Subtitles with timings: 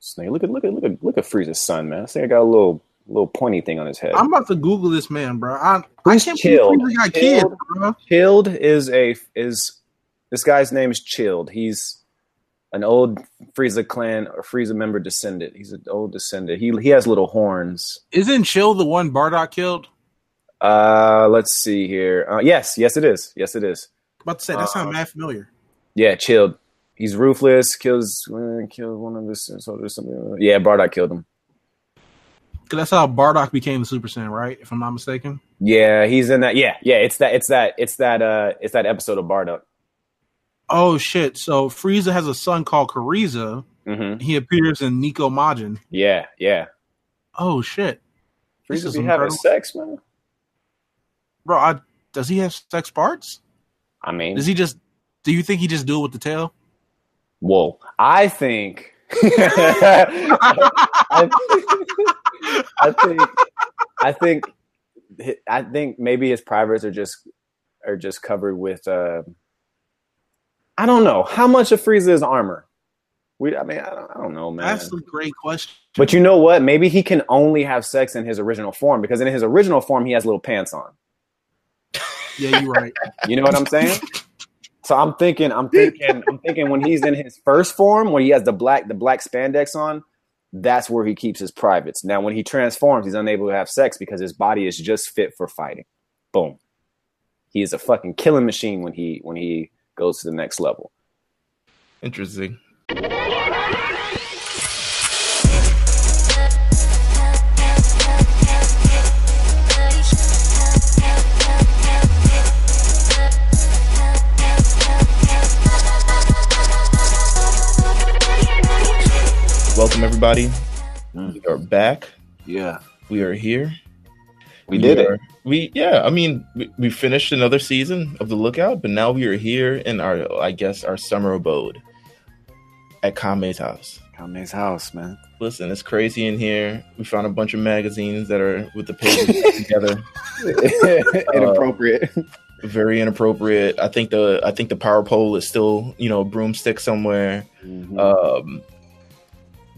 [0.00, 0.30] Snake.
[0.30, 2.02] Look at look at look at look at Frieza's son, man.
[2.02, 4.12] I think I got a little little pointy thing on his head.
[4.14, 5.54] I'm about to Google this man, bro.
[5.54, 6.78] I, I can't Chilled?
[6.78, 7.44] believe got kids,
[7.74, 7.96] bro.
[8.08, 9.80] Chilled is a is
[10.30, 11.50] this guy's name is Chilled.
[11.50, 11.96] He's
[12.72, 13.18] an old
[13.56, 15.56] Frieza clan or Frieza member descendant.
[15.56, 16.60] He's an old descendant.
[16.60, 17.98] He he has little horns.
[18.12, 19.88] Isn't Chill the one Bardock killed?
[20.60, 22.26] Uh, let's see here.
[22.30, 23.32] Uh, yes, yes, it is.
[23.36, 23.88] Yes, it is.
[24.22, 25.48] about to say that sounds Uh, mad familiar.
[25.94, 26.58] Yeah, Chilled.
[26.98, 27.76] He's ruthless.
[27.76, 29.94] Kills uh, kills one of his soldiers.
[29.94, 30.36] Something.
[30.40, 31.24] Yeah, Bardock killed him.
[32.68, 34.58] Cause that's how Bardock became the Super Saiyan, right?
[34.60, 35.40] If I'm not mistaken.
[35.58, 36.54] Yeah, he's in that.
[36.56, 36.96] Yeah, yeah.
[36.96, 37.34] It's that.
[37.34, 37.74] It's that.
[37.78, 38.20] It's that.
[38.20, 39.62] Uh, it's that episode of Bardock.
[40.68, 41.38] Oh shit!
[41.38, 43.64] So Frieza has a son called Kuriza.
[43.86, 45.78] hmm He appears in Neko Majin.
[45.88, 46.66] Yeah, yeah.
[47.38, 48.02] Oh shit,
[48.68, 49.36] This Frieza is be having incredible.
[49.36, 49.98] sex, man.
[51.46, 51.56] bro!
[51.56, 51.76] I,
[52.12, 53.40] does he have sex parts?
[54.02, 54.76] I mean, Does he just?
[55.24, 56.52] Do you think he just do it with the tail?
[57.40, 57.78] Whoa.
[57.98, 58.92] I think.
[59.10, 60.50] I,
[62.80, 63.20] I think.
[64.00, 64.44] I think.
[65.48, 67.28] I think maybe his privates are just
[67.86, 68.86] are just covered with.
[68.86, 69.22] Uh,
[70.76, 72.66] I don't know how much of Frieza is armor.
[73.40, 74.66] We, I mean, I don't, I don't know, man.
[74.66, 75.72] That's a great question.
[75.96, 76.62] But you know what?
[76.62, 80.06] Maybe he can only have sex in his original form because in his original form
[80.06, 80.90] he has little pants on.
[82.38, 82.92] yeah, you're right.
[83.26, 84.00] You know what I'm saying?
[84.88, 88.30] So I'm thinking, I'm thinking, I'm thinking when he's in his first form, when he
[88.30, 90.02] has the black, the black spandex on,
[90.50, 92.04] that's where he keeps his privates.
[92.04, 95.34] Now, when he transforms, he's unable to have sex because his body is just fit
[95.36, 95.84] for fighting.
[96.32, 96.58] Boom.
[97.52, 100.90] He is a fucking killing machine when he when he goes to the next level.
[102.00, 102.58] Interesting.
[120.20, 120.48] Everybody.
[121.14, 121.32] Mm.
[121.34, 122.08] We are back.
[122.44, 123.72] Yeah, We are here.
[124.66, 125.20] we did are- it.
[125.44, 129.26] We yeah, I mean, we, we finished another season of the Lookout, but now we
[129.26, 131.80] are here in our, I guess, our summer abode
[133.04, 134.00] at Kame's house.
[134.16, 135.16] Kame's house, man.
[135.40, 136.84] Listen, it's crazy in here.
[136.98, 140.02] We found a bunch of magazines that are with the pages together.
[141.32, 142.10] Inappropriate.
[142.64, 143.78] Very inappropriate.
[143.78, 147.46] I think the I think the power pole is still you know a broomstick somewhere.
[147.64, 147.96] Mhm.
[148.00, 148.62] Um,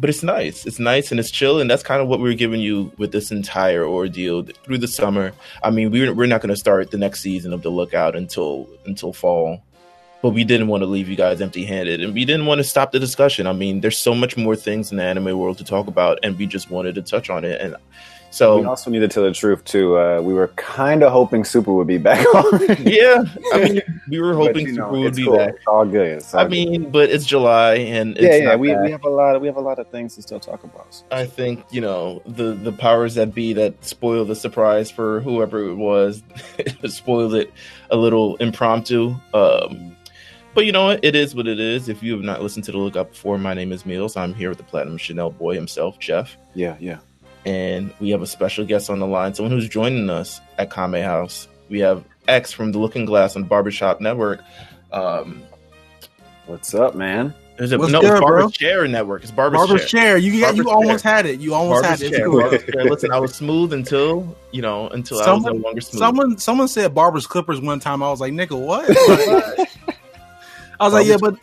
[0.00, 0.64] but it's nice.
[0.64, 3.30] It's nice and it's chill, and that's kind of what we're giving you with this
[3.30, 5.32] entire ordeal through the summer.
[5.62, 8.66] I mean, we're we're not going to start the next season of the Lookout until
[8.86, 9.62] until fall,
[10.22, 12.92] but we didn't want to leave you guys empty-handed, and we didn't want to stop
[12.92, 13.46] the discussion.
[13.46, 16.38] I mean, there's so much more things in the anime world to talk about, and
[16.38, 17.60] we just wanted to touch on it.
[17.60, 17.76] And
[18.38, 19.98] we also need to tell the truth too.
[19.98, 22.60] Uh, we were kind of hoping Super would be back on.
[22.86, 25.36] yeah, I mean, we were hoping you know, Super would be cool.
[25.36, 25.54] back.
[25.54, 26.18] It's all good.
[26.18, 26.50] It's all I good.
[26.50, 28.56] mean, but it's July, and it's yeah, yeah.
[28.56, 29.34] We, we have a lot.
[29.36, 30.94] Of, we have a lot of things to still talk about.
[30.94, 31.04] So.
[31.10, 35.68] I think you know the the powers that be that spoiled the surprise for whoever
[35.68, 36.22] it was,
[36.86, 37.52] spoiled it
[37.90, 39.14] a little impromptu.
[39.34, 39.96] Um,
[40.54, 41.04] but you know what?
[41.04, 41.88] It is what it is.
[41.88, 44.16] If you have not listened to the Lookout before, my name is Meelz.
[44.16, 46.98] I'm here with the Platinum Chanel boy himself, Jeff, Yeah, yeah.
[47.46, 50.94] And we have a special guest on the line, someone who's joining us at Kame
[51.02, 51.48] House.
[51.68, 54.40] We have X from the Looking Glass on Barbershop Network.
[54.92, 55.42] Um,
[56.46, 57.32] What's up, man?
[57.58, 58.28] is it What's no good, it's bro?
[58.38, 59.22] Barber's Chair Network?
[59.22, 60.14] It's Barber's, Barber's Chair.
[60.14, 60.16] chair.
[60.16, 60.40] You.
[60.40, 61.12] Barber's You almost chair.
[61.14, 61.40] had it.
[61.40, 62.24] You almost Barber's had it.
[62.24, 62.84] Cool.
[62.90, 65.98] Listen, I was smooth until you know until I Someone- was no longer smooth.
[66.00, 68.02] Someone, someone said Barber's Clippers one time.
[68.02, 68.86] I was like, "Nigga, what?"
[70.80, 71.36] I was like, "Yeah, but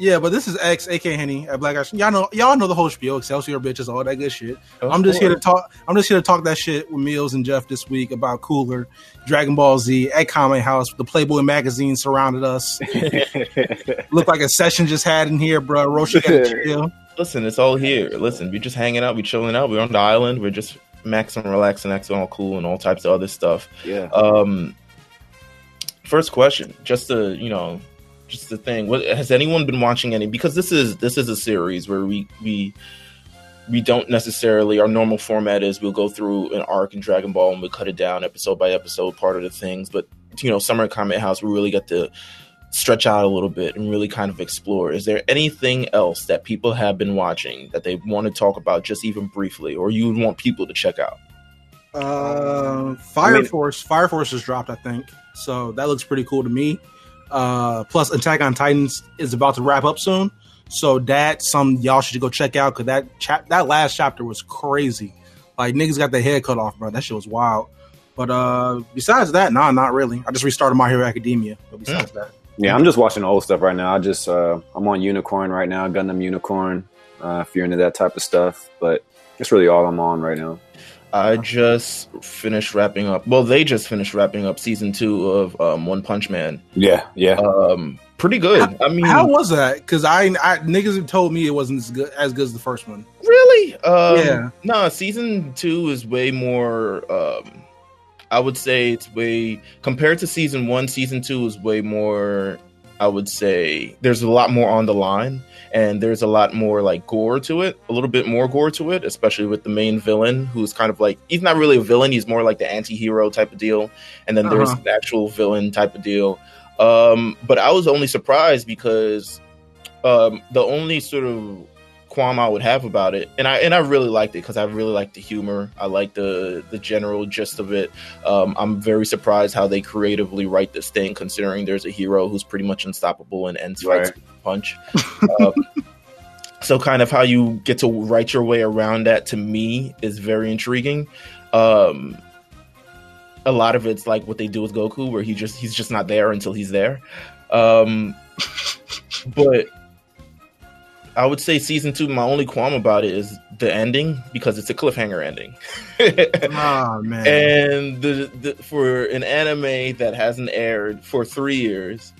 [0.00, 1.92] yeah, but this is X, aka Henny at Black Ash.
[1.92, 4.56] Y'all know, y'all know the whole spiel, Excelsior bitches, all that good shit.
[4.80, 5.70] Of I'm just here to talk.
[5.86, 8.88] I'm just here to talk that shit with Meelz and Jeff this week about Cooler,
[9.26, 10.86] Dragon Ball Z, at Kame House.
[10.96, 12.80] The Playboy magazine surrounded us.
[14.10, 15.86] Looked like a session just had in here, bro.
[15.86, 16.90] Roshi got chill.
[17.18, 18.08] Listen, it's all here.
[18.08, 19.68] Listen, we're just hanging out, we chilling out.
[19.68, 20.40] We're on the island.
[20.40, 23.68] We're just maxing, relaxing, acting all cool, and all types of other stuff.
[23.84, 24.08] yeah.
[24.14, 24.74] Um,
[26.04, 27.80] first question, just to you know,
[28.30, 28.86] just the thing.
[28.86, 30.26] What has anyone been watching any?
[30.26, 32.72] Because this is this is a series where we we
[33.68, 37.52] we don't necessarily our normal format is we'll go through an arc in Dragon Ball
[37.52, 39.88] and we cut it down episode by episode, part of the things.
[39.90, 40.08] But
[40.38, 42.10] you know, Summer Kame House, we really get to
[42.72, 44.92] stretch out a little bit and really kind of explore.
[44.92, 48.84] Is there anything else that people have been watching that they want to talk about,
[48.84, 51.18] just even briefly, or you would want people to check out?
[51.92, 55.06] Uh, Fire I mean- Force, Fire Force has dropped, I think.
[55.34, 56.78] So that looks pretty cool to me.
[57.30, 60.30] Uh, plus, Attack on Titans is about to wrap up soon.
[60.68, 64.40] So that some y'all should go check out because that chap that last chapter was
[64.40, 65.12] crazy.
[65.58, 66.90] Like niggas got their head cut off, bro.
[66.90, 67.68] That shit was wild.
[68.14, 70.22] But uh, besides that, nah, not really.
[70.26, 71.58] I just restarted My Hero Academia.
[71.70, 73.94] But besides that, Yeah, I'm just watching old stuff right now.
[73.94, 76.88] I just uh, I'm on Unicorn right now, Gundam Unicorn.
[77.20, 79.04] Uh, if you're into that type of stuff, but
[79.38, 80.58] that's really all I'm on right now.
[81.12, 83.26] I just finished wrapping up.
[83.26, 86.62] Well, they just finished wrapping up season two of um, One Punch Man.
[86.74, 87.34] Yeah, yeah.
[87.34, 88.60] Um, pretty good.
[88.60, 89.76] How, I mean, how was that?
[89.76, 92.58] Because I, I niggas have told me it wasn't as good as good as the
[92.58, 93.04] first one.
[93.24, 93.74] really?
[93.76, 94.50] Um, Yeah.
[94.64, 97.10] No, season two is way more.
[97.10, 97.62] Um,
[98.30, 100.86] I would say it's way compared to season one.
[100.88, 102.58] Season two is way more.
[103.00, 105.42] I would say there's a lot more on the line,
[105.72, 107.78] and there's a lot more like gore to it.
[107.88, 111.00] A little bit more gore to it, especially with the main villain, who's kind of
[111.00, 112.12] like he's not really a villain.
[112.12, 113.90] He's more like the anti-hero type of deal,
[114.26, 114.80] and then there's Uh-huh.
[114.84, 116.38] an actual villain type of deal.
[116.78, 119.40] Um, but I was only surprised because
[120.02, 121.66] um, the only sort of
[122.10, 124.64] qualm I would have about it, and I and I really liked it because I
[124.64, 125.70] really liked the humor.
[125.78, 127.90] I like the the general gist of it.
[128.26, 132.44] Um, I'm very surprised how they creatively write this thing, considering there's a hero who's
[132.44, 134.14] pretty much unstoppable and ends fights Right.
[134.16, 134.76] with a punch.
[135.40, 135.54] um,
[136.60, 140.18] so, kind of how you get to write your way around that to me is
[140.18, 141.06] very intriguing.
[141.52, 142.18] Um,
[143.46, 145.90] a lot of it's like what they do with Goku, where he just he's just
[145.90, 147.00] not there until he's there.
[147.50, 148.14] Um,
[149.34, 149.66] but
[151.16, 152.08] I would say season two.
[152.08, 155.54] My only qualm about it is the ending because it's a cliffhanger ending.
[156.52, 157.26] Oh man.
[157.26, 162.12] and the, the for an anime that hasn't aired for three years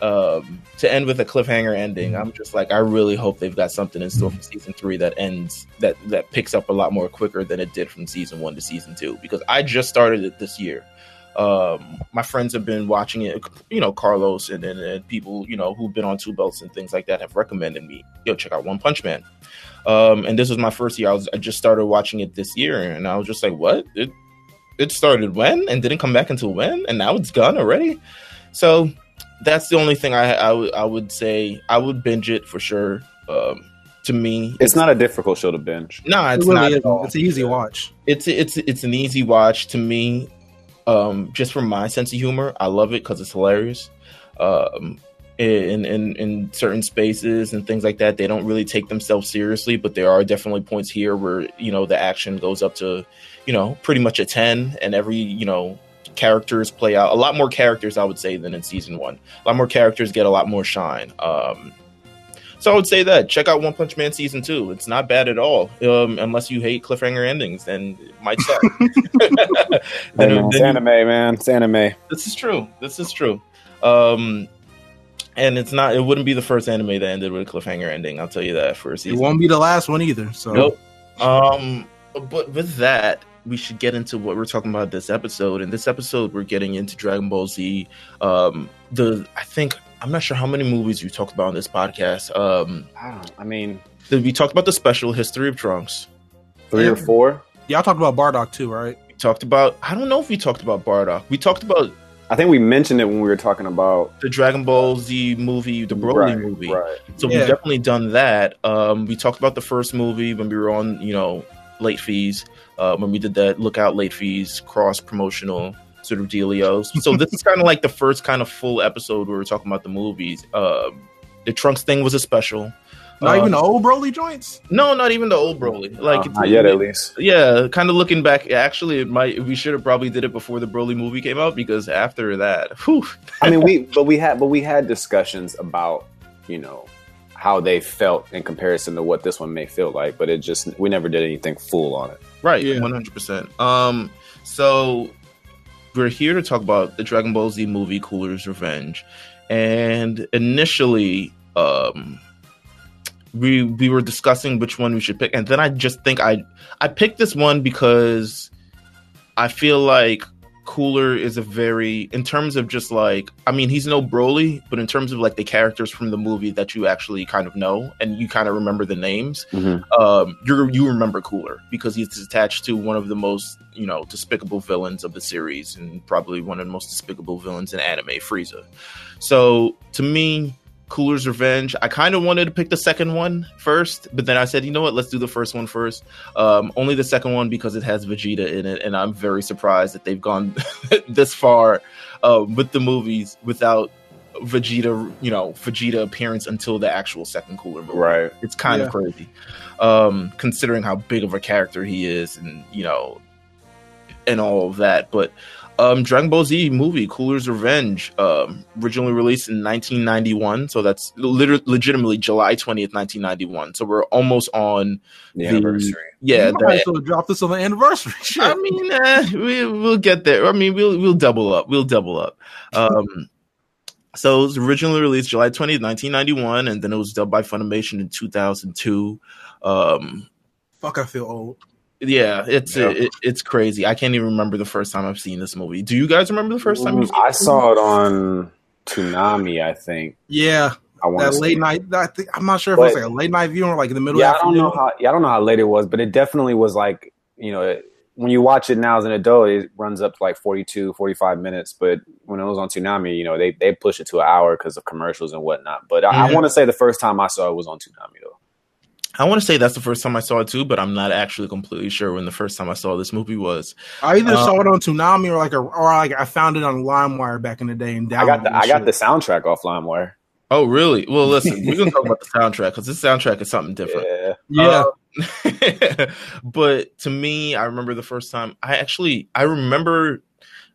[0.00, 3.70] um to end with a cliffhanger ending i'm just like i really hope they've got
[3.72, 7.08] something in store for season three that ends that that picks up a lot more
[7.08, 10.38] quicker than it did from season one to season two because i just started it
[10.38, 10.84] this year
[11.38, 15.56] um my friends have been watching it you know carlos and, and, and people you
[15.56, 18.52] know who've been on two belts and things like that have recommended me yo check
[18.52, 19.22] out one punch man
[19.86, 21.08] um, and this was my first year.
[21.08, 23.86] I was I just started watching it this year, and I was just like, "What?
[23.94, 24.10] It
[24.78, 27.98] it started when and didn't come back until when, and now it's gone already."
[28.52, 28.90] So
[29.44, 33.00] that's the only thing I I would say I would binge it for sure.
[33.30, 33.64] Um,
[34.04, 36.02] to me, It's not a difficult show to binge.
[36.04, 36.72] no, it it's really not.
[36.72, 37.04] At all.
[37.04, 37.94] It's an easy watch.
[38.06, 40.28] It's it's it's an easy watch to me.
[40.88, 43.90] Um, just from my sense of humor, I love it because it's hilarious.
[44.40, 44.98] Um,
[45.36, 49.76] in in in certain spaces and things like that, they don't really take themselves seriously,
[49.76, 53.04] but there are definitely points here where you know the action goes up to,
[53.46, 55.78] you know, pretty much a ten, and every you know
[56.16, 59.18] characters play out a lot more characters, I would say, than in season one.
[59.44, 61.12] A lot more characters get a lot more shine.
[61.18, 61.72] Um,
[62.58, 64.70] so I would say that check out One Punch Man season two.
[64.72, 68.62] It's not bad at all, um, unless you hate cliffhanger endings, then it might suck.
[69.20, 69.80] Hey,
[70.14, 71.34] Then- man, it's then you- anime, man.
[71.34, 71.92] It's anime.
[72.10, 72.68] this is true.
[72.80, 73.40] This is true.
[73.82, 74.48] Um,
[75.36, 75.94] and it's not.
[75.94, 78.18] It wouldn't be the first anime that ended with a cliffhanger ending.
[78.18, 79.18] I'll tell you that for a season.
[79.18, 80.32] It won't be the last one either.
[80.32, 80.78] So Nope.
[81.20, 81.86] Um,
[82.28, 85.62] but with that, we should get into what we're talking about this episode.
[85.62, 87.86] In this episode, we're getting into Dragon Ball Z.
[88.20, 91.68] Um, the I think I'm not sure how many movies you talked about on this
[91.68, 92.34] podcast.
[92.36, 93.30] Um, I don't.
[93.38, 93.80] I mean,
[94.10, 96.06] we talked about the special history of Trunks.
[96.70, 97.42] three or four.
[97.68, 98.98] y'all talked about Bardock too, right?
[99.08, 99.76] We talked about.
[99.82, 101.24] I don't know if we talked about Bardock.
[101.28, 101.90] We talked about
[102.30, 105.86] I think we mentioned it when we were talking about the Dragon Ball Z movie,
[105.86, 106.70] the Broly right, movie.
[106.70, 106.98] Right.
[107.16, 107.38] So Yeah.
[107.38, 108.56] we've definitely done that.
[108.64, 111.42] Um, we talked about the first movie when we were on, you know,
[111.80, 112.44] late fees.
[112.78, 115.74] Uh, when we did that lookout late fees cross promotional
[116.08, 116.86] sort of dealios.
[117.02, 119.66] So this is kind of like the first kind of full episode where we're talking
[119.70, 120.46] about the movies.
[120.54, 121.08] Um,
[121.46, 122.72] the Trunks thing was a special.
[123.20, 124.60] Not Um, even the old Broly joints.
[124.70, 125.98] No, not even the old Broly.
[125.98, 127.14] Like Uh, not yet, at least.
[127.18, 128.48] yeah, kind of looking back.
[128.50, 129.42] Actually, it might.
[129.44, 132.78] We should have probably did it before the Broly movie came out because after that,
[132.84, 133.04] whew,
[133.42, 136.06] I mean, we but we had but we had discussions about
[136.46, 136.86] you know
[137.34, 140.68] how they felt in comparison to what this one may feel like, but it just
[140.78, 142.20] we never did anything full on it.
[142.42, 142.78] Right, Yeah.
[142.80, 143.48] one hundred percent.
[143.60, 144.10] Um,
[144.44, 145.10] so
[145.94, 149.04] we're here to talk about the Dragon Ball Z movie Cooler's Revenge,
[149.50, 152.20] and initially, um,
[153.34, 156.44] we we were discussing which one we should pick, and then I just think I
[156.80, 158.50] I picked this one because
[159.36, 160.24] I feel like
[160.68, 164.78] Cooler is a very in terms of just like I mean he's no Broly, but
[164.78, 167.90] in terms of like the characters from the movie that you actually kind of know
[168.02, 169.46] and you kind of remember the names
[169.98, 174.04] um, you you remember Cooler because he's attached to one of the most you know
[174.10, 178.20] despicable villains of the series and probably one of the most despicable villains in anime,
[178.20, 178.62] Frieza.
[179.20, 180.54] So to me,
[180.88, 181.74] Cooler's Revenge.
[181.82, 184.70] I kind of wanted to pick the second one first, but then I said, you
[184.70, 186.02] know what, let's do the first one first.
[186.36, 189.94] Um, only the second one because it has Vegeta in it, and I'm very surprised
[189.94, 190.54] that they've gone
[191.08, 191.82] this far
[192.22, 193.90] uh, with the movies without
[194.42, 198.32] Vegeta, you know, Vegeta appearance until the actual second Cooler movie Right.
[198.40, 198.86] it's kind Yeah.
[198.86, 199.28] of crazy
[199.80, 203.20] um considering how big of a character he is and you know
[204.26, 205.32] and all of that but
[205.78, 210.68] Um, Dragon Ball Z movie, Cooler's Revenge, um, originally released in 1991.
[210.70, 213.74] So that's literally legitimately July 20th, 1991.
[213.74, 215.00] So we're almost on
[215.36, 215.94] The anniversary.
[216.20, 216.48] yeah.
[216.48, 218.12] you might the- as well drop this on the anniversary.
[218.22, 218.42] Shit.
[218.42, 220.46] I mean, eh, we, we'll get there.
[220.46, 221.68] I mean, we'll we'll double up.
[221.68, 222.38] We'll double up.
[222.72, 223.30] Um,
[224.16, 228.00] so it was originally released July 20th, 1991, and then it was dubbed by Funimation
[228.00, 229.20] in 2002.
[229.62, 230.28] Um,
[230.78, 231.58] Fuck, I feel old.
[232.00, 232.90] Yeah, it's Yeah.
[232.90, 233.86] It, it's crazy.
[233.86, 235.82] I can't even remember the first time I've seen this movie.
[235.82, 238.52] Do you guys remember the first time you I saw it on
[238.86, 240.16] Toonami, I think.
[240.28, 241.82] Yeah, I want that late night.
[241.92, 243.90] I think I'm not sure if it was like a late night viewing or like
[243.90, 244.20] in the middle.
[244.20, 244.92] Yeah, I don't the know how.
[244.98, 247.62] Yeah, I don't know how late it was, but it definitely was like you know
[247.62, 250.92] it, when you watch it now as an adult, it runs up to like 42,
[250.94, 251.72] 45 minutes.
[251.72, 254.56] But when it was on Toonami, you know they they push it to an hour
[254.56, 255.88] because of commercials and whatnot.
[255.88, 258.17] But I, I want to say the first time I saw it was on Toonami
[258.17, 258.17] though.
[259.18, 261.10] I want to say that's the first time I saw it too, but I'm not
[261.12, 263.74] actually completely sure when the first time I saw this movie was.
[264.02, 266.62] I either Um, saw it on Toonami or like a or like I found it
[266.62, 269.44] on LimeWire back in the day and downloaded I got the I got the soundtrack
[269.44, 270.12] off LimeWire.
[270.50, 271.04] Oh, really?
[271.08, 274.06] Well, listen, we're gonna talk about the soundtrack because this soundtrack is something different.
[274.08, 276.08] Yeah, Yeah, Um,
[276.44, 280.22] but to me, I remember the first time I actually I remember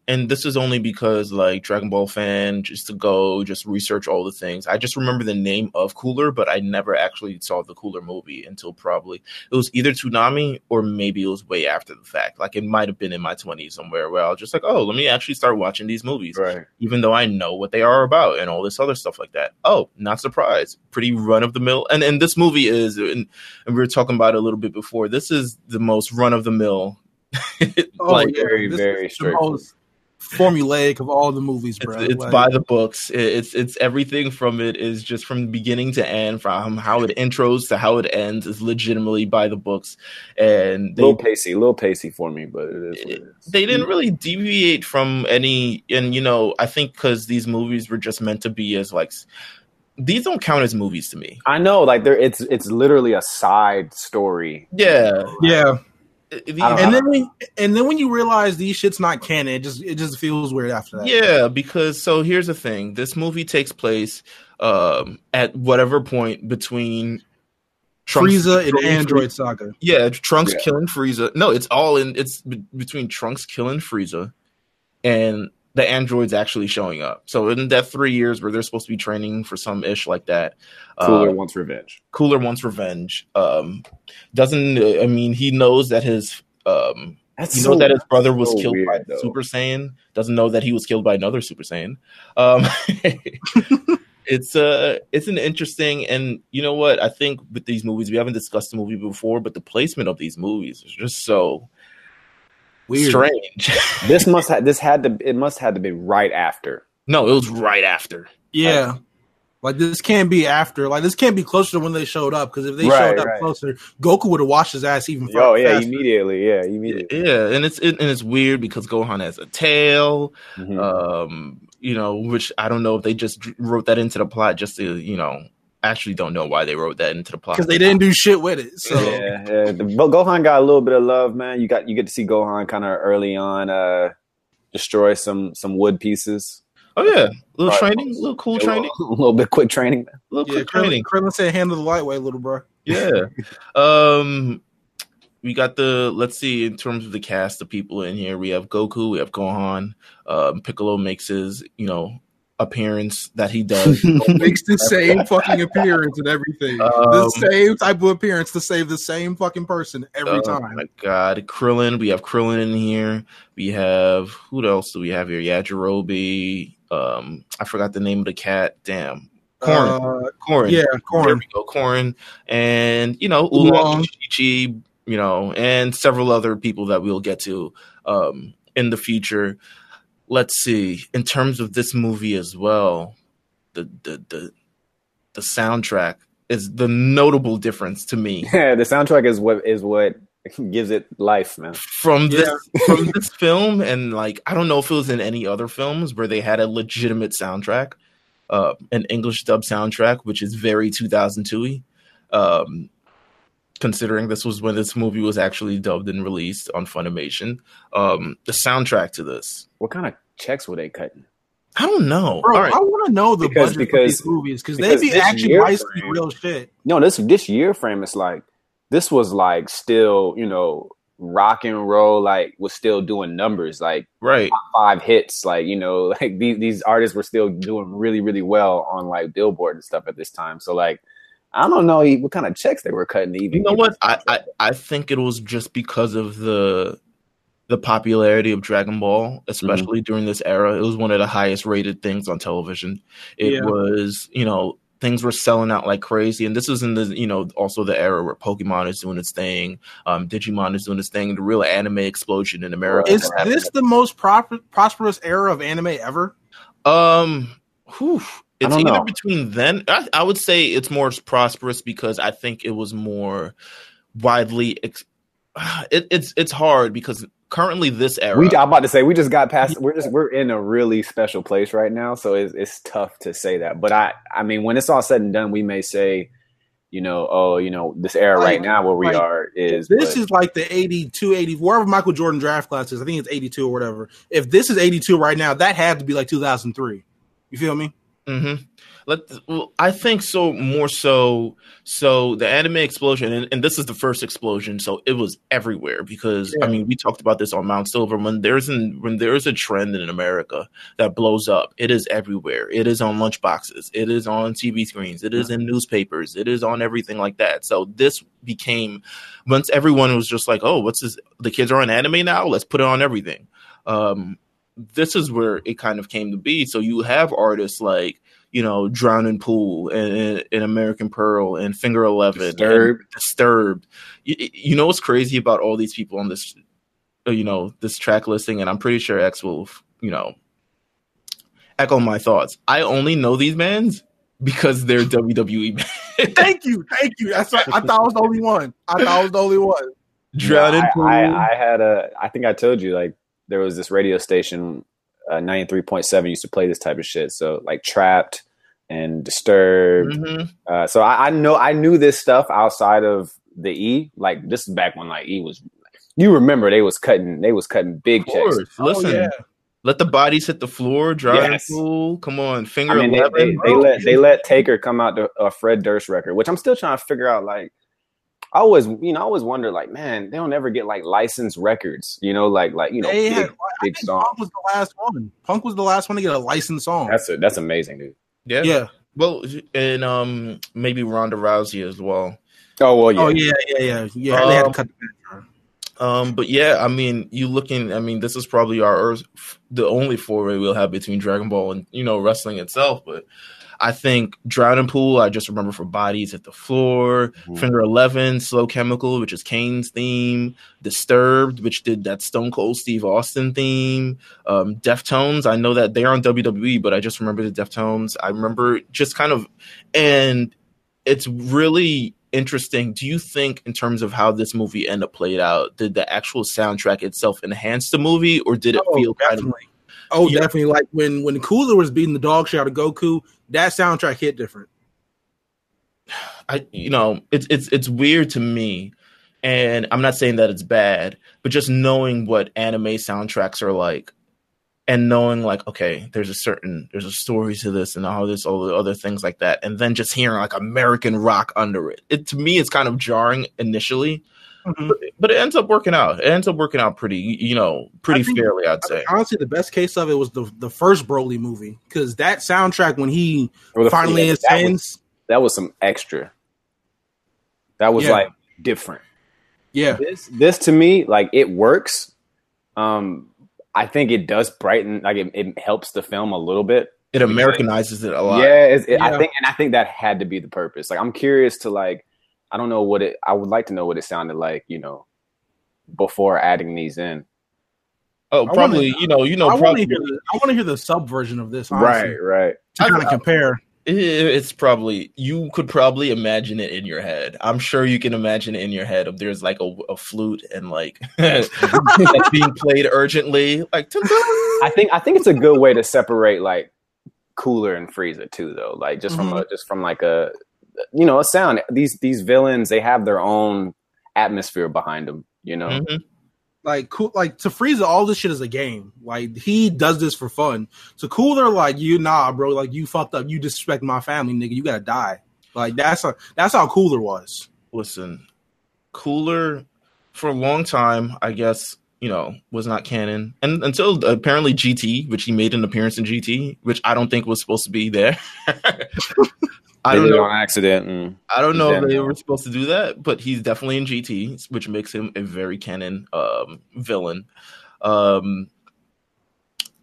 [0.08, 4.24] and this is only because like Dragon Ball fan just to go just research all
[4.24, 4.68] the things.
[4.68, 8.44] I just remember the name of Cooler, but I never actually saw the Cooler movie
[8.44, 12.38] until probably it was either Toonami or maybe it was way after the fact.
[12.40, 14.84] Like it might have been in my 20s somewhere where I was just like, "Oh,
[14.84, 16.66] let me actually start watching these movies." right.
[16.80, 19.54] even though I know what they are about and all this other stuff like that.
[19.64, 20.80] Oh, not surprised.
[20.92, 21.88] Pretty run of the mill.
[21.90, 23.28] And and this movie is, and, and
[23.68, 25.08] we were talking about it a little bit before.
[25.08, 27.00] This is the most run of the mill.
[28.00, 28.44] Oh, like yeah.
[28.44, 29.62] very, This very is the straightforward.
[30.32, 32.00] Most formulaic of all the movies, bro.
[32.00, 33.10] it's, it's Like, by the books.
[33.14, 37.68] It's it's everything from it is just from beginning to end, from how it intros
[37.70, 39.98] to how it ends is legitimately by the books.
[40.38, 43.06] And A they little pacey, a little pacey for me, but it is.
[43.06, 43.46] What it is.
[43.46, 47.98] they didn't really deviate from any and you know i think because these movies were
[47.98, 49.12] just meant to be as like
[49.98, 53.22] these don't count as movies to me I know, like there, it's it's literally a
[53.22, 54.68] side story.
[54.72, 55.78] yeah yeah.
[56.46, 56.98] These- I don't And know.
[57.00, 60.18] then when, and then when you realize these shit's not canon, it just it just
[60.20, 61.08] feels weird after that.
[61.08, 64.24] yeah because so here's the thing this movie takes place
[64.60, 67.22] um at whatever point between
[68.08, 69.72] Frieza and killing Android Saga.
[69.80, 70.60] Yeah, Trunks Yeah.
[70.60, 71.34] killing Frieza.
[71.36, 72.16] No, it's all in.
[72.18, 74.34] It's be- between Trunks killing Frieza
[75.06, 77.24] and the androids actually showing up.
[77.26, 80.28] So in that three years where they're supposed to be training for some ish like
[80.28, 80.56] that,
[81.00, 82.04] Cooler uh, wants revenge.
[82.12, 83.28] Cooler wants revenge.
[83.34, 83.84] Um,
[84.34, 88.04] doesn't uh, I mean he knows that his um That's he so- knows that his
[88.10, 89.18] brother was so killed by weird, though.
[89.22, 89.96] Super Saiyan.
[90.14, 91.98] Doesn't know that he was killed by another Super Saiyan.
[92.38, 92.66] Um,
[94.26, 98.18] it's uh it's an interesting and you know what I think with these movies we
[98.18, 101.68] haven't discussed the movie before, but the placement of these movies is just so
[102.88, 103.10] Weird.
[103.10, 103.70] strange.
[104.08, 106.86] this must have this had to it must had to be right after.
[107.08, 108.28] no, it was right after.
[108.52, 108.98] Yeah.
[109.62, 110.90] Like this can't be after.
[110.90, 112.52] Like this can't be closer to when they showed up.
[112.52, 113.40] Because if they Right, showed up right.
[113.40, 115.88] closer, Goku would have washed his ass even Oh yeah, faster.
[115.88, 116.46] immediately.
[116.46, 117.26] Yeah, immediately.
[117.26, 120.34] Yeah, and it's it, and it's weird because Gohan has a tail.
[120.58, 120.78] Mhm.
[120.80, 124.56] um you know which i don't know if they just wrote that into the plot
[124.56, 125.44] just to you know
[125.84, 128.42] actually don't know why they wrote that into the plot Because they didn't do shit
[128.42, 128.72] with it.
[128.80, 129.72] So yeah, yeah.
[129.74, 131.60] The, but Gohan got a little bit of love, man.
[131.62, 134.10] You got you get to see Gohan kind of early on uh
[134.72, 136.64] destroy some some wood pieces.
[136.98, 137.80] oh yeah little Right.
[137.96, 140.08] training little cool A training little, a little bit quick training.
[140.10, 142.62] a little yeah, quick Krillin, training Krillin said handle the lightweight, little bro.
[142.86, 143.10] yeah
[143.76, 144.62] um
[145.44, 148.50] we got the let's see in terms of the cast of people in here we
[148.50, 149.94] have goku we have gohan
[150.26, 152.18] um piccolo makes his you know
[152.60, 156.80] appearance that he does Makes the same fucking appearance and everything.
[156.82, 160.76] Um, the same type of appearance to save the same fucking person every Oh time.
[160.76, 162.00] my god, Krillin.
[162.00, 163.26] We have Krillin in here.
[163.56, 165.42] We have who else do we have here?
[165.42, 166.76] Yajirobe.
[166.92, 168.78] Um, I forgot the name of the cat.
[168.84, 169.30] Damn,
[169.60, 170.26] Korin.
[170.28, 170.72] Uh, Korin.
[170.72, 171.40] yeah, There Korin.
[171.40, 172.16] we go, Korin.
[172.48, 174.04] And you know, Oolong.
[174.04, 174.44] Chi-Chi,
[175.06, 177.74] you know, and several other people that we'll get to
[178.06, 179.58] um in the future.
[180.34, 180.88] Let's see.
[181.14, 183.16] In terms of this movie as well,
[183.74, 184.52] the the the
[185.34, 186.16] the soundtrack
[186.50, 188.36] is the notable difference to me.
[188.54, 190.16] Yeah, the soundtrack is what is what
[190.72, 191.74] gives it life, man.
[191.76, 192.86] from this Yeah.
[192.88, 196.16] from this film and like I don't know if it was in any other films
[196.16, 197.94] where they had a legitimate soundtrack,
[198.50, 201.80] uh, an English dub soundtrack, which is very 2002
[202.32, 202.90] um,
[203.80, 207.60] considering this was when this movie was actually dubbed and released on Funimation.
[208.02, 211.26] Um, the soundtrack to this, What kind of checks were they cutting?
[211.76, 212.42] I don't know.
[212.44, 214.78] Bro, All right, I want to know the Because- budget because- for these movies because
[214.78, 216.72] they because be actually year licensing frame- real shit.
[216.86, 218.44] No, this this year frame is like
[218.92, 224.08] this was like still you know rock and roll like was still doing numbers like
[224.20, 228.42] right five hits like you know like these, these artists were still doing really really
[228.42, 231.00] well on like billboard and stuff at this time so like
[231.54, 234.20] i don't know what kind of checks they were cutting even you know what I,
[234.28, 237.00] I i think it was just because of the
[237.74, 240.04] the popularity of dragon ball especially mm-hmm.
[240.04, 243.02] during this era it was one of the highest rated things on television
[243.38, 243.62] it yeah.
[243.62, 246.46] was you know things were selling out like crazy.
[246.46, 249.34] And this was in the, you know, also the era where Pokemon is doing its
[249.34, 253.12] thing, um, Digimon is doing its thing, the real anime explosion in America.
[253.12, 256.38] Is this the most pro- prosperous era of anime ever?
[256.86, 257.52] Um,
[257.98, 258.22] whew,
[258.62, 259.04] it's either know.
[259.04, 259.84] between then.
[259.90, 263.56] I, I, would say it's more prosperous because I think it was more
[264.16, 264.82] widely.
[264.86, 265.04] Ex-
[265.92, 268.36] it, it's it's hard because currently this era.
[268.36, 269.80] We, I'm about to say we just got past.
[269.80, 273.34] We're just we're in a really special place right now, so it's, it's tough to
[273.34, 273.80] say that.
[273.80, 276.32] But I I mean, when it's all said and done, we may say,
[276.90, 279.88] you know, oh, you know, this era right, right now where we like, are is
[279.88, 283.02] this but, is like the 82, 80, wherever Michael Jordan draft class is.
[283.02, 284.10] I think it's 82 or whatever.
[284.32, 287.04] If this is 82 right now, that had to be like 2003.
[287.52, 287.94] You feel me?
[288.26, 288.64] Mm-hmm.
[289.06, 291.56] Let well, I think so more so.
[291.84, 296.04] So the anime explosion, and, and, this is the first explosion, so it was everywhere
[296.04, 296.66] because yeah.
[296.66, 298.18] I mean we talked about this on Mount Silver.
[298.18, 302.70] When there's an when there's a trend in America that blows up, it is everywhere.
[302.70, 303.90] It is on lunchboxes.
[303.94, 305.24] It is on TV screens.
[305.24, 306.36] It is in newspapers.
[306.36, 307.66] It is on everything like that.
[307.66, 309.02] So this became
[309.48, 311.18] once everyone was just like, oh, what's this?
[311.40, 312.48] The kids are on anime now.
[312.48, 313.48] Let's put it on everything.
[313.86, 314.38] Um,
[314.76, 316.66] this is where it kind of came to be.
[316.66, 318.22] So you have artists like
[318.54, 323.04] you know, Drowning Pool and, and American Pearl and Finger Eleven, Disturbed.
[323.12, 323.88] Disturbed.
[324.24, 326.54] You, you, know what's crazy about all these people on this,
[327.28, 329.68] uh, you know, this track listing, and I'm pretty sure X will,
[330.02, 330.36] you know,
[331.80, 332.60] echo my thoughts.
[332.68, 334.04] I only know these bands
[334.44, 335.82] because they're WWE.
[336.36, 337.32] thank you, thank you.
[337.34, 337.68] That's right.
[337.70, 338.72] I thought I was the only one.
[338.88, 339.90] I thought I was the only one.
[340.38, 341.04] Drowning yeah, Pool.
[341.04, 342.12] I, I, I had a.
[342.22, 343.16] I think I told you like
[343.48, 344.86] there was this radio station
[345.32, 347.32] uh, 93.7 used to play this type of shit.
[347.32, 348.42] So like Trapt
[348.90, 350.14] and Disturbed.
[350.14, 350.74] Mm-hmm.
[350.74, 354.12] Uh, so I, I, know I knew this stuff outside of the E.
[354.16, 355.62] Like this is back when like E was.
[356.16, 358.58] You remember they was cutting they was cutting big checks.
[358.78, 359.30] Listen, oh, yeah.
[359.84, 361.16] let the bodies hit the floor.
[361.16, 361.68] Driving yes.
[361.68, 362.20] pool.
[362.20, 363.34] Come on, finger I mean, eleven.
[363.34, 366.48] They, they, they, let they let Taker come out to a Fred Durst record, which
[366.48, 367.46] I'm still trying to figure out.
[367.46, 367.74] Like
[368.54, 371.58] I always, you know, I always wonder, like, man, they don't ever get like licensed
[371.58, 373.50] records, you know, like, like you know, they big, had,
[373.82, 374.24] big song.
[374.24, 375.32] Punk was the last one.
[375.44, 377.08] Punk was the last one to get a licensed song.
[377.08, 378.16] That's a, that's amazing, dude.
[378.46, 378.88] Yeah, yeah.
[379.16, 382.38] Well, and um, maybe Ronda Rousey as well.
[382.80, 384.42] Oh well, yeah, oh yeah, yeah, yeah, yeah.
[384.42, 387.92] Um, they had to cut the Um, but yeah, I mean, you looking.
[387.92, 389.16] I mean, this is probably our
[389.72, 393.04] the only foray we'll have between Dragon Ball and you know wrestling itself.
[393.06, 393.26] But
[393.84, 397.34] I think Drowning Pool, I just remember for Bodies at the Floor.
[397.58, 403.04] Finger 11, Slow Chemical, which is Kane's theme, Disturbed, which did that Stone Cold Steve
[403.04, 405.46] Austin theme, um, Deftones.
[405.46, 408.16] I know that they're on WWE, but I just remember the Deftones.
[408.24, 409.46] I remember just kind of,
[409.94, 410.56] and
[411.04, 412.94] it's really interesting.
[412.94, 416.10] Do you think, in terms of how this movie ended up played out, did the
[416.12, 419.52] actual soundtrack itself enhance the movie, or did it oh, feel definitely.
[419.52, 419.73] kind of
[420.14, 420.40] Oh, yeah.
[420.40, 420.66] definitely.
[420.66, 424.36] Like when when Cooler was beating the dog shit out of Goku, that soundtrack hit
[424.38, 424.70] different.
[426.50, 428.94] I you know it's it's it's weird to me,
[429.42, 434.14] and I'm not saying that it's bad, but just knowing what anime soundtracks are like,
[434.88, 438.46] and knowing like okay, there's a certain there's a story to this and all this
[438.46, 442.02] all the other things like that, and then just hearing like American rock under it.
[442.10, 444.24] It to me it's kind of jarring initially
[444.66, 444.88] Mm-hmm.
[444.88, 446.20] But, but, it ends up working out.
[446.20, 448.66] It ends up working out pretty, you know, pretty think, fairly.
[448.66, 449.04] I'd say.
[449.10, 452.98] Honestly, the best case of it was the the first Broly movie because that soundtrack
[452.98, 453.52] when he
[453.90, 456.32] finally yeah, that was, that was some extra.
[457.80, 458.12] That was yeah.
[458.12, 458.30] like
[458.62, 459.02] different.
[459.74, 459.94] Yeah.
[459.94, 462.12] This this to me like it works.
[462.78, 463.30] Um,
[463.76, 466.90] I think it does brighten like it, it helps the film a little bit.
[467.12, 468.42] It Americanizes it a lot.
[468.42, 470.90] Yeah, it, yeah, I think, and I think that had to be the purpose.
[470.90, 472.06] Like, I'm curious to like
[472.54, 473.18] I don't know what it.
[473.26, 475.08] I would like to know what it sounded like, you know,
[475.98, 477.26] before adding these in.
[478.32, 478.92] Oh, probably.
[478.92, 479.50] Wanna, you know, you know.
[479.50, 479.98] I want to hear.
[479.98, 481.72] The, I want to hear the sub version of this.
[481.72, 482.56] Honestly, right, right.
[482.76, 483.60] To kind of compare.
[483.86, 487.36] It's probably you could probably imagine it in your head.
[487.42, 489.08] I'm sure you can imagine it in your head.
[489.08, 491.50] If there's like a, a flute and like that's
[492.32, 496.72] being played urgently, like I think I think it's a good way to separate like
[497.36, 498.78] Cooler and Frieza too, though.
[498.78, 499.32] Like just mm-hmm.
[499.32, 500.32] from a just from like a
[500.92, 501.62] you know, a sound.
[501.70, 503.74] These these villains, they have their own
[504.16, 505.26] atmosphere behind them.
[505.44, 505.98] You know, mm-hmm.
[506.64, 508.94] like cool, like to Frieza, all this shit is a game.
[509.02, 510.68] Like he does this for fun.
[510.96, 513.30] So Cooler, like you, nah, bro, like you fucked up.
[513.30, 514.56] You disrespect my family, nigga.
[514.56, 515.22] You gotta die.
[515.54, 517.50] Like that's a that's how Cooler was.
[517.72, 518.28] Listen,
[518.92, 519.66] Cooler
[520.12, 525.10] for a long time, I guess you know was not canon, and until apparently GT,
[525.10, 527.90] which he made an appearance in GT, which I don't think was supposed to be
[527.90, 528.18] there.
[529.86, 530.88] I don't know on accident.
[530.88, 533.86] And I don't know if they were supposed to do that, but he's definitely in
[533.86, 537.26] GT, which makes him a very canon um, villain.
[537.82, 538.48] Um,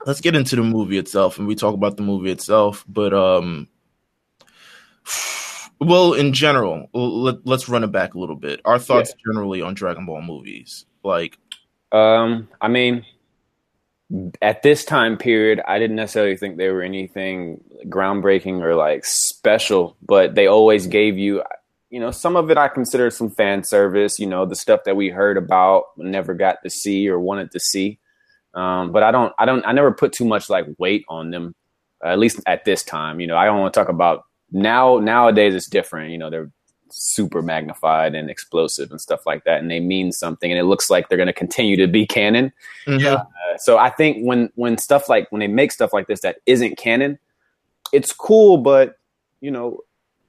[0.07, 2.85] let's get into the movie itself, and we talk about the movie itself.
[2.89, 3.69] But um,
[5.81, 8.61] well, in general, let, us run it back a little bit.
[8.65, 9.33] Our thoughts yeah.
[9.33, 11.39] generally on Dragon Ball movies, like,
[11.93, 13.05] um, I mean,
[14.43, 19.05] at this time period, I didn't necessarily think they were anything groundbreaking or like
[19.41, 21.43] special, but they always gave you,
[21.89, 24.97] you know, some of it I consider some fan service, you know, the stuff that
[24.97, 27.99] we heard about, never got to see or wanted to see.
[28.53, 31.55] Um, but I don't, I don't, I never put too much like weight on them,
[32.05, 33.19] uh, at least at this time.
[33.19, 34.99] You know, I don't want to talk about now.
[34.99, 36.11] Nowadays, it's different.
[36.11, 36.51] You know, they're
[36.91, 40.91] super magnified and explosive and stuff like that, and they mean something, and it looks
[40.91, 42.53] like they're going to continue to be canon.
[42.87, 43.15] Yeah.
[43.15, 46.37] Uh, so I think when when stuff like when they make stuff like this that
[46.45, 47.19] isn't canon,
[47.91, 49.00] it's cool, but
[49.41, 49.81] you know,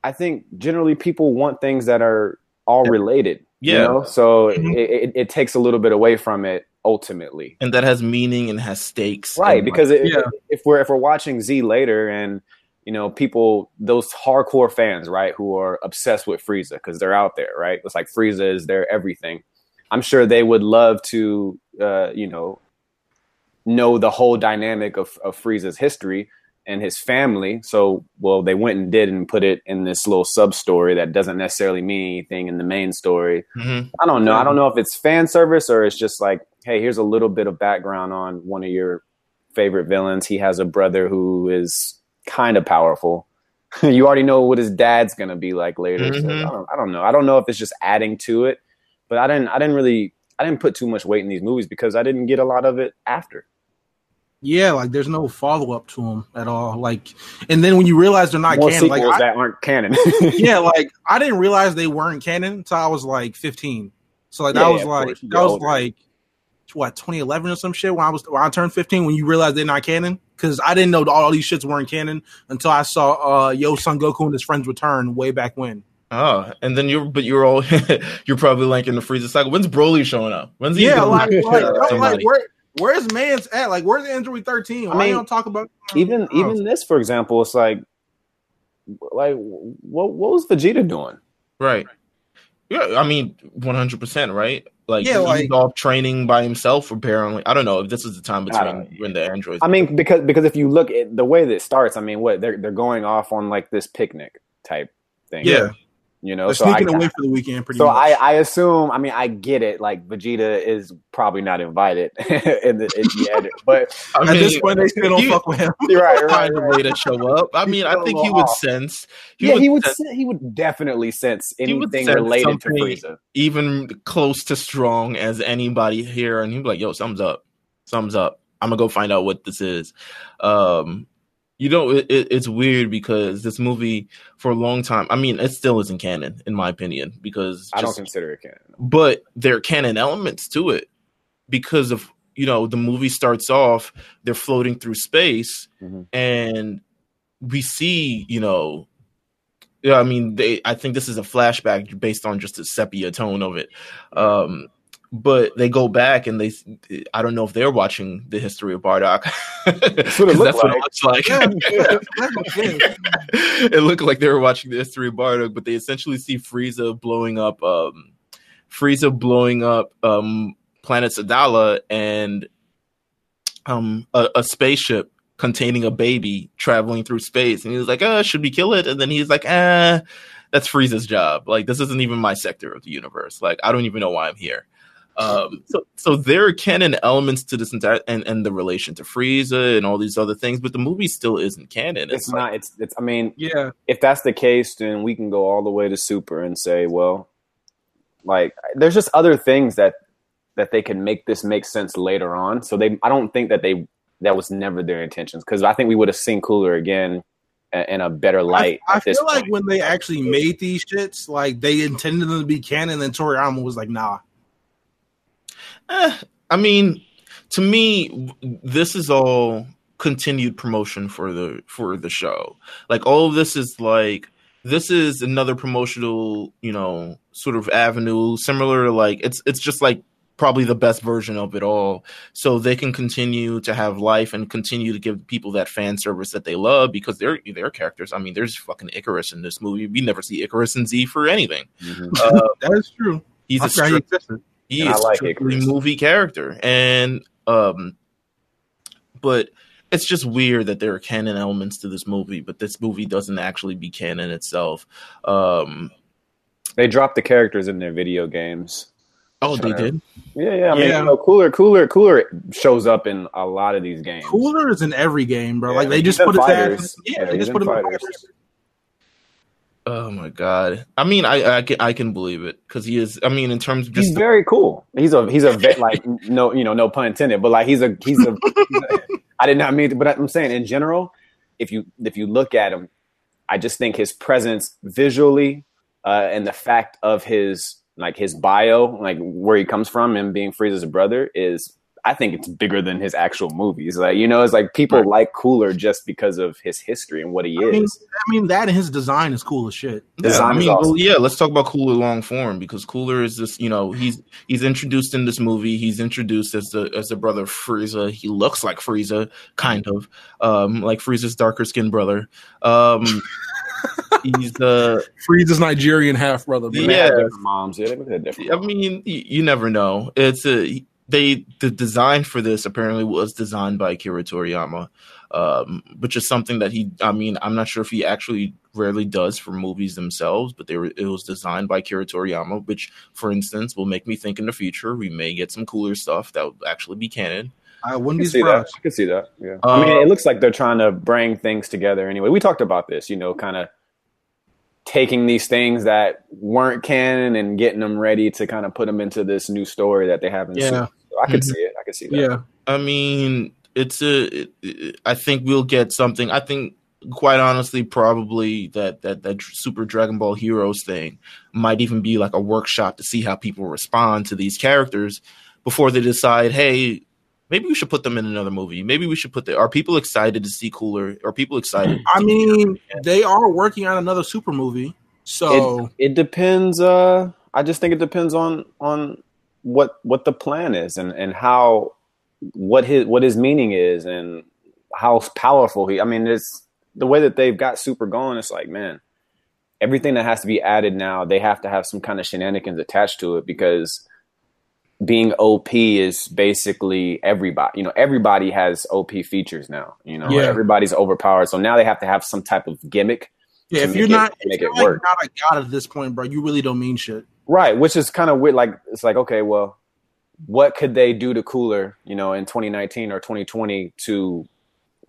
[0.03, 3.45] I think generally people want things that are all related.
[3.59, 3.73] Yeah.
[3.73, 4.03] You know?
[4.03, 4.71] So mm-hmm.
[4.71, 8.49] it, it, it, takes a little bit away from it ultimately, and that has meaning
[8.49, 9.63] and has stakes, right?
[9.63, 10.21] Because it, yeah.
[10.49, 12.41] if we're if we're watching Z later and
[12.85, 17.35] you know, people, those hardcore fans, right, who are obsessed with Frieza because they're out
[17.35, 17.79] there, right?
[17.83, 19.43] It's like Frieza is their everything.
[19.91, 22.59] I'm sure they would love to, uh, you know,
[23.65, 26.29] know the whole dynamic of, of Frieza's history
[26.65, 27.61] and his family.
[27.63, 31.11] So, well, they went and did and put it in this little sub story that
[31.11, 33.43] doesn't necessarily mean anything in the main story.
[33.57, 33.89] Mm-hmm.
[33.99, 34.33] I don't know.
[34.33, 37.29] I don't know if it's fan service or it's just like, hey, here's a little
[37.29, 39.03] bit of background on one of your
[39.53, 40.27] favorite villains.
[40.27, 43.27] He has a brother who is kind of powerful.
[43.83, 46.05] you already know what his dad's gonna be like later.
[46.05, 46.27] Mm-hmm.
[46.27, 47.03] So I, don't, I don't know.
[47.03, 48.59] I don't know if it's just adding to it,
[49.07, 49.47] but I didn't.
[49.47, 50.13] I didn't really.
[50.37, 52.65] I didn't put too much weight in these movies because I didn't get a lot
[52.65, 53.45] of it after.
[54.43, 56.79] Yeah, like there's no follow up to them at all.
[56.79, 57.13] Like,
[57.47, 59.95] and then when you realize they're not More canon, like I, that aren't canon.
[60.21, 63.91] yeah, like I didn't realize they weren't canon until I was like 15.
[64.31, 65.95] So like that yeah, was like that was like
[66.73, 69.57] what 2011 or some shit when I was when I turned 15 when you realized
[69.57, 73.47] they're not canon because I didn't know all these shits weren't canon until I saw
[73.47, 75.83] uh, Yo Son Goku and his friends return way back when.
[76.09, 77.63] Oh, and then you're but you're all
[78.25, 79.51] you're probably like in the Frieza cycle.
[79.51, 80.53] When's Broly showing up?
[80.57, 80.85] When's he?
[80.85, 82.47] Yeah, like, like, like where
[82.77, 83.69] where's man's at?
[83.69, 84.89] Like where's the Android 13?
[84.89, 87.41] Why I mean, don't talk about even even this for example?
[87.41, 87.79] It's like
[89.11, 91.17] like what what was Vegeta doing?
[91.59, 91.87] Right.
[92.69, 94.65] Yeah, I mean, one hundred percent, right?
[94.87, 96.89] Like, yeah, like, he's off training by himself.
[96.89, 99.59] Apparently, I don't know if this is the time between when the androids.
[99.61, 102.21] I mean, because because if you look at the way that it starts, I mean,
[102.21, 104.89] what they're they're going off on like this picnic type
[105.29, 105.45] thing.
[105.45, 105.71] Yeah,
[106.23, 107.65] you know, They're so sneaking I, away for the weekend.
[107.65, 107.95] Pretty so much.
[107.95, 108.91] I, I assume.
[108.91, 109.81] I mean, I get it.
[109.81, 114.33] Like Vegeta is probably not invited in the, in the edit, but I mean, at
[114.39, 115.73] this point, they still don't fuck with him.
[115.89, 117.49] right, right, find a way to show up.
[117.55, 119.07] I mean, I think he would sense.
[119.37, 119.83] He yeah, would he would.
[119.83, 125.41] Sense, he would definitely sense anything sense related to Frieza, even close to strong as
[125.41, 127.45] anybody here, and he'd be like, "Yo, thumbs up,
[127.89, 129.91] thumbs up." I'm gonna go find out what this is.
[130.39, 131.07] Um,
[131.61, 135.39] you know, it, it, it's weird because this movie for a long time, I mean,
[135.39, 138.57] it still isn't canon in my opinion because just, I don't consider it canon.
[138.79, 140.89] But there are canon elements to it
[141.49, 143.93] because of you know the movie starts off
[144.23, 146.03] they're floating through space mm-hmm.
[146.13, 146.81] and
[147.41, 148.87] we see you know
[149.83, 150.61] yeah, I mean, they.
[150.63, 153.69] I think this is a flashback based on just the sepia tone of it.
[154.13, 154.67] Um,
[155.11, 156.51] but they go back and they
[157.13, 159.23] I don't know if they're watching the history of Bardock.
[159.65, 160.63] that's what it, that's like.
[160.63, 161.25] what it looks like.
[163.73, 166.97] it looked like they were watching the history of Bardock, but they essentially see Frieza
[166.99, 168.13] blowing up um
[168.69, 172.47] Frieza blowing up um planet Sadala and
[173.65, 178.23] um a, a spaceship containing a baby traveling through space and he was like, uh,
[178.23, 178.87] should we kill it?
[178.87, 180.01] And then he's like, ah,
[180.51, 181.49] that's Frieza's job.
[181.49, 183.41] Like this isn't even my sector of the universe.
[183.41, 184.67] Like I don't even know why I'm here.
[185.21, 189.03] Um, so, so there are canon elements to this entire and, and the relation to
[189.03, 192.09] Frieza and all these other things, but the movie still isn't canon.
[192.09, 192.51] It's, it's not.
[192.51, 192.71] Like, it's.
[192.79, 192.93] It's.
[192.97, 193.71] I mean, yeah.
[193.87, 196.87] If that's the case, then we can go all the way to Super and say,
[196.87, 197.29] well,
[198.23, 199.95] like, there's just other things that
[200.55, 202.63] that they can make this make sense later on.
[202.63, 203.87] So they, I don't think that they
[204.21, 207.23] that was never their intentions because I think we would have seen Cooler again
[207.73, 208.79] in a better light.
[208.87, 212.45] I, I feel like when they actually made these shits, like they intended them to
[212.45, 214.19] be canon, and Toriyama was like, "Nah,
[215.91, 216.17] Eh,
[216.49, 217.01] I mean,
[217.51, 222.57] to me, this is all continued promotion for the for the show.
[222.89, 224.29] Like all of this is like
[224.63, 229.81] this is another promotional, you know, sort of avenue similar to like it's it's just
[229.81, 230.01] like
[230.37, 232.03] probably the best version of it all.
[232.33, 236.31] So they can continue to have life and continue to give people that fan service
[236.31, 238.11] that they love because they're their characters.
[238.11, 239.85] I mean, there's fucking icarus in this movie.
[239.85, 241.65] We never see icarus in Z for anything.
[241.83, 242.13] Mm-hmm.
[242.15, 243.21] Uh, that is true.
[243.47, 244.11] He's a strict,
[244.71, 247.97] he is like strictly movie character, and um,
[249.19, 249.49] but
[249.91, 253.37] it's just weird that there are canon elements to this movie, but this movie doesn't
[253.37, 254.87] actually be canon itself.
[255.25, 255.91] Um,
[256.75, 258.87] they dropped the characters in their video games.
[259.41, 259.99] Oh, they did.
[260.35, 260.71] Yeah, yeah.
[260.71, 260.99] I mean, yeah.
[260.99, 264.23] you know, cooler, cooler, cooler shows up in a lot of these games.
[264.25, 265.71] Cooler is in every game, bro.
[265.71, 266.79] Yeah, like they just put fighters.
[266.79, 268.25] his yeah, yeah, they just put him fighters.
[269.85, 270.85] Oh my god!
[270.95, 273.19] I mean, I I can I can believe it because he is.
[273.23, 274.85] I mean, in terms of he's the, very cool.
[274.95, 277.81] He's a he's a vet like no you know no pun intended, but like he's
[277.81, 278.35] a he's a.
[278.69, 279.01] he's a
[279.39, 281.15] I did not mean, to, but I'm saying in general,
[281.57, 282.89] if you if you look at him,
[283.49, 285.65] I just think his presence visually
[286.05, 290.31] uh, and the fact of his like his bio, like where he comes from and
[290.31, 293.97] being Frieza's brother is I think it's bigger than his actual movies.
[293.97, 295.07] Like you know, it's like people right.
[295.07, 297.71] like Cooler just because of his history and what he I is.
[297.71, 300.03] Mean, I mean, that and his design is cool as shit.
[300.17, 300.91] Design yeah, I mean, awesome.
[300.91, 301.13] well, yeah.
[301.13, 303.59] Let's talk about Cooler long form because Cooler is this.
[303.59, 305.77] You know, he's he's introduced in this movie.
[305.77, 308.11] He's introduced as the as the brother of Frieza.
[308.11, 310.09] He looks like Frieza, kind of,
[310.41, 312.27] um, like Frieza's darker skinned brother.
[312.63, 313.05] Um,
[314.23, 316.69] he's the Frieza's Nigerian half brother.
[316.71, 317.77] Yeah, moms.
[317.77, 320.11] Yeah, I mean, you, you, never know.
[320.15, 324.89] It's a they the design for this apparently was designed by Akira Toriyama,
[325.31, 326.91] um, which is something that he.
[327.01, 330.77] I mean, I'm not sure if he actually rarely does for movies themselves, but they
[330.77, 334.45] were, it was designed by Akira Toriyama, which, for instance, will make me think in
[334.45, 337.51] the future we may get some cooler stuff that will actually be canon.
[337.83, 338.73] I wouldn't I be surprised.
[338.77, 339.29] I can see that.
[339.39, 339.57] Yeah.
[339.63, 342.29] Uh, I mean, it looks like they're trying to bring things together anyway.
[342.29, 343.69] We talked about this, you know, kind of
[344.85, 349.01] taking these things that weren't canon and getting them ready to kind of put them
[349.01, 350.69] into this new story that they haven't yeah.
[350.69, 350.87] seen.
[351.11, 351.53] So I could mm-hmm.
[351.53, 351.73] see it.
[351.79, 352.17] I could see that.
[352.17, 352.37] Yeah.
[352.67, 354.47] I mean, it's a.
[354.61, 356.31] It, I think we'll get something.
[356.31, 356.75] I think,
[357.11, 361.19] quite honestly, probably that that that Super Dragon Ball Heroes thing
[361.53, 365.21] might even be like a workshop to see how people respond to these characters
[365.63, 367.01] before they decide, hey,
[367.49, 368.81] maybe we should put them in another movie.
[368.81, 369.57] Maybe we should put the.
[369.57, 371.17] Are people excited to see Cooler?
[371.23, 371.99] Are people excited?
[372.13, 376.79] I mean, they are working on another super movie, so it, it, depends.
[376.79, 379.21] Uh, I just think it depends on on
[379.63, 381.93] what what the plan is and and how
[382.53, 384.43] what his what his meaning is and
[384.95, 386.01] how powerful he.
[386.01, 388.37] I mean, it's the way that they've got Super going.
[388.37, 388.99] It's like man.
[389.79, 392.79] Everything that has to be added now, they have to have some kind of shenanigans
[392.79, 394.07] attached to it because
[395.03, 397.79] being OP is basically everybody.
[397.79, 399.95] You know, everybody has OP features now.
[400.03, 400.43] You know, yeah.
[400.43, 401.47] everybody's overpowered.
[401.47, 403.31] So now they have to have some type of gimmick.
[403.69, 405.01] Yeah, if you're not make you're it like work.
[405.03, 407.25] not a god at this point, bro, you really don't mean shit.
[407.51, 408.55] Right, which is kind of weird.
[408.55, 409.77] Like it's like okay, well,
[410.45, 414.47] what could they do to Cooler, you know, in 2019 or 2020 to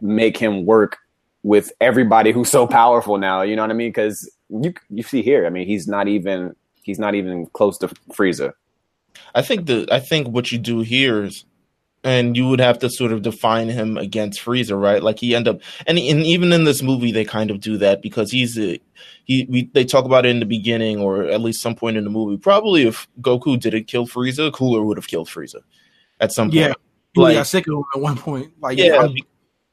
[0.00, 0.98] make him work
[1.44, 3.42] with everybody who's so powerful now?
[3.42, 3.90] You know what I mean?
[3.90, 7.86] Because you you see here, I mean, he's not even he's not even close to
[8.10, 8.54] Frieza.
[9.36, 11.44] I think the I think what you do here is
[12.04, 15.02] and you would have to sort of define him against Frieza, right?
[15.02, 18.02] Like he end up, and, and even in this movie, they kind of do that
[18.02, 18.80] because he's a,
[19.24, 19.46] he.
[19.48, 22.10] We, they talk about it in the beginning, or at least some point in the
[22.10, 22.36] movie.
[22.36, 25.62] Probably if Goku didn't kill Frieza, Cooler would have killed Frieza
[26.20, 26.54] at some point.
[26.54, 26.74] Yeah,
[27.16, 28.52] like, got sick of him at one point.
[28.60, 29.08] Like, yeah,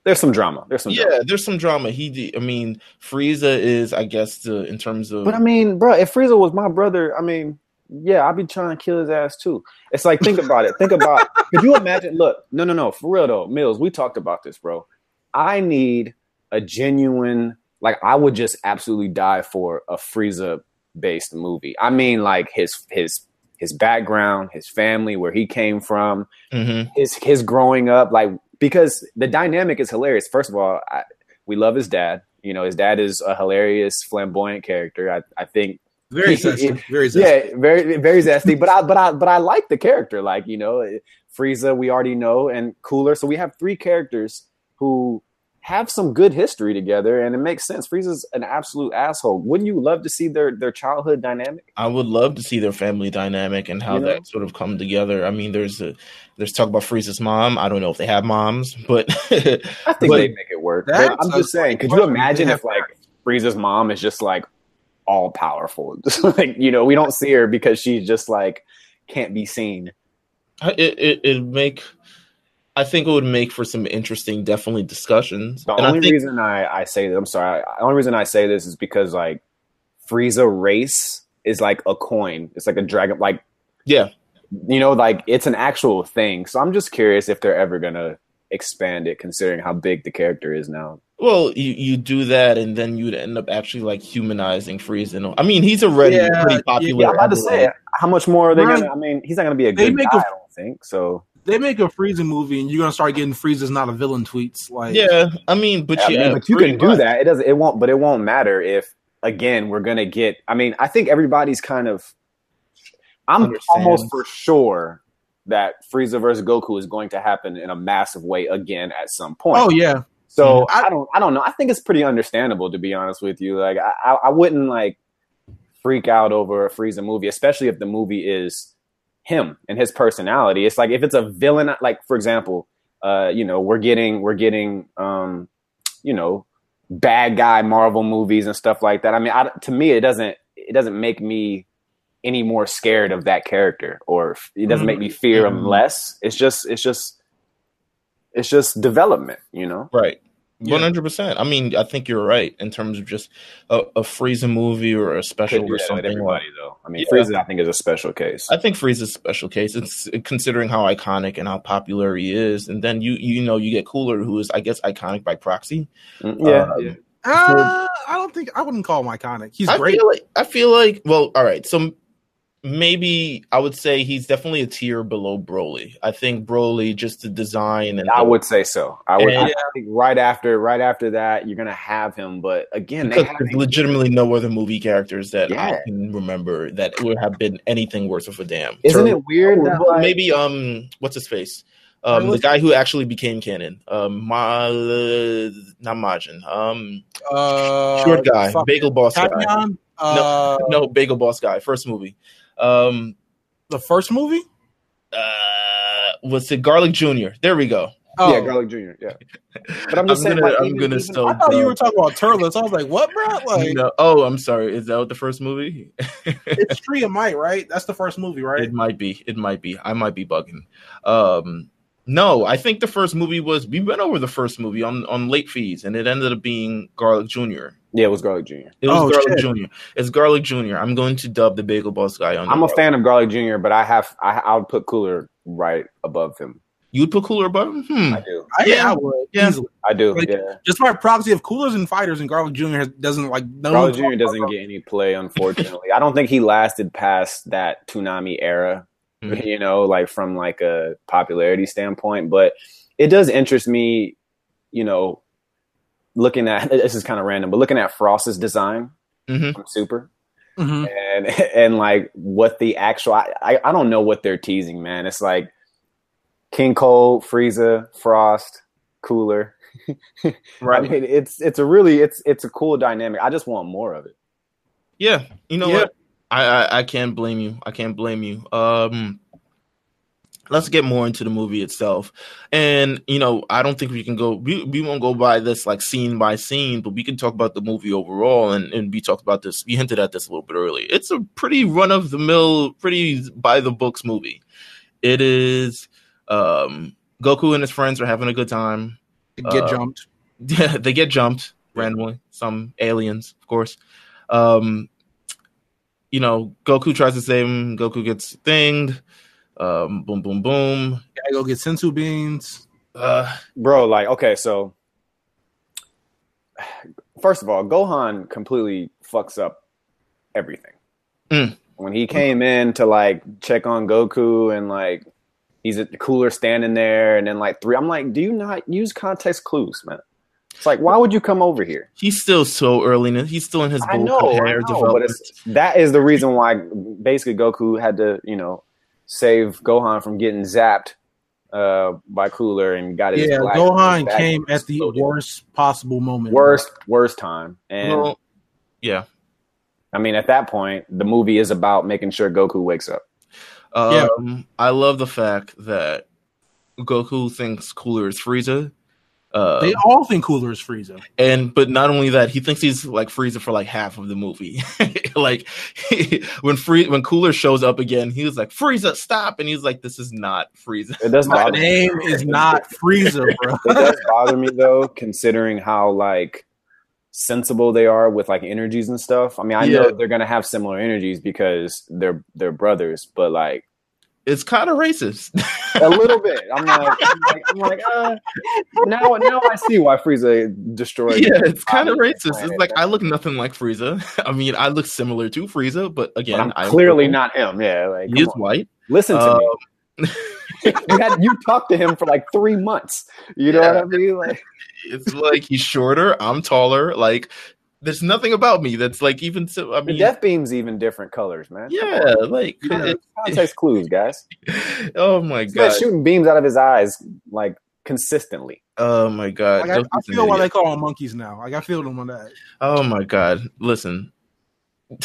[0.04, 0.66] there's some drama.
[0.70, 0.94] There's some.
[0.94, 1.24] Yeah, drama.
[1.26, 1.92] there's some drama.
[1.92, 5.26] He, I mean, Frieza is, I guess, the, in terms of.
[5.26, 7.60] But I mean, bro, if Frieza was my brother, I mean
[7.90, 9.64] yeah, I'd be trying to kill his ass too.
[9.92, 10.76] It's like think about it.
[10.78, 12.16] Think about could you imagine?
[12.16, 13.80] Look, no, no, no, for real though, Meelz.
[13.80, 14.86] We talked about this, bro.
[15.34, 16.14] I need
[16.52, 20.60] a genuine, like I would just absolutely die for a Frieza
[21.00, 21.76] based movie.
[21.80, 23.22] I mean, like his his
[23.58, 26.90] his background, his family, where he came from, mm-hmm.
[26.96, 30.28] his his growing up, like because the dynamic is hilarious.
[30.28, 31.04] First of all, I,
[31.46, 32.22] we love his dad.
[32.42, 35.12] You know, his dad is a hilarious, flamboyant character.
[35.12, 35.80] I, I think
[36.12, 36.82] very zesty.
[36.90, 37.52] Very zesty.
[37.52, 38.60] Yeah, very very zesty.
[38.60, 40.22] But I but I but I like the character.
[40.22, 41.00] Like you know,
[41.38, 43.16] Frieza, we already know, and Cooler.
[43.16, 45.22] So we have three characters who
[45.70, 47.88] have some good history together, and it makes sense.
[47.88, 49.40] Frieza's an absolute asshole.
[49.42, 51.72] Wouldn't you love to see their their childhood dynamic?
[51.78, 54.08] I would love to see their family dynamic and how you know?
[54.08, 55.24] that sort of come together.
[55.24, 55.94] I mean, there's a
[56.38, 57.60] there's talk about Frieza's mom.
[57.60, 60.90] I don't know if they have moms, but I think they make it work.
[60.92, 61.78] I'm just saying.
[61.78, 64.46] Could you imagine if like Frieza's mom is just like
[65.06, 66.00] all powerful.
[66.24, 68.66] like you know, we don't see her because she's just like
[69.08, 69.92] can't be seen.
[70.64, 71.84] It it it make.
[72.76, 75.66] I think it would make for some interesting, definitely discussions.
[75.66, 78.14] The and only I think, reason I, I say this, I'm sorry, the only reason
[78.14, 79.42] I say this is because like
[80.10, 82.52] Frieza race is like a coin.
[82.56, 83.44] It's like a dragon, like
[83.86, 84.10] Yeah,
[84.68, 86.46] you know, like it's an actual thing.
[86.46, 88.18] So I'm just curious if they're ever gonna
[88.52, 91.00] expand it, considering how big the character is now.
[91.20, 95.34] Well, you, you do that, and then you'd end up actually like humanizing Frieza.
[95.38, 97.02] I mean, he's already Yeah, pretty popular.
[97.04, 98.80] Yeah, I'm about to say, how much more are they Right.
[98.80, 98.92] gonna?
[98.92, 100.20] I mean, he's not gonna be a They good make guy.
[100.20, 101.24] a- I don't think so.
[101.46, 104.70] They make a Frieza movie, and you're gonna start getting Frieza's not a villain tweets.
[104.70, 107.22] Like, Yeah, I mean, but I mean, but you pretty can do that.
[107.22, 107.46] It doesn't.
[107.46, 107.80] It won't.
[107.80, 110.38] But it won't matter if again we're gonna get.
[110.48, 112.14] I mean, I think everybody's kind of.
[113.28, 113.86] I'm Understands.
[113.86, 115.02] almost for sure
[115.46, 119.36] that Frieza versus Goku is going to happen in a massive way again at some
[119.36, 119.58] point.
[119.60, 120.66] oh yeah, So Mhm.
[120.72, 121.42] I don't I don't know.
[121.46, 123.58] I think it's pretty understandable to be honest with you.
[123.60, 124.98] Like I I, I wouldn't like
[125.82, 128.76] freak out over a Frieza movie, especially if the movie is
[129.30, 130.66] him and his personality.
[130.66, 132.68] It's like if it's a villain like for example,
[133.04, 135.48] uh, you know, we're getting we're getting um,
[136.04, 136.46] you know,
[136.90, 139.14] bad guy Marvel movies and stuff like that.
[139.14, 141.68] I mean, I, to me it doesn't it doesn't make me
[142.24, 145.68] any more scared of that character or it doesn't make me fear him Mhm.
[145.68, 146.18] less.
[146.22, 147.22] It's just it's just
[148.34, 149.90] it's just development, you know.
[149.94, 150.20] Right.
[150.62, 150.74] Yeah.
[150.74, 151.40] One hundred percent.
[151.40, 153.30] I mean, I think you're right in terms of just
[153.70, 156.06] a, a Frieza movie or a special Could or something.
[156.06, 156.78] everybody though.
[156.86, 157.18] I mean, Yeah.
[157.24, 158.50] Frieza, I think, is a special case.
[158.52, 159.76] I think Frieza's a special case.
[159.76, 163.72] It's considering how iconic and how popular he is, and then you you know you
[163.72, 165.88] get Cooler, who is I guess iconic by proxy.
[166.22, 166.94] Mm, yeah, Um, yeah.
[167.24, 169.52] uh, I don't think I wouldn't call him iconic.
[169.56, 169.96] He's I great.
[169.96, 171.66] feel like I feel like well, all right.
[171.66, 171.94] So
[172.64, 175.96] maybe I would say he's definitely a tier below Broly.
[176.04, 179.00] I think Broly just the design and I the- would say so.
[179.08, 179.34] I would.
[179.34, 182.42] And- I think right after, right after that, you're gonna have him.
[182.42, 187.00] But again, because have there's legitimately no other movie characters that I can remember that
[187.02, 188.78] would have been anything worth of a damn.
[188.84, 189.66] Isn't Turtle- it weird?
[189.66, 191.64] That, like- maybe um, what's his face?
[192.02, 193.82] Um, the guy who actually became canon.
[193.90, 195.50] Um, Ma, uh,
[195.82, 196.42] not Majin.
[196.50, 199.28] Um, Uh, short guy, fuck, Bagel Boss guy.
[199.28, 199.78] Tapion?
[199.98, 201.60] Uh, No, Bagel Boss guy.
[201.60, 202.16] First movie.
[202.60, 203.16] Um,
[203.70, 204.42] the first movie.
[205.14, 207.30] uh, was it Garlic Jr.?
[207.42, 207.92] There we go.
[208.22, 208.92] Oh, yeah, Garlic Jr.
[209.00, 209.14] Yeah,
[209.86, 211.28] but I'm just saying, gonna, like, I'm even- gonna even- still.
[211.30, 212.56] I thought you were talking about Turles.
[212.58, 213.26] I was like, what, bro?
[213.46, 214.76] Like, No, oh, I'm sorry.
[214.76, 215.92] Is that what the first movie?
[216.26, 217.66] it's Tree of Might, right?
[217.70, 218.62] That's the first movie, right?
[218.62, 219.24] It might be.
[219.26, 219.78] It might be.
[219.84, 220.66] I might be bugging.
[221.06, 221.70] Um,
[222.12, 223.68] no, I think the first movie was.
[223.68, 226.90] We went over the first movie on on late fees, and it ended up being
[226.96, 227.70] Garlic Jr.
[227.94, 228.56] yeah, it was Garlic Jr.
[228.82, 229.40] It was Oh, Garlic shit.
[229.40, 229.74] Jr.
[229.96, 230.78] It's Garlic Jr.
[230.78, 232.50] I'm going to dub the Bagel Boss guy on.
[232.50, 235.30] I'm the a fan of Garlic Jr., but I have I I would put Cooler
[235.46, 236.60] right above him.
[236.92, 237.84] You would put Cooler above him?
[237.84, 238.14] Hmm.
[238.16, 238.48] I do.
[238.58, 238.92] I, Yeah.
[238.92, 239.50] I would Yeah.
[239.50, 239.68] easily.
[239.88, 240.16] I do.
[240.16, 242.78] Like, yeah, Just by proxy of coolers and fighters, and Garlic Jr.
[242.80, 244.16] Has, doesn't like no Garlic Jr.
[244.16, 245.92] doesn't get any play, unfortunately.
[245.94, 248.88] I don't think he lasted past that Toonami era.
[249.24, 249.46] Mhm.
[249.46, 252.30] you know, like from like a popularity standpoint.
[252.30, 252.54] But
[252.98, 254.16] it does interest me,
[254.72, 255.22] you know,
[256.16, 258.92] looking at this is kind of random, but looking at Frost's design
[259.30, 259.54] Mhm.
[259.54, 260.10] from Super
[260.58, 260.90] Mhm.
[260.92, 265.06] and and like what the actual I, I I don't know what they're teasing, man.
[265.06, 265.50] It's like
[266.52, 268.62] King Cold, Frieza, Frost,
[269.02, 269.56] Cooler.
[270.24, 270.36] right.
[270.62, 270.90] I Right.
[270.92, 273.22] mean, it's it's a really it's it's a cool dynamic.
[273.22, 274.16] I just want more of it.
[274.98, 275.24] Yeah.
[275.48, 275.74] You know Yeah.
[275.82, 275.94] what?
[276.32, 277.58] I, I I can't blame you.
[277.66, 278.44] I can't blame you.
[278.52, 279.20] Um
[280.52, 282.12] let's get more into the movie itself.
[282.52, 285.66] And you know, I don't think we can go we, we won't go by this
[285.66, 289.02] like scene by scene, but we can talk about the movie overall and, and we
[289.02, 290.88] talked about this, we hinted at this a little bit earlier.
[290.90, 294.42] It's a pretty run of the mill, pretty by the books movie.
[295.02, 295.88] It is
[296.28, 298.98] um Goku and his friends are having a good time.
[299.38, 300.08] Get Uh, jumped.
[300.48, 302.18] Yeah, they get jumped randomly.
[302.32, 303.76] Some aliens, of course.
[304.30, 304.88] Um,
[306.12, 307.78] you know, Goku tries to save him.
[307.78, 309.00] Goku gets thinged.
[309.58, 310.92] Um, boom, boom, boom.
[311.16, 312.66] Gotta go get senzu beans.
[312.96, 314.74] Uh, bro like okay so
[317.22, 319.64] first of all gohan completely fucks up
[320.36, 320.74] everything
[321.30, 321.56] Mm.
[321.76, 325.06] when he came in to like check on goku and like
[325.64, 328.92] he's a cooler standing there and then like three i'm like do you not use
[328.92, 330.00] context clues man
[330.56, 333.10] it's like why would you come over here he's still so early.
[333.16, 335.06] In, he's still in his i Goku know, I hair know but development.
[335.12, 336.56] it's, that is the reason why
[337.02, 338.64] basically goku had to you know
[339.06, 340.96] save gohan from getting zapped
[341.54, 345.02] uh by cooler and got his Yeah, black- Gohan back came at the exploded.
[345.02, 346.34] worst possible moment.
[346.36, 348.20] worst worst time and Well,
[348.82, 349.04] yeah.
[349.92, 353.02] I mean, at that point, the movie is about making sure Goku wakes up.
[353.74, 356.08] Um, I love the fact that
[356.80, 358.72] Goku thinks Cooler is Frieza.
[359.32, 361.00] Uh, They all think Cooler is Frieza.
[361.18, 364.16] and but not only that, he thinks he's like Frieza for like half of the
[364.16, 364.64] movie.
[365.16, 365.48] like
[366.42, 369.82] when Free when Cooler shows up again, he was like Frieza, stop, and he's like,
[369.84, 371.60] "This is not Frieza." It does My bother me.
[371.60, 373.54] name is not Frieza, bro.
[373.66, 376.48] It does bother me though, considering how like
[377.12, 379.38] sensible they are with like energies and stuff.
[379.40, 379.80] I mean, I Yeah.
[379.82, 383.64] know they're gonna have similar energies because they're they're brothers, but like
[384.30, 385.32] It's kind of racist.
[385.82, 386.42] a little bit.
[386.56, 388.16] I'm like, I'm like, I'm like uh,
[388.86, 391.20] now now I see why Frieza destroyed.
[391.22, 392.44] yeah, it's kind of Planet, racist.
[392.44, 394.02] It's like I look nothing like Frieza.
[394.26, 397.12] I mean, I look similar to Frieza, but But again, I'm I'm clearly purple.
[397.14, 397.62] not him.
[397.62, 398.40] Yeah, like He come is on.
[398.40, 398.68] white.
[398.90, 399.40] listen to Um,
[399.98, 400.10] me.
[400.66, 403.06] you, had, you talked to him for like three months.
[403.36, 403.74] You know Yeah.
[403.74, 404.18] what I mean?
[404.18, 404.42] Like,
[404.86, 406.16] It's like he's shorter.
[406.22, 406.96] I'm taller.
[406.96, 407.32] Like
[407.82, 409.74] there's nothing about me that's like even so.
[409.74, 411.70] I the mean, death beam's even different colors, man.
[411.72, 412.86] yeah, like Yeah.
[412.88, 414.26] it- Context clues, guys.
[414.96, 415.80] oh my This man's god.
[415.80, 417.02] shooting beams out of his eyes
[417.32, 418.62] like consistently.
[418.78, 419.68] Oh my god.
[419.68, 421.38] Like, I, I feel why they call them monkeys now.
[421.40, 422.32] Like I feel them on that.
[422.62, 423.42] Oh my god.
[423.60, 424.12] Listen.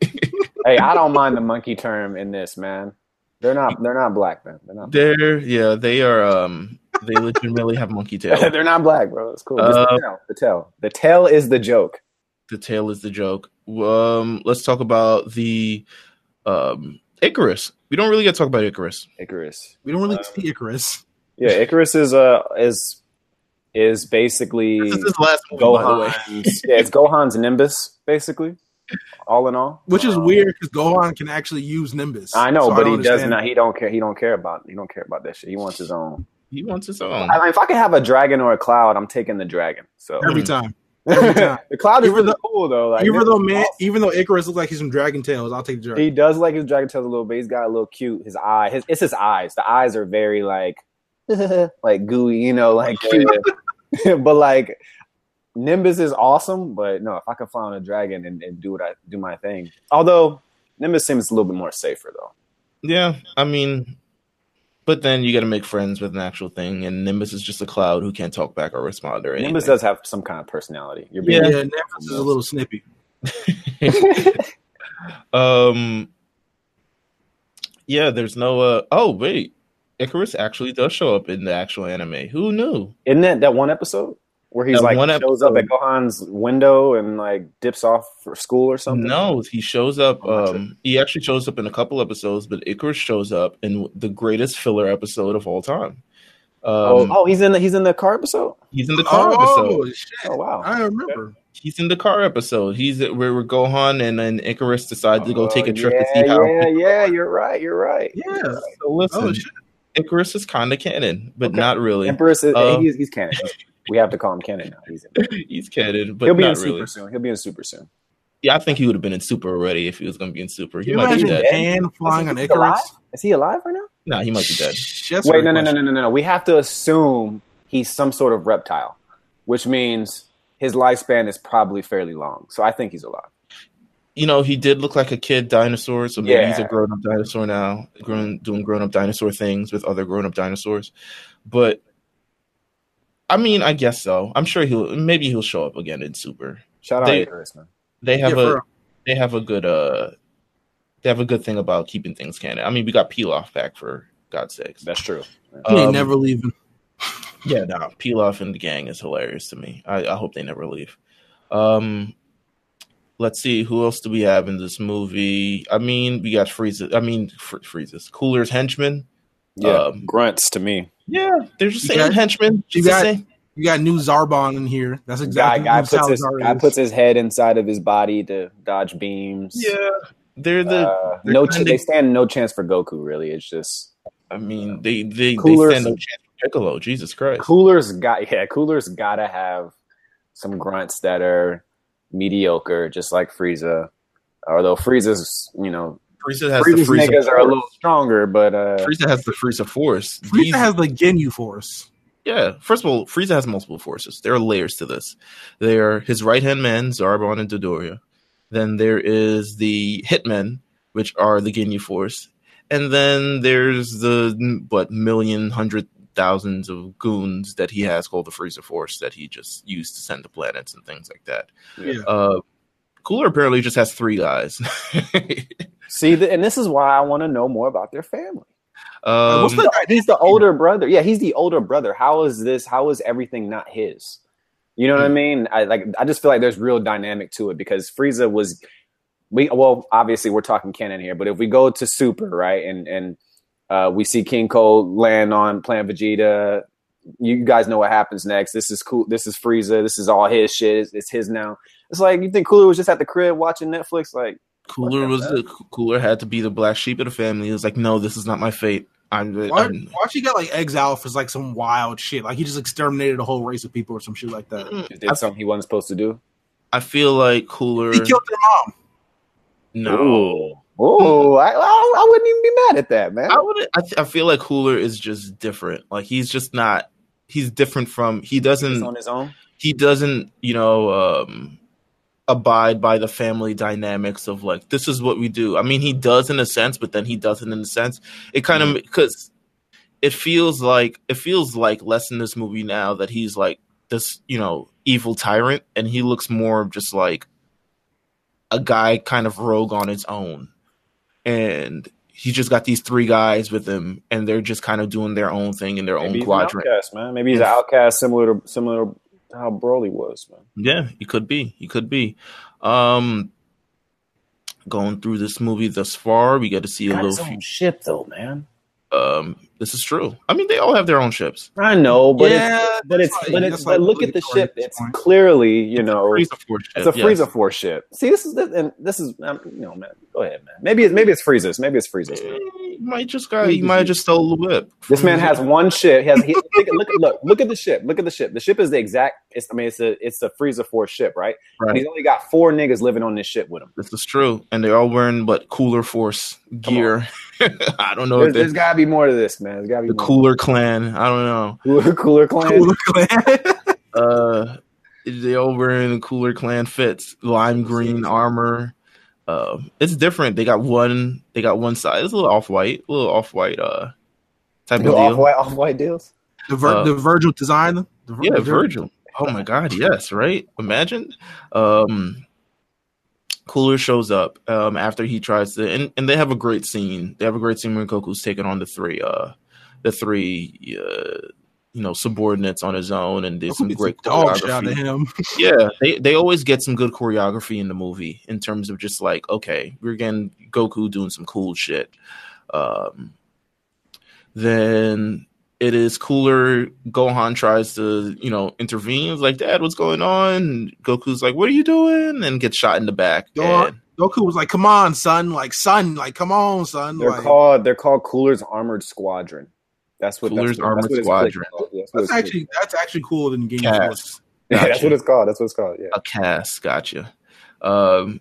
[0.00, 2.92] hey, I don't mind the monkey term in this, man.
[3.40, 3.82] They're not.
[3.82, 4.58] They're not black, man.
[4.66, 4.90] They're not.
[4.90, 8.50] They're yeah, they are um they legitimately have monkey tail.
[8.50, 9.30] they're not black, bro.
[9.30, 9.60] It's cool.
[9.60, 10.18] Uh, the tail.
[10.28, 10.72] The tail.
[10.80, 12.00] The tail is the joke.
[12.50, 13.50] The tail is the joke.
[13.68, 15.84] Um let's talk about the
[16.46, 17.72] um Icarus.
[17.90, 19.06] We don't really get to talk about Icarus.
[19.18, 19.76] Icarus.
[19.84, 21.04] We don't really Uh, see Icarus.
[21.36, 23.02] Yeah, Icarus is uh is
[23.74, 26.08] is basically This is his last movie, by the way.
[26.08, 26.62] Gohan's.
[26.66, 28.56] yeah, it's Gohan's Nimbus, basically.
[29.26, 32.34] All in all, Which is Um, weird because Gohan can actually use Nimbus.
[32.34, 33.44] I know, So but don't he does understand not.
[33.44, 33.90] He don't care.
[33.90, 34.62] He don't care about.
[34.66, 35.50] He don't care about that shit.
[35.50, 36.24] He wants his own.
[36.50, 37.30] He wants his own.
[37.30, 39.84] I mean, if I could have a dragon or a cloud, I'm taking the dragon.
[39.98, 40.74] So every time.
[41.08, 41.58] Every time.
[41.70, 42.88] the cloud is Even really though- cool though.
[42.90, 43.74] Like, even though man, awesome.
[43.80, 46.04] even though Icarus looks like he's from Dragon Tales, I'll take the dragon.
[46.04, 47.36] he does like his dragon tails a little bit.
[47.36, 48.24] He's got a little cute.
[48.24, 49.54] His eye, his it's his eyes.
[49.54, 50.76] The eyes are very like
[51.82, 53.28] like gooey, you know, like cute.
[54.04, 54.80] but like
[55.54, 56.74] Nimbus is awesome.
[56.74, 59.18] But no, if I could fly on a dragon and, and do what I do
[59.18, 59.70] my thing.
[59.90, 60.40] Although
[60.78, 62.32] Nimbus seems a little bit more safer though.
[62.82, 63.96] Yeah, I mean,
[64.88, 67.60] but then you got to make friends with an actual thing, and Nimbus is just
[67.60, 69.48] a cloud who can't talk back or respond or anything.
[69.48, 71.06] Nimbus does have some kind of personality.
[71.10, 71.56] You're being yeah, Yeah.
[71.56, 72.82] Nimbus is a little snippy.
[75.34, 76.08] um,
[77.86, 78.60] yeah, there's no.
[78.60, 79.54] Uh, oh wait,
[79.98, 82.28] Icarus actually does show up in the actual anime.
[82.28, 82.94] Who knew?
[83.04, 84.16] Isn't that that one episode
[84.58, 88.66] where he's like one shows up at Gohan's window and like dips off for school
[88.66, 89.06] or something?
[89.06, 90.24] No, he shows up.
[90.24, 94.08] Um, he actually shows up in a couple episodes, but Icarus shows up in the
[94.08, 96.02] greatest filler episode of all time.
[96.64, 98.56] Oh, Um, oh, he's in the he's in the car episode.
[98.72, 99.94] he's in the car Oh episode.
[99.96, 100.30] shit!
[100.30, 100.60] Oh wow.
[100.64, 101.34] I remember.
[101.52, 102.74] He's in the car episode.
[102.76, 106.00] He's where, where Gohan and then Icarus decide to go take a Oh, trip yeah,
[106.02, 106.44] to see how.
[106.44, 107.60] Yeah, yeah, you're right.
[107.60, 108.10] You're right.
[108.14, 108.42] Yeah.
[108.42, 109.52] So listen, Oh shit!
[109.94, 111.56] Icarus is kind of canon, but Okay.
[111.56, 112.08] not really.
[112.08, 113.32] Empress is Uh, he's, he's canon.
[113.88, 114.78] We have to call him canon now.
[114.88, 115.44] He's in.
[115.48, 116.86] He's canon, but He'll be in super really.
[116.86, 117.10] soon.
[117.10, 117.88] He'll be in super soon.
[118.42, 120.32] Yeah, I think he would have been in Super already if he was going to
[120.34, 120.80] be in Super.
[120.80, 121.44] He you might be imagine dead.
[121.50, 122.58] Pan flying on he Icarus?
[122.58, 122.80] alive?
[123.12, 123.86] Is he alive right now?
[124.06, 124.76] Nah, he might be dead.
[125.10, 126.10] That's Wait, great no, no, no, no, no, no.
[126.10, 128.96] We have to assume he's some sort of reptile,
[129.46, 130.26] which means
[130.58, 132.46] his lifespan is probably fairly long.
[132.50, 133.28] So I think he's alive.
[134.14, 137.00] You know, he did look like a kid dinosaur, so maybe he's a grown up
[137.02, 140.92] dinosaur now, grown doing grown up dinosaur things with other grown up dinosaurs.
[141.46, 141.80] But
[143.30, 144.32] I mean, I guess so.
[144.34, 146.62] I'm sure he'll maybe he'll show up again in Super.
[146.80, 147.66] Shout out They- Icarus, man.
[148.02, 148.60] They have Yeah, a
[149.06, 150.10] they have a good uh
[151.02, 152.64] they have a good thing about keeping things canon.
[152.64, 154.82] I mean, we got Pilaf back for God's sakes.
[154.82, 155.22] That's true.
[155.68, 156.52] He ain't Um, never leaving.
[157.46, 159.82] Yeah, no, Pilaf and the gang is hilarious to me.
[159.86, 160.96] I, I hope they never leave.
[161.50, 162.14] Um,
[163.18, 165.64] let's see, who else do we have in this movie?
[165.70, 166.92] I mean, we got Frieza.
[166.94, 169.06] I mean, Fr- Frieza's Cooler's henchmen.
[169.60, 170.90] Yeah, Um, grunts to me.
[171.06, 172.62] Yeah, they're just saying henchmen.
[172.70, 173.26] you got- same.
[173.54, 175.00] You got new Zarbon in here.
[175.06, 178.50] That's exactly guy who puts his guy puts his head inside of his body to
[178.62, 179.54] dodge beams.
[179.56, 179.74] Yeah,
[180.36, 180.88] they're the.
[180.90, 183.04] Uh, they're no, kinda- they stand no chance for Goku.
[183.04, 183.90] Really, it's just
[184.30, 186.78] I mean, they they Cooler's- they stand no chance for Piccolo.
[186.78, 187.40] Jesus Christ.
[187.40, 188.46] Cooler's got yeah.
[188.46, 189.72] Cooler's got to have
[190.34, 191.64] some grunts that are
[192.12, 193.88] mediocre, just like Frieza.
[194.46, 197.08] Although Frieza's, you know, Frieza has the Frieza.
[197.08, 197.48] niggas are a Force.
[197.48, 200.20] little stronger, but uh, Frieza has the Frieza Force.
[200.20, 201.90] Frieza These- has the Ginyu Force.
[202.24, 202.52] Yeah.
[202.60, 204.20] First of all, Frieza has multiple forces.
[204.20, 205.16] There are layers to this.
[205.60, 208.00] There are his right hand men, Zarbon and Dodoria.
[208.50, 210.60] Then there is the hitmen,
[210.92, 212.28] which are the Ginyu Force.
[212.70, 214.36] And then there's the
[214.68, 219.26] what million, hundred thousands of goons that he has called the Frieza Force that he
[219.28, 221.50] just used to send to planets and things like that.
[221.78, 222.02] Yeah.
[222.06, 222.40] Uh,
[223.04, 224.56] Cooler apparently just has three guys.
[225.88, 228.44] see, the, and this is why I want to know more about their family.
[229.04, 230.86] um, What's the He's the older brother.
[230.88, 231.94] Yeah, he's the older brother.
[231.94, 232.66] How is this?
[232.66, 234.18] How is everything not his?
[234.76, 235.48] You know what I mean?
[235.50, 235.86] I like.
[235.98, 238.62] I just feel like there's real dynamic to it because Frieza was.
[239.30, 242.86] We well, obviously we're talking canon here, but if we go to Super, right, and
[242.86, 243.16] and
[243.68, 246.62] uh, we see King Cold land on Planet Vegeta,
[247.18, 248.52] you guys know what happens next.
[248.52, 249.06] This is cool.
[249.08, 249.82] This is Frieza.
[249.82, 250.76] This is all his shit.
[250.76, 251.58] It's, it's his now.
[251.90, 254.14] It's like you think Cooler was just at the crib watching Netflix.
[254.14, 255.34] Like Cooler was that.
[255.34, 257.46] the Cooler had to be the black sheep of the family.
[257.46, 258.88] He was like, no, this is not my fate.
[259.10, 259.34] I'm.
[259.48, 262.24] Why, I'm why she got like exiled for like some wild shit?
[262.24, 264.66] Like he just exterminated a whole race of people or some shit like that.
[264.90, 266.20] he did something he wasn't supposed to do.
[266.72, 267.92] I feel like Cooler.
[267.92, 268.74] He killed their mom.
[269.74, 270.62] no.
[270.80, 273.32] Oh, I, I I wouldn't even be mad at that, man.
[273.32, 273.66] I would.
[273.74, 275.84] I, th- I feel like Cooler is just different.
[275.90, 276.90] Like he's just not.
[277.26, 278.22] He's different from.
[278.22, 278.82] He doesn't.
[278.84, 279.34] on his own.
[279.56, 281.57] he doesn't you know um
[282.28, 285.56] abide by the family dynamics of like this is what we do.
[285.56, 288.00] I mean he does in a sense but then he doesn't in a sense.
[288.32, 288.78] It kind of mm-hmm.
[288.78, 289.30] because
[290.02, 293.58] it feels like it feels like less in this movie now that he's like
[293.88, 297.26] this you know evil tyrant and he looks more of just like
[298.50, 300.48] a guy kind of rogue on his own.
[301.24, 305.14] And he just got these three guys with him and they're just kind of doing
[305.14, 306.66] their own thing in their Maybe own quadrant.
[306.66, 307.14] outcast, man.
[307.14, 308.86] Maybe he's an outcast, similar to similar
[309.32, 310.40] how Broly was, man.
[310.56, 311.54] Yeah, he could be.
[311.58, 312.16] He could be.
[312.62, 313.32] Um
[314.68, 317.40] going through this movie thus far, we get to see a Got little his few
[317.40, 318.46] ship though, man.
[318.92, 320.16] um this is true.
[320.28, 321.50] I mean, they all have their own ships.
[321.58, 324.20] I know, but Yeah, it's, but it's that's but it's but like look at the
[324.20, 324.52] ship.
[324.56, 324.92] at It's point.
[324.94, 327.06] clearly you know Frieza Force ship, it's a yes.
[327.06, 327.86] Frieza Force ship.
[327.92, 329.90] See, this is this, and this is um, you know, man.
[330.12, 330.54] Go ahead, man.
[330.62, 331.58] Maybe it's maybe it's Frieza's.
[331.58, 332.20] Maybe it's Frieza's.
[332.78, 332.84] Man.
[332.84, 333.48] He might just got.
[333.48, 334.70] He might have just stole the whip.
[334.88, 336.02] This man has one ship.
[336.02, 337.82] He has he, look, look look look at the ship.
[337.84, 338.32] Look at the ship.
[338.34, 339.16] The ship is the exact.
[339.32, 341.34] It's I mean it's a it's a Frieza Force ship, right?
[341.60, 341.76] And Right.
[341.76, 343.72] he's only got four niggas living on this ship with him.
[343.76, 347.06] This is true, and they're all wearing but cooler force gear.
[347.40, 349.56] I don't know There's, if there's it's got to be more to this, man.
[349.56, 350.06] There's got to be the more.
[350.06, 350.96] cooler clan.
[350.96, 351.58] I don't know.
[351.64, 352.48] cooler, cooler clan.
[352.58, 353.54] Cooler Clan.
[353.94, 354.56] Uh,
[355.06, 358.74] they all wearing the cooler clan fits, lime green armor.
[359.28, 360.34] Uh, it's different.
[360.36, 361.22] They got one.
[361.34, 362.02] They got one side.
[362.02, 363.58] It's a little off white, a little off white.
[363.60, 363.90] Uh,
[364.66, 365.16] type of Off deal.
[365.18, 366.14] white, off white deals.
[366.48, 367.74] the, Vir- Uh, the Virgil design.
[367.74, 368.90] The, Vir- Yeah, the Virgil.
[369.20, 370.48] Oh my god, yes, right?
[370.58, 371.12] Imagine.
[371.52, 372.24] Um
[373.46, 377.16] Cooler shows up um after he tries to and, and they have a great scene.
[377.18, 379.32] They have a great scene when Goku's taking on the three uh
[379.82, 381.28] the three uh
[381.74, 384.72] you know subordinates on his own and did some great a dog shit out of
[384.72, 384.76] choreography.
[384.76, 385.06] him.
[385.38, 389.00] Yeah, they they always get some good choreography in the movie in terms of just
[389.02, 391.90] like okay, we're getting Goku doing some cool shit.
[392.54, 393.12] Um
[394.34, 395.26] then
[395.60, 396.66] it is cooler.
[396.88, 399.10] Gohan tries to, you know, intervene.
[399.10, 400.34] He's like, Dad, what's going on?
[400.34, 402.22] And Goku's like, What are you doing?
[402.22, 403.26] And gets shot in the back.
[403.34, 405.30] Gohan- And Goku was like, "Come on, son!
[405.32, 405.96] Like, son!
[405.96, 409.48] Like, come on, son!" They're Like, called they're called Cooler's Armored Squadron.
[410.00, 411.44] That's what Cooler's that's what, Armored that's what it's Squadron.
[411.50, 411.70] called.
[411.72, 414.20] That's, what that's it's actually that's actually cooler than Game Cass.
[414.50, 415.28] yeah, that's what it's called.
[415.28, 415.76] That's what it's called.
[415.80, 415.88] Yeah.
[415.94, 416.62] a cast.
[416.62, 417.12] Gotcha.
[417.60, 418.20] Um,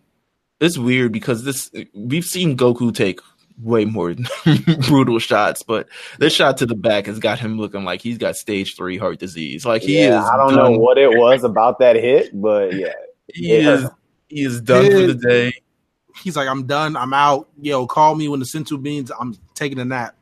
[0.59, 3.19] it's weird because this we've seen Goku take
[3.61, 4.15] way more
[4.87, 5.87] brutal shots, but
[6.19, 9.19] this shot to the back has got him looking like he's got stage three heart
[9.19, 9.65] disease.
[9.65, 10.29] Like he yeah, is.
[10.29, 12.93] I don't know what it was about that hit, but yeah.
[13.33, 13.89] he it hurt is.
[14.29, 15.53] He is done for the day.
[16.23, 16.97] He's like, "I'm done.
[16.97, 17.47] I'm out.
[17.61, 19.11] Yo, call me when the senzu beans.
[19.17, 20.16] I'm taking a nap."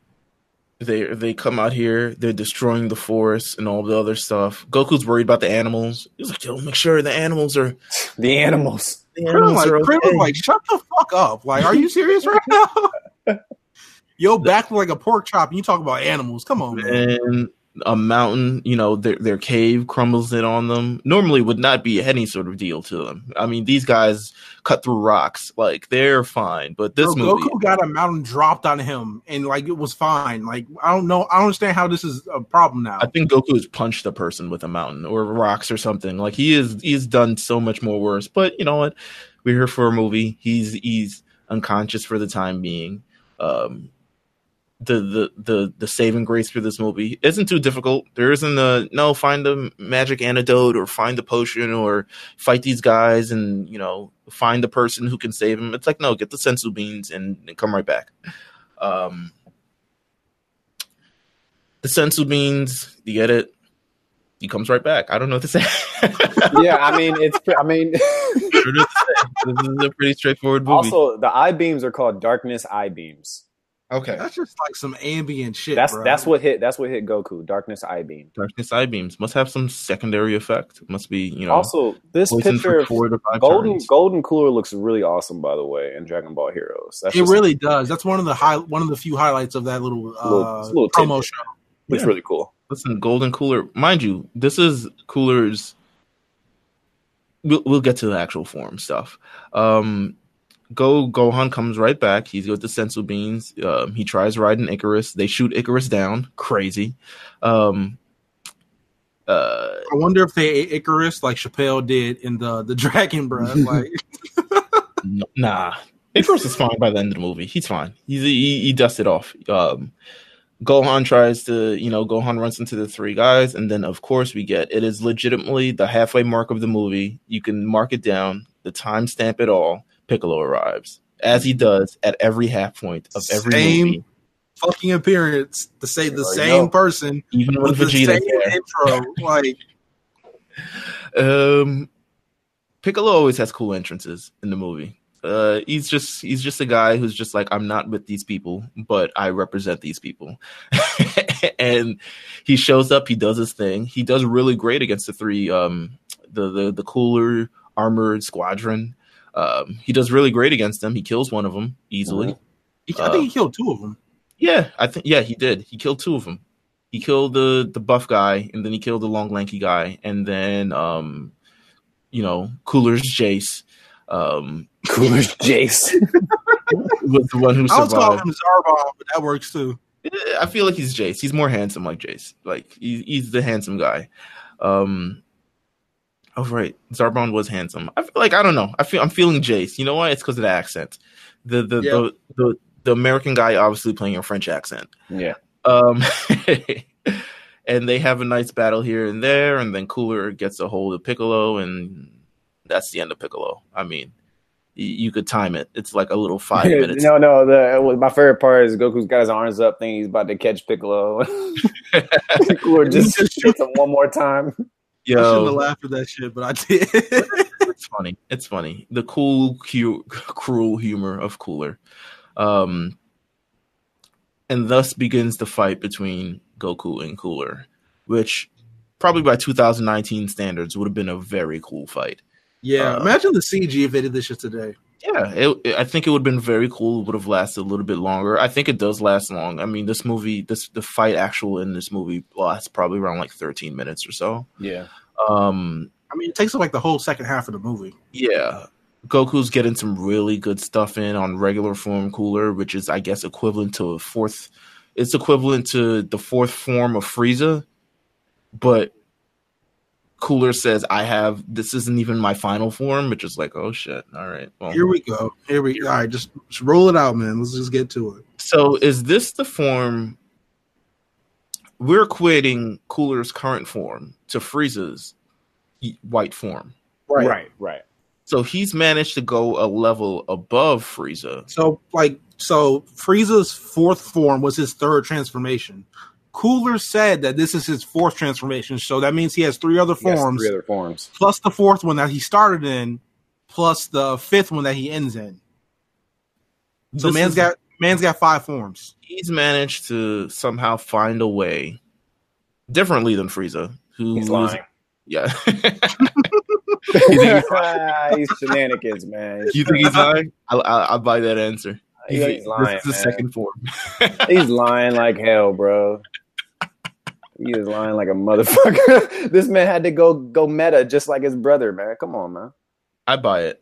[0.80, 2.14] They they come out here.
[2.16, 4.66] They're destroying the forest and all the other stuff.
[4.70, 6.08] Goku's worried about the animals.
[6.18, 7.76] He's like, "Yo, make sure the animals are
[8.18, 9.06] The animals.
[9.16, 11.46] the animals like, are okay." like, "Shut the fuck up!
[11.46, 13.40] Like, are you serious right now?"
[14.18, 16.44] Yo, back like a pork chop, and you talk about animals.
[16.44, 17.18] Come on, man.
[17.22, 17.50] and
[17.86, 21.02] a mountain, you know, their their cave crumbles in on them.
[21.04, 23.32] Normally would not be any sort of deal to them.
[23.36, 26.74] I mean, these guys cut through rocks, like they're fine.
[26.74, 29.94] But this Bro, movie, Goku got a mountain dropped on him, and like it was
[29.94, 30.46] fine.
[30.46, 33.00] Like I don't know, I don't understand how this is a problem now.
[33.02, 36.18] I think Goku has punched a person with a mountain or rocks or something.
[36.18, 38.28] Like he is he's done so much more worse.
[38.28, 38.96] But you know what?
[39.44, 40.38] We're here for a movie.
[40.40, 43.04] He's he's unconscious for the time being.
[43.40, 43.90] Um
[44.82, 48.06] the, the the the saving grace for this movie isn't too difficult.
[48.16, 52.08] There isn't a no find the magic antidote or find the potion or
[52.38, 55.74] fight these guys and you know find the person who can save him.
[55.74, 58.12] It's like no, get the senzu beans and, and come right back.
[58.80, 59.32] Um,
[61.82, 63.54] the senzu beans, you get it.
[64.42, 65.10] He comes right back.
[65.10, 65.64] I don't know what to say.
[66.62, 67.40] Yeah, I mean it's.
[67.58, 68.00] I mean, I
[68.54, 69.54] don't know what to say.
[69.54, 70.76] This is a pretty straightforward movie.
[70.92, 73.45] also the eye beams are called darkness eye beams.
[73.92, 74.16] Okay.
[74.18, 75.76] That's just like some ambient shit.
[75.76, 76.04] That's bro.
[76.04, 76.60] that's what hit.
[76.60, 77.46] That's what hit Goku.
[77.46, 78.32] Darkness eye beam.
[78.36, 80.82] Darkness eye beams must have some secondary effect.
[80.90, 83.88] Must be you know Also, this picture of four to five Golden turns.
[83.88, 87.00] Golden Cooler looks really awesome, by the way, in Dragon Ball Heroes.
[87.04, 87.88] That's It just- really does.
[87.90, 90.60] That's one of the high, one of the few highlights of that little, uh, Little-
[90.60, 91.26] it's little promo tidbit.
[91.26, 91.42] show.
[91.90, 92.08] looks Yeah.
[92.08, 92.54] really cool.
[92.72, 95.76] Listen, Golden Cooler, mind you, this is Cooler's.
[97.44, 99.20] We'll, we'll get to the actual form stuff.
[99.54, 100.16] Um,
[100.74, 102.28] Go Gohan comes right back.
[102.28, 103.53] He's with the senzu beans.
[103.63, 105.13] Um, he tries riding Icarus.
[105.13, 106.30] They shoot Icarus down.
[106.36, 106.95] Crazy.
[107.41, 107.97] Um,
[109.28, 113.55] Uh, I wonder if they ate Icarus like Chappelle did in the the Dragon Breath.
[113.66, 113.91] Like,
[115.36, 115.76] nah,
[116.16, 117.45] Icarus is fine by the end of the movie.
[117.45, 117.93] He's fine.
[118.07, 119.36] He's he, he dusted off.
[119.47, 119.91] Um,
[120.63, 124.34] Gohan tries to, you know, Gohan runs into the three guys, and then of course
[124.34, 127.20] we get it is legitimately the halfway mark of the movie.
[127.28, 129.86] You can mark it down, the timestamp it all.
[130.08, 134.03] Piccolo arrives as he does at every half point of every Same movie,
[134.58, 139.01] fucking appearance to say the same person even with same intro.
[139.22, 139.58] Like,
[141.18, 141.89] Um,
[142.82, 144.99] Piccolo always has cool entrances in the movie.
[145.24, 148.64] Uh, he's just he's just a guy who's just like I'm not with these people,
[148.76, 150.39] but I represent these people.
[151.60, 151.99] and
[152.43, 153.86] he shows up, he does his thing.
[153.86, 155.97] He does really great against the three um
[156.30, 158.95] the the the cooler armored squadron.
[159.36, 160.96] Um, he does really great against them.
[160.96, 162.28] He kills one of them easily.
[162.90, 163.00] Mhm.
[163.00, 163.98] I think he killed two of them.
[164.38, 165.62] Yeah, I think yeah, he did.
[165.62, 166.40] He killed two of them.
[166.92, 170.26] He killed the the buff guy, and then he killed the long lanky guy, and
[170.26, 171.32] then um,
[172.12, 173.64] you know, Cooler's Jace
[174.08, 175.92] um Cooler's Jace.
[177.02, 177.72] was the one who survived.
[177.80, 179.80] I was calling him Zarbon, but that works too.
[180.40, 181.20] I feel like he's Jace.
[181.20, 182.34] He's more handsome like Jace.
[182.44, 184.10] Like he, he's the handsome guy.
[184.60, 185.24] Um
[186.38, 187.90] Oh right, Zarbon was handsome.
[187.96, 188.74] I feel like I don't know.
[188.78, 189.78] I feel I'm feeling Jace.
[189.78, 190.10] You know why?
[190.12, 190.98] It's because of the accent.
[191.46, 191.92] The the, Yeah.
[191.92, 194.88] the the the American guy obviously playing a French accent.
[195.10, 195.34] yeah.
[195.64, 196.04] Um,
[197.68, 200.94] and they have a nice battle here and there, and then Cooler gets a hold
[200.94, 202.12] of Piccolo, and
[202.68, 203.64] that's the end of Piccolo.
[203.74, 204.12] I mean,
[204.76, 205.70] you could time it.
[205.74, 207.04] It's like a little five minutes.
[207.04, 207.46] no, no.
[207.46, 210.68] The my favorite part is Goku's got his arms up, thinking he's about to catch
[210.68, 211.24] Piccolo.
[212.62, 214.54] Cooler just shoots him one more time.
[215.08, 216.89] I shouldn't have Yo, laughed at that shit, but I did.
[216.93, 218.18] it's funny.
[218.30, 218.88] It's funny.
[218.89, 221.78] The cool, cute, cruel humor of Cooler.
[222.38, 222.97] Um,
[224.49, 227.66] and thus begins the fight between Goku and Cooler,
[228.06, 228.49] which
[228.99, 232.22] probably by 2019 standards would have been a very cool fight.
[232.62, 234.74] yeah, Uh, imagine the CG if they did this shit today.
[235.06, 237.01] Yeah, it, it- I think it would have been very cool.
[237.01, 238.39] It would have lasted a little bit longer.
[238.39, 239.60] I think it does last long.
[239.60, 243.32] I mean, this movie, this the fight actual in this movie lasts probably around like
[243.32, 244.47] 13 minutes or so.
[244.60, 244.88] Yeah.
[245.30, 247.93] Um, I mean, it takes up like the whole second half of the movie.
[248.12, 248.66] yeah,
[249.08, 253.24] Goku's getting some really good stuff in on regular form cooler, which is I guess
[253.24, 254.49] equivalent to a fourth.
[254.95, 257.66] It's equivalent to the fourth form of Frieza,
[258.58, 258.93] but
[260.26, 264.04] Cooler says I have this isn't even my final form, which is like oh shit.
[264.16, 265.32] All right, well Here we go.
[265.48, 266.10] Here we all right.
[266.10, 267.38] Just, just roll it out, man.
[267.38, 268.26] Let's just get to it.
[268.38, 270.18] So is this the form
[271.78, 275.14] we're equating Cooler's current form to Frieza's
[276.10, 276.74] white form?
[277.08, 277.52] Right, right.
[277.60, 277.82] Right.
[278.24, 281.48] So he's managed to go a level above Frieza.
[281.48, 285.86] So, like, so Frieza's fourth form was his third transformation.
[286.36, 289.96] Cooler said that this is his fourth transformation, so that means he has three other
[289.96, 291.10] forms, Three other forms.
[291.18, 293.00] plus the fourth one that he started in,
[293.48, 295.40] plus the fifth one that he ends in.
[296.98, 298.96] So This man's is- got man's got five forms.
[299.00, 301.80] he's managed to somehow find a way
[302.70, 304.62] differently than Frieza, who He's is- lying.
[305.06, 305.32] yeah.
[308.16, 309.48] he's shenanigans, man.
[309.54, 310.32] you think he's lying?
[310.50, 311.80] I'll, I'll, I'll buy that answer.
[312.10, 312.80] He's, he's lying.
[312.84, 313.14] this is the man.
[313.14, 313.54] second form.
[314.30, 316.02] He's lying like hell, bro.
[317.38, 319.30] He is lying like a motherfucker.
[319.32, 321.96] this man had to go go meta just like his brother, man.
[322.00, 322.54] Come on, man.
[323.08, 323.62] I buy it.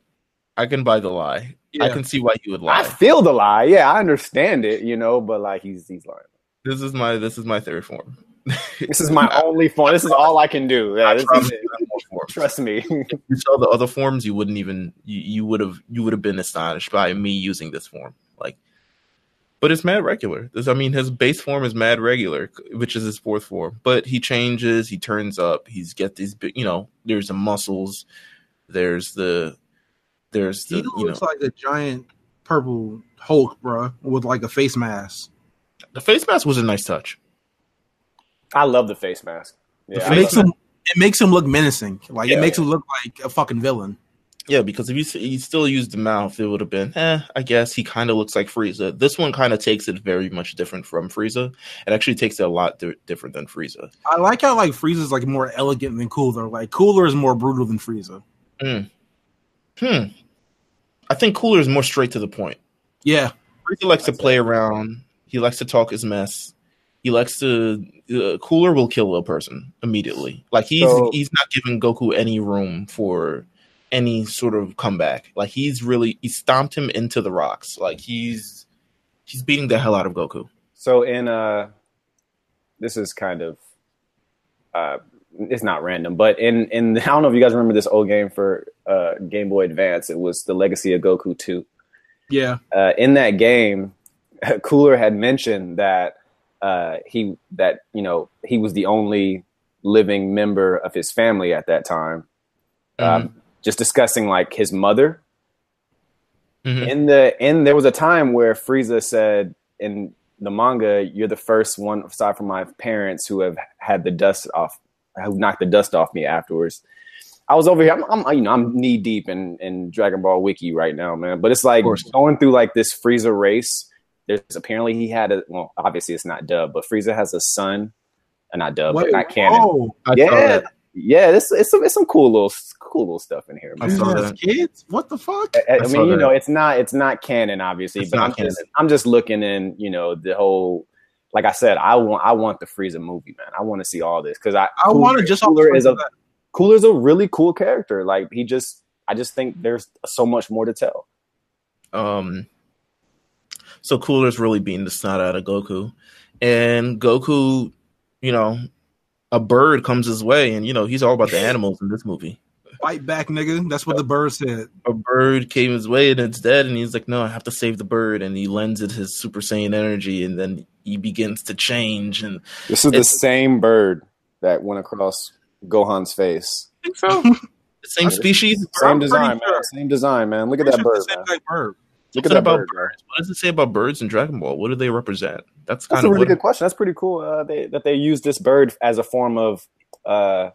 [0.56, 1.56] I can buy the lie.
[1.82, 2.80] I can see why he would lie.
[2.80, 3.64] I feel the lie.
[3.64, 6.20] Yeah, I understand it, you know, but like he's he's lying.
[6.66, 8.18] This is my this is my third form.
[8.80, 9.94] This is my only form.
[9.94, 10.96] This is all I can do.
[10.98, 11.60] Yeah, I this promise is it.
[11.60, 12.34] I have more forms.
[12.34, 12.80] Trust me.
[12.80, 16.12] If you saw the other forms, you wouldn't even you, you would have you would
[16.12, 18.14] have been astonished by me using this form.
[18.38, 18.58] Like,
[19.64, 20.50] but it's mad regular.
[20.54, 23.80] This, I mean, his base form is mad regular, which is his fourth form.
[23.82, 26.52] But he changes, he turns up, he's get these big.
[26.58, 28.06] You know, there's the muscles,
[28.68, 29.56] there's the
[30.32, 32.08] there's He the you know looks like a giant
[32.44, 35.30] purple Hulk, bro, with like a face mask.
[35.94, 37.18] the face mask was a nice touch.
[38.54, 39.56] I love the face mask.
[39.88, 40.54] The Yeah, It makes love- him
[40.88, 42.02] it makes him look menacing.
[42.10, 42.38] Like Yeah.
[42.38, 43.98] it makes him look like a fucking villain.
[44.50, 47.72] Yeah, because if you still used the mouth, it would have been, eh, I guess
[47.74, 48.98] he kind of looks like Frieza.
[48.98, 51.54] This one kind of takes it very much different from Frieza.
[51.88, 53.90] It actually takes it a lot di- different than Frieza.
[54.06, 56.50] I like how like Frieza's like more elegant than Cooler.
[56.50, 58.22] Like Cooler is more brutal than Frieza.
[59.80, 60.04] Hmm.
[61.10, 62.58] I think Cooler is more straight to the point.
[63.04, 63.32] Yeah,
[63.66, 65.04] Frieza likes to play around.
[65.26, 66.54] He likes to talk his mess.
[67.02, 67.86] He likes to.
[68.14, 70.46] Uh, Cooler will kill a person immediately.
[70.52, 73.46] Like he's So- he's not giving Goku any room for
[73.94, 75.32] any sort of comeback.
[75.36, 77.78] Like he's really he stomped him into the rocks.
[77.78, 78.66] Like he's
[79.24, 80.50] he's beating the hell out of Goku.
[80.74, 81.70] So in uh
[82.80, 83.58] this is kind of
[84.74, 84.98] uh
[85.40, 88.08] it's not random, but in in I don't know if you guys remember this old
[88.08, 90.10] game for uh, Game Boy Advance.
[90.10, 91.66] It was the Legacy of Goku two.
[92.30, 92.58] Yeah.
[92.76, 93.94] Uh, in that game,
[94.64, 96.18] Cooler had mentioned that
[96.62, 99.44] uh, he that you know he was the only
[99.84, 102.26] living member of his family at that time.
[103.00, 105.22] Um, just discussing like his mother.
[106.66, 106.88] Mhm.
[106.88, 111.36] In the in there was a time where Frieza said in the manga, "You're the
[111.36, 114.80] first one aside from my parents who have had the dust off,
[115.24, 116.82] who knocked the dust off me afterwards."
[117.50, 117.92] I was over here.
[117.92, 121.42] I'm, I'm you know I'm knee deep in in Dragon Ball Wiki right now, man.
[121.42, 123.90] But it's like going through like this Frieza race.
[124.28, 127.92] There's apparently he had a well, obviously it's not Dub, but Frieza has a son,
[128.54, 129.60] uh, not Dub, but not canon.
[129.62, 130.62] Oh, Yeah.
[130.94, 133.76] Yeah, it's it's some it's some cool little cool little stuff in here.
[133.82, 133.98] I Man.
[133.98, 134.38] saw that.
[134.38, 134.86] kids?
[134.90, 135.56] What the fuck?
[135.56, 136.18] I, I I mean, you that.
[136.18, 138.64] know, it's not it's not canon, obviously, It's but I'm just.
[138.78, 140.88] I'm just looking in, you know, the whole.
[141.34, 143.48] Like I said, I want I want the Frieza movie, man.
[143.58, 145.76] I want to see all this because I I want to just off the Cooler
[145.76, 146.12] is a of that.
[146.52, 148.06] Cooler's a really cool character.
[148.06, 151.08] Like he just, I just think there's so much more to tell.
[151.92, 152.46] Um,
[153.82, 155.92] so Cooler's really beating the snot out of Goku,
[156.40, 157.74] and Goku,
[158.22, 158.60] you know,
[159.34, 162.06] a bird comes his way, and you know he's all about the animals in this
[162.06, 162.40] movie.
[162.82, 163.70] Fight back, nigga.
[163.70, 164.68] That's what the bird said.
[164.86, 167.52] A bird came his way and it's dead, and he's like, "No, I have to
[167.52, 171.44] save the bird," and he lends it his Super Saiyan energy, and then he begins
[171.44, 172.24] to change.
[172.24, 174.04] And This is the same bird
[174.42, 175.32] that went across
[175.68, 176.70] Gohan's face.
[176.84, 177.22] think so.
[177.22, 177.40] the
[177.86, 178.58] same species.
[178.74, 179.52] Same I'm design, sure.
[179.54, 179.64] man.
[179.64, 180.50] Same design, man.
[180.50, 181.76] Look at Pretty that sure bird,
[182.16, 182.30] it's the man.
[182.30, 182.30] same type bird.
[182.30, 182.68] Look at Something about bird.
[182.74, 183.04] birds.
[183.08, 184.58] What does it say about birds in Dragon Ball?
[184.58, 185.42] What do they represent?
[185.66, 186.66] That's That's kind a of really what, good question.
[186.66, 187.20] That's pretty cool.
[187.22, 189.68] Uh, they, that they use this bird as a form of
[190.06, 190.50] uh,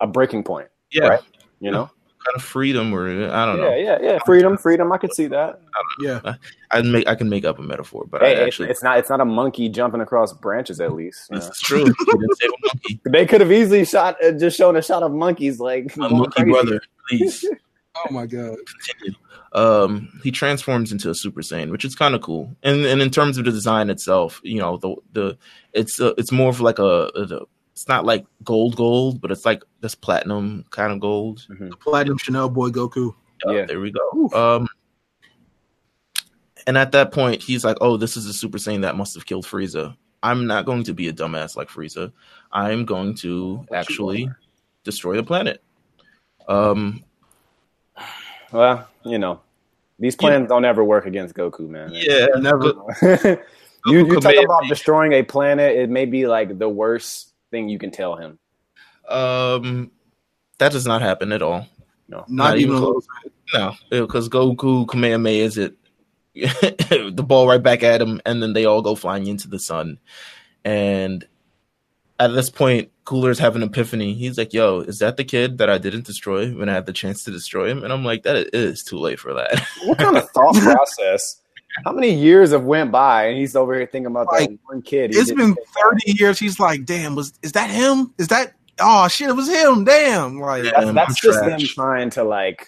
[0.00, 0.68] a breaking point.
[0.92, 1.20] yeah, right?
[1.60, 1.90] You know?
[2.24, 3.74] kind of freedom, or I don't Yeah, know.
[3.76, 4.18] yeah, yeah.
[4.26, 4.92] Freedom, freedom.
[4.92, 5.60] I could see that.
[6.00, 6.34] Yeah.
[6.72, 8.98] I make I can make up a metaphor, but Hey, I it's, actually it's not.
[8.98, 10.80] It's not a monkey jumping across branches.
[10.80, 11.52] At least you this know?
[11.62, 11.84] true.
[11.84, 13.00] He didn't say a monkey.
[13.08, 16.30] they could have easily shot, uh, just shown a shot of monkeys like A monkey
[16.42, 16.50] crazy.
[16.50, 17.44] brother, please
[17.96, 18.56] Oh my god.
[18.84, 19.16] continue.
[19.52, 22.54] Um, he transforms into a Super Saiyan, which is kind of cool.
[22.62, 25.38] And and in terms of the design itself, you know, the the
[25.72, 27.40] it's uh, it's more of like a, a
[27.72, 31.46] it's not like gold gold, but it's like this platinum kind of gold.
[31.80, 33.14] Platinum Chanel boy Goku.
[33.46, 33.64] Uh, Yeah.
[33.66, 34.28] there we go.
[34.34, 34.68] Um,
[36.66, 39.26] and at that point, he's like, "Oh, this is a Super Saiyan that must have
[39.26, 39.96] killed Frieza.
[40.22, 42.12] I'm not going to be a dumbass like Frieza.
[42.52, 44.28] I'm going to actually
[44.84, 45.62] destroy the planet."
[46.48, 47.04] Um,
[48.52, 49.40] Well, you know,
[49.98, 51.90] these plans don't ever work against Goku, man.
[51.92, 52.72] yeah, Never.
[53.86, 55.76] you you talk may- about destroying a planet.
[55.76, 58.38] It may be like the worst thing you can tell him.
[59.08, 59.90] Um,
[60.58, 61.66] that does not happen at all.
[62.08, 63.02] No, Not, Not even even a little
[63.52, 65.76] No, because Goku Kamehameha is it
[66.34, 69.98] the ball right back at him, and then they all go flying into the sun.
[70.64, 71.26] And
[72.20, 74.14] at this point, Cooler's having an epiphany.
[74.14, 76.92] He's like, "Yo, is that the kid that I didn't destroy when I had the
[76.92, 80.16] chance to destroy him?" And I'm like, "That is too late for that." what kind
[80.16, 81.40] of thought process?
[81.84, 84.82] How many years have went by and he's over here thinking about that Like, one
[84.82, 85.12] kid?
[85.12, 85.92] he It's didn't been take out?
[86.06, 86.38] 30 years.
[86.38, 88.12] He's like, damn, was is that him?
[88.18, 89.84] Is that oh shit, it was him.
[89.84, 90.40] Damn.
[90.40, 90.72] Like Yeah.
[90.80, 91.50] That's, that's just trash.
[91.50, 92.66] them trying to like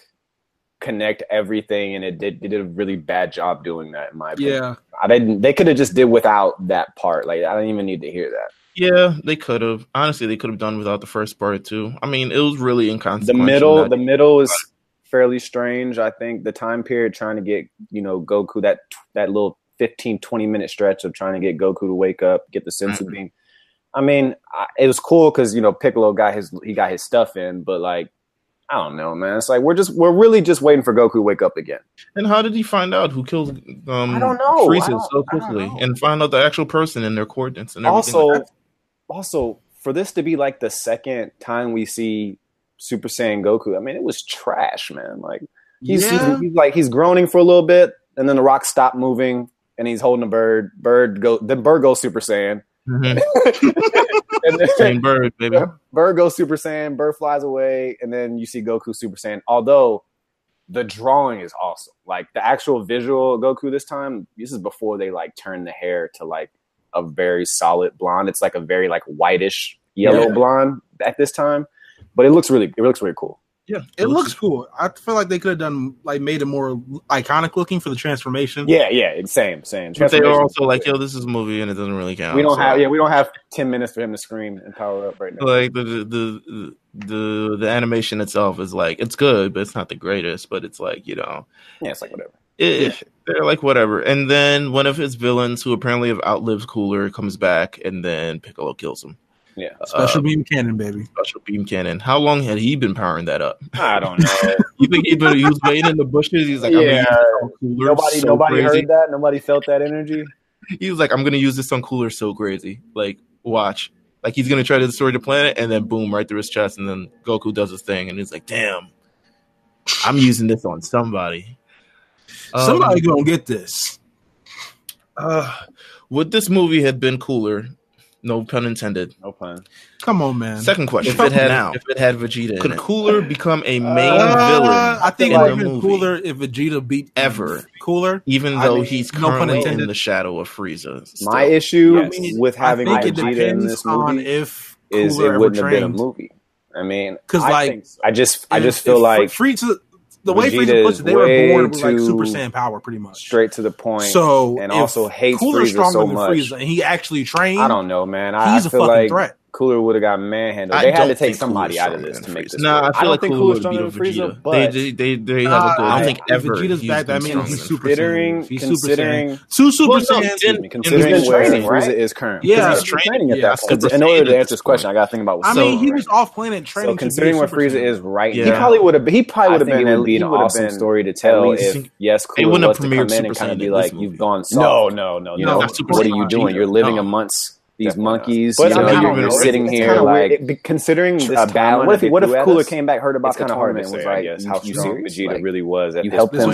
[0.79, 4.13] connect everything, and it did, they did a really bad job doing that.
[4.13, 4.75] In my opinion, yeah.
[5.01, 5.41] I didn't.
[5.41, 7.27] They could have just did without that part.
[7.27, 8.51] Like I don't even need to hear that.
[8.75, 9.85] Yeah, they could have.
[9.93, 11.93] Honestly, they could have done without the first part too.
[12.01, 13.37] I mean, it was really inconsistent.
[13.37, 14.51] The middle, the middle is
[15.03, 15.97] fairly strange.
[15.99, 18.79] I think the time period trying to get you know Goku that
[19.13, 22.63] that little 15, 20 minute stretch of trying to get Goku to wake up, get
[22.65, 23.11] the senzu Mhm.
[23.11, 23.31] beam.
[23.93, 27.03] I mean, I, it was cool because you know Piccolo got his he got his
[27.03, 28.09] stuff in, but like
[28.69, 29.35] I don't know, man.
[29.35, 31.81] It's like we're just we're really just waiting for Goku to wake up again.
[32.15, 33.49] and how did he find out who killed
[33.89, 34.63] um, I don't know.
[34.71, 37.85] I Frieza don't- so quickly and find out the actual person and their coordinates and
[37.85, 38.15] everything?
[38.15, 38.51] Also, like that?
[39.11, 42.37] Also for this to be like the second time we see
[42.77, 45.19] Super Saiyan Goku, I mean, it was trash, man.
[45.21, 45.41] Like
[45.81, 46.31] he's, yeah.
[46.31, 49.49] he's, he's like he's groaning for a little bit, and then the rock stopped moving,
[49.77, 50.71] and he's holding a bird.
[50.77, 53.21] Bird go then bird goes Super Saiyan, Mhm.
[54.43, 55.57] and then Same bird, baby.
[55.93, 56.97] bird goes Super Saiyan.
[56.97, 59.41] Bird flies away, and then you see Goku Super Saiyan.
[59.47, 60.03] Although
[60.69, 64.25] the drawing is awesome, like the actual visual Goku this time.
[64.37, 66.49] This is before they like turn the hair to like
[66.93, 68.29] a very solid blonde.
[68.29, 70.33] It's like a very like whitish yellow Yeah.
[70.33, 71.65] blonde at this time,
[72.15, 73.39] but it looks really it looks really cool.
[73.67, 74.67] Yeah, It looks cool.
[74.77, 76.75] I feel like they could have done like made it more
[77.09, 78.67] iconic looking for the transformation.
[78.67, 79.93] Yeah, yeah, same, same.
[79.97, 82.35] But they were also like, "Yo, this is a movie and it doesn't really count."
[82.35, 84.75] we don't so- have yeah, we don't have ten minutes for him to scream and
[84.75, 85.45] power up right now.
[85.45, 89.87] like the the, the the the animation itself is like it's good, but it's not
[89.87, 90.49] the greatest.
[90.49, 91.45] But it's like you know,
[91.81, 92.33] Yeah, it's like whatever.
[92.61, 94.01] It, they're like whatever.
[94.01, 98.39] And then one of his villains, who apparently have outlived Cooler, comes back, and then
[98.39, 99.17] Piccolo kills him.
[99.57, 99.69] Yeah.
[99.85, 101.03] Special Uh, beam cannon, baby.
[101.05, 101.99] special beam cannon.
[101.99, 103.61] How long had he been powering that up?
[103.73, 104.55] I don't know.
[104.79, 106.47] You think he, been, he was waiting in the bushes?
[106.47, 107.05] He's like, I'm gonna Yeah.
[107.05, 108.77] use this on cooler nobody, so nobody crazy.
[108.79, 109.11] heard that.
[109.11, 110.23] Nobody felt that energy.
[110.79, 112.81] He was like, I'm gonna use this on cooler so crazy.
[112.95, 113.91] Like, watch.
[114.23, 116.77] Like he's gonna try to destroy the planet, and then boom, right through his chest,
[116.79, 118.87] and then Goku does his thing, and he's like, damn,
[120.05, 121.57] I'm using this on somebody.
[122.53, 123.99] Um, Somebody gonna get this.
[125.17, 125.53] uh,
[126.09, 127.67] would this movie have been cooler?
[128.23, 129.15] No pun intended.
[129.23, 129.65] No pun.
[130.03, 130.61] Come on, man.
[130.61, 132.79] Second question: If it had now, if it had Vegeta, could in it.
[132.79, 134.69] Cooler become a main Uh, villain?
[135.01, 135.87] I think in it would the have been movie?
[135.87, 137.65] cooler if Vegeta beat Ever.
[137.81, 138.21] Cooler.
[138.27, 141.07] even I though mean, he's no currently in the shadow of Frieza.
[141.07, 141.31] still.
[141.31, 144.27] My issue I mean, with having I think it Vegeta in depends this on movie
[144.27, 146.31] if is it wouldn't have been a movie.
[146.75, 149.77] I mean, 'Cause, I like, think- I just, I just feel if like Frieza,
[150.23, 153.17] the way Frieza puts it, they were born with like Super Saiyan power, pretty much.
[153.17, 154.03] straight to the point.
[154.03, 156.31] So and also hates Cooler's Frieza stronger so than much.
[156.31, 157.59] Frieza, and he actually trained.
[157.59, 158.35] I don't know, man.
[158.35, 159.37] I, He's I a feel fucking like threat.
[159.53, 160.79] Cooler would have got manhandled.
[160.79, 162.51] I They had to take somebody out of this to make Frieza.
[162.51, 162.61] this.
[162.61, 162.79] Nah.
[162.79, 164.91] I I feel don't like think Cooler Cooler's would beat stronger than Frieza, but they,
[164.91, 165.83] they, they have Uh, a good.
[165.85, 166.55] I don't think if ever.
[166.55, 169.55] Vegeta's back, been that means stronger he's than super considering, He's considering, Super Saiyan.
[169.57, 170.35] Two Super Well, no, Saiyans.
[170.39, 171.97] didn't- considering He's where training, Frieza right?
[171.97, 172.49] is currently.
[172.49, 172.69] Yeah.
[172.69, 173.93] He's he's training, training at yeah, that point.
[173.93, 174.89] In order to answer this this question.
[174.89, 175.41] I got to think about.
[175.43, 176.87] I mean, he was off planet training.
[176.89, 178.45] so to be a considering where Super Frieza is right, Yeah.
[178.45, 179.05] he probably would have.
[179.07, 179.87] He probably would have been.
[179.87, 182.53] it It would be an an awesome awesome story to tell if yes, They Cooler
[182.53, 184.43] wouldn't have was to come premiered in Super and kind of be like, "You've gone
[184.45, 185.53] soft." no, no, You no.
[185.53, 186.55] know, Not Super what are you doing?
[186.55, 187.01] You're living No.
[187.01, 188.11] amongst these Definitely not.
[188.19, 188.55] monkeys.
[188.57, 190.49] But you I know, mean, you're, you're sitting It's here kinda like weird.
[190.51, 193.29] It- considering this Uh, timeline what if- what if Cooler us, came back, heard about
[193.29, 195.17] it's the kind of hard to tournament, was I like, how you strong serious?
[195.17, 195.95] Vegeta really was.
[195.95, 196.45] At you helped This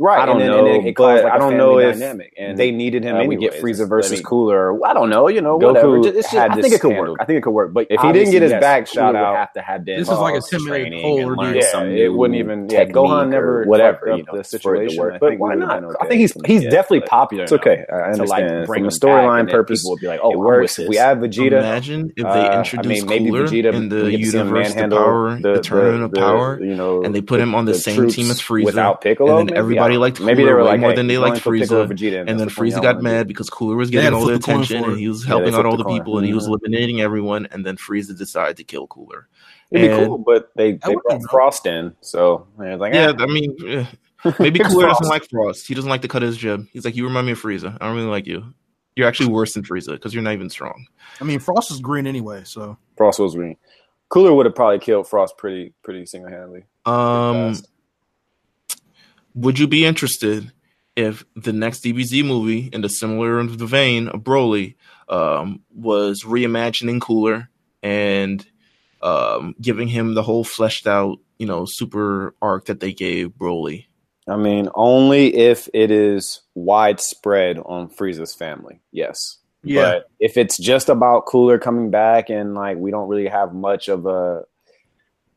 [0.00, 0.08] him.
[0.08, 0.08] what point.
[0.08, 0.08] you You doing said right it.
[0.08, 0.08] now?
[0.08, 1.50] Right, I don't and then, know, and then it but caused like I a don't
[1.52, 3.16] family know if dynamic, and they needed him.
[3.16, 3.80] uh, we get anyways.
[3.80, 4.84] Frieza versus I mean, Cooler.
[4.86, 5.98] I don't know, you know, Goku whatever.
[6.08, 7.18] It's just, I think it could handled.
[7.18, 7.18] work.
[7.20, 7.72] I think it could work.
[7.74, 9.60] But If he didn't get his obviously, back yes, shot Cooler would out, have to
[9.62, 9.84] have.
[9.84, 12.38] This is like a lost 10 minute training poll or learn yeah, some it wouldn't
[12.38, 12.68] even.
[12.70, 13.98] Yeah, Gohan never whatever.
[13.98, 15.20] fucked up you know, the for it to situation, work.
[15.20, 15.84] But why not?
[16.00, 17.44] I think he's he's Yeah, definitely popular.
[17.44, 17.84] It's okay.
[17.92, 18.28] I understand.
[18.28, 20.78] like From a storyline purpose, people would be like, "Oh, it I'm works.
[20.78, 23.74] with If we this." add Vegeta, Imagine if they uh, I introduced maybe Cooler Vegeta
[23.74, 26.74] in the we get to see him universe, the power, the, tournament of power, you
[26.74, 28.64] know, and they put him on the, same team as Frieza.
[28.64, 29.38] without Piccolo.
[29.38, 29.89] and then maybe?
[29.90, 30.26] Everybody liked know.
[30.26, 31.92] maybe they were way like more hey, than they liked going for Piccolo Frieza.
[31.92, 34.26] Vegeta, And that's then which Frieza got wanna mad because Cooler was getting to all
[34.26, 36.18] the flip the coin attention and he was helping they out all the the people
[36.18, 37.46] and he was eliminating everyone.
[37.50, 39.28] And then Frieza decided to kill Cooler.
[39.70, 43.14] It'd be cool, but they they would've brought Frost in, so like, Yeah, eh.
[43.18, 43.56] I mean,
[44.38, 45.66] maybe It's Cooler doesn't like Frost.
[45.66, 46.66] He doesn't like to cut his jib.
[46.72, 47.76] He's like, you remind me of Frieza.
[47.80, 48.52] I don't really like you.
[48.96, 50.86] You're actually worse than Frieza because you're not even strong.
[51.20, 53.56] I mean, Frost is green anyway, so Frost was green.
[54.08, 56.64] Cooler would have probably killed Frost pretty pretty single handedly.
[56.84, 57.56] Um,
[59.34, 60.52] would you be interested
[60.96, 64.76] if the next DBZ movie, in the similar vein of Broly,
[65.08, 67.48] um, was reimagining Cooler
[67.82, 68.44] and
[69.02, 73.86] um, giving him the whole fleshed out, you know, super arc that they gave Broly?
[74.28, 78.80] I mean, only if it is widespread on Frieza's family.
[78.92, 79.38] Yes.
[79.62, 79.82] yeah.
[79.82, 83.88] But if it's just about Cooler coming back and like we don't really have much
[83.88, 84.44] of a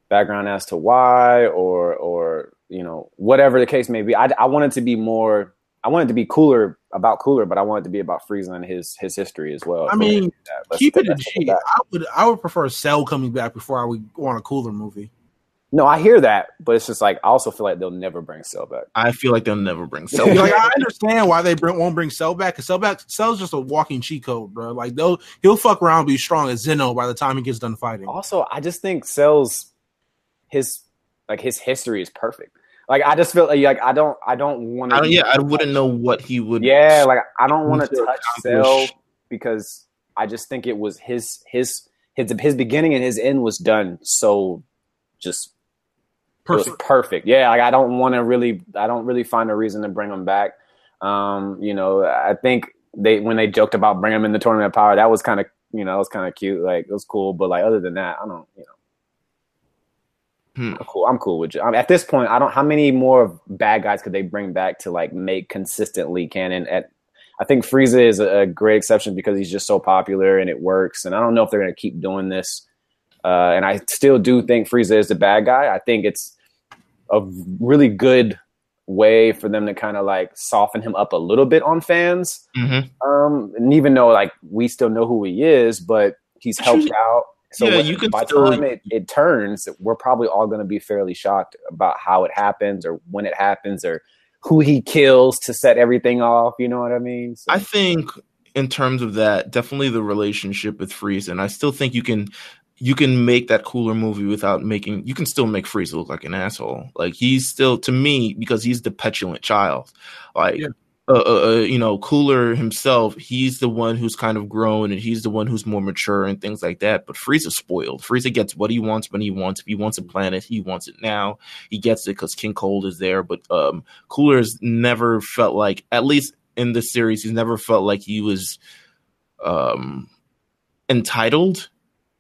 [0.10, 4.46] background as to why or or you know whatever the case may be, I I
[4.46, 5.54] want it to be more.
[5.86, 8.54] I wanted to be cooler about Cooler, but I want it to be about Frieza
[8.56, 9.90] and his his history as well.
[9.92, 10.32] I mean,
[10.70, 11.46] Let's keep it a that step G.
[11.46, 11.60] back.
[11.66, 15.12] I would I would prefer Cell coming back before I would want a cooler movie.
[15.76, 18.44] No, I hear that, but it's just like I also feel like they'll never bring
[18.44, 18.84] Cell back.
[18.94, 20.28] I feel like they'll never bring Cell.
[20.28, 23.40] So, like, I understand why they bring, won't bring Cell back because Cell back Cell's
[23.40, 24.72] just a walking cheat code, bro.
[24.72, 27.58] Like they'll he'll fuck around, and be strong as Zeno by the time he gets
[27.58, 28.08] done fighting.
[28.08, 29.74] Also, I just think Cell's
[30.48, 30.83] his
[31.30, 32.56] like his history is perfect.
[32.90, 35.72] Like I just feel like, like I don't I don't want to yeah, I wouldn't
[35.72, 36.64] know what he would.
[36.64, 39.00] yeah like I don't want to to touch accomplish- Cell
[39.30, 39.86] because
[40.18, 44.00] I just think it was his his his his beginning and his end was done
[44.02, 44.64] so
[45.20, 45.54] just
[46.46, 46.80] Perfect.
[46.80, 47.26] perfect.
[47.28, 50.12] Yeah, like I don't want to really I don't really find a reason to bring
[50.12, 50.52] him back.
[51.02, 52.68] Um, you know, I think
[52.98, 55.40] they when they joked about bringing him in the tournament of power, that was kind
[55.40, 56.62] of you know, that was kind of cute.
[56.62, 58.73] Like it was cool, but like other than that, I don't, you know.
[60.56, 60.74] Hmm.
[60.80, 61.06] I'm cool.
[61.08, 61.62] I'm cool with you.
[61.62, 62.52] I mean, at this point, I don't.
[62.52, 66.68] How many more bad guys could they bring back to like make consistently canon?
[66.68, 66.90] At
[67.40, 70.62] I think Frieza is a, a great exception because he's just so popular and it
[70.62, 71.06] works.
[71.06, 72.68] And I don't know if they're going to keep doing this.
[73.26, 75.74] Uh, and I still do think Frieza is the bad guy.
[75.74, 76.36] I think it's
[77.12, 77.22] a
[77.60, 78.38] really good
[78.86, 82.46] way for them to kind of like soften him up a little bit on fans.
[82.56, 82.90] Mhm.
[83.06, 87.24] Um, and even though like we still know who he is, but he's helped out.
[87.54, 90.48] So yeah, when- you can by the still- time it, it turns, we're probably all
[90.48, 94.02] going to be fairly shocked about how it happens or when it happens or
[94.42, 96.54] who he kills to set everything off.
[96.60, 97.36] You know what I mean?
[97.36, 98.10] So, I think
[98.56, 102.28] in terms of that, definitely the relationship with Frieza, and I still think you can
[102.80, 106.24] you can make that cooler movie without making you can still make Frieza look like
[106.26, 106.90] an asshole.
[106.96, 109.92] Like he's still to me because he's the petulant child.
[110.36, 110.68] Like Yeah.
[111.10, 115.02] Uh, uh, uh, you know, Cooler himself, he's the one who's kind of grown and
[115.02, 117.06] he's the one who's more mature and things like that.
[117.06, 118.04] But Frieza's spoiled.
[118.04, 119.60] Frieza gets what he wants when he wants.
[119.60, 121.40] If he wants a planet, he wants it now.
[121.70, 123.22] He gets it because King Cold is there.
[123.22, 128.02] But um, Cooler's never felt like, at least in this series, he's never felt like
[128.02, 128.58] he was
[129.44, 130.10] um,
[130.90, 131.70] entitled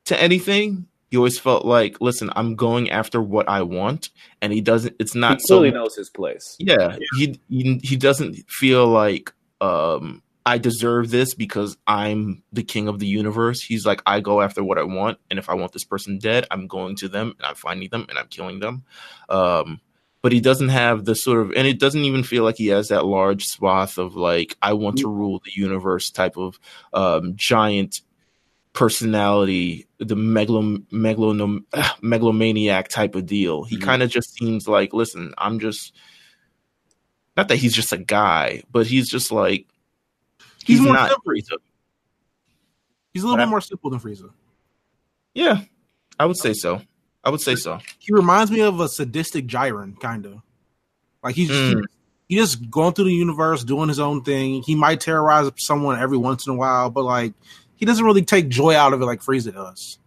[0.05, 4.09] to anything he always felt like, listen, I'm going after what I want,
[4.41, 4.95] and he doesn't.
[4.97, 6.55] It's not he clearly so, knows his place.
[6.57, 12.63] Yeah, yeah, He, he he doesn't feel like um I deserve this because I'm the
[12.63, 13.61] king of the universe.
[13.61, 16.47] He's like, I go after what I want, and if I want this person dead,
[16.49, 18.83] I'm going to them and I'm finding them and I'm killing them.
[19.29, 19.81] Um,
[20.23, 22.87] but he doesn't have the sort of, and it doesn't even feel like he has
[22.87, 26.59] that large swath of like, I want to rule the universe type of
[26.91, 28.01] um, giant
[28.73, 31.63] personality, the megalo, megalo,
[32.01, 33.63] megalomaniac type of deal.
[33.63, 33.85] He mm-hmm.
[33.85, 35.93] kind of just seems like, listen, I'm just
[37.37, 39.67] not that he's just a guy, but he's just like
[40.65, 41.57] he's, he's not Frieza.
[43.13, 44.31] He's a little bit more simple than Frieza.
[45.33, 45.61] Yeah,
[46.19, 46.81] I would say so.
[47.23, 47.79] I would say so.
[47.99, 50.41] He reminds me of a sadistic Jiren, kind of.
[51.23, 51.81] Like he's mm.
[52.27, 54.61] he just going through the universe, doing his own thing.
[54.61, 57.33] He might terrorize someone every once in a while, but like
[57.75, 59.99] he doesn't really take joy out of it like Frieza does.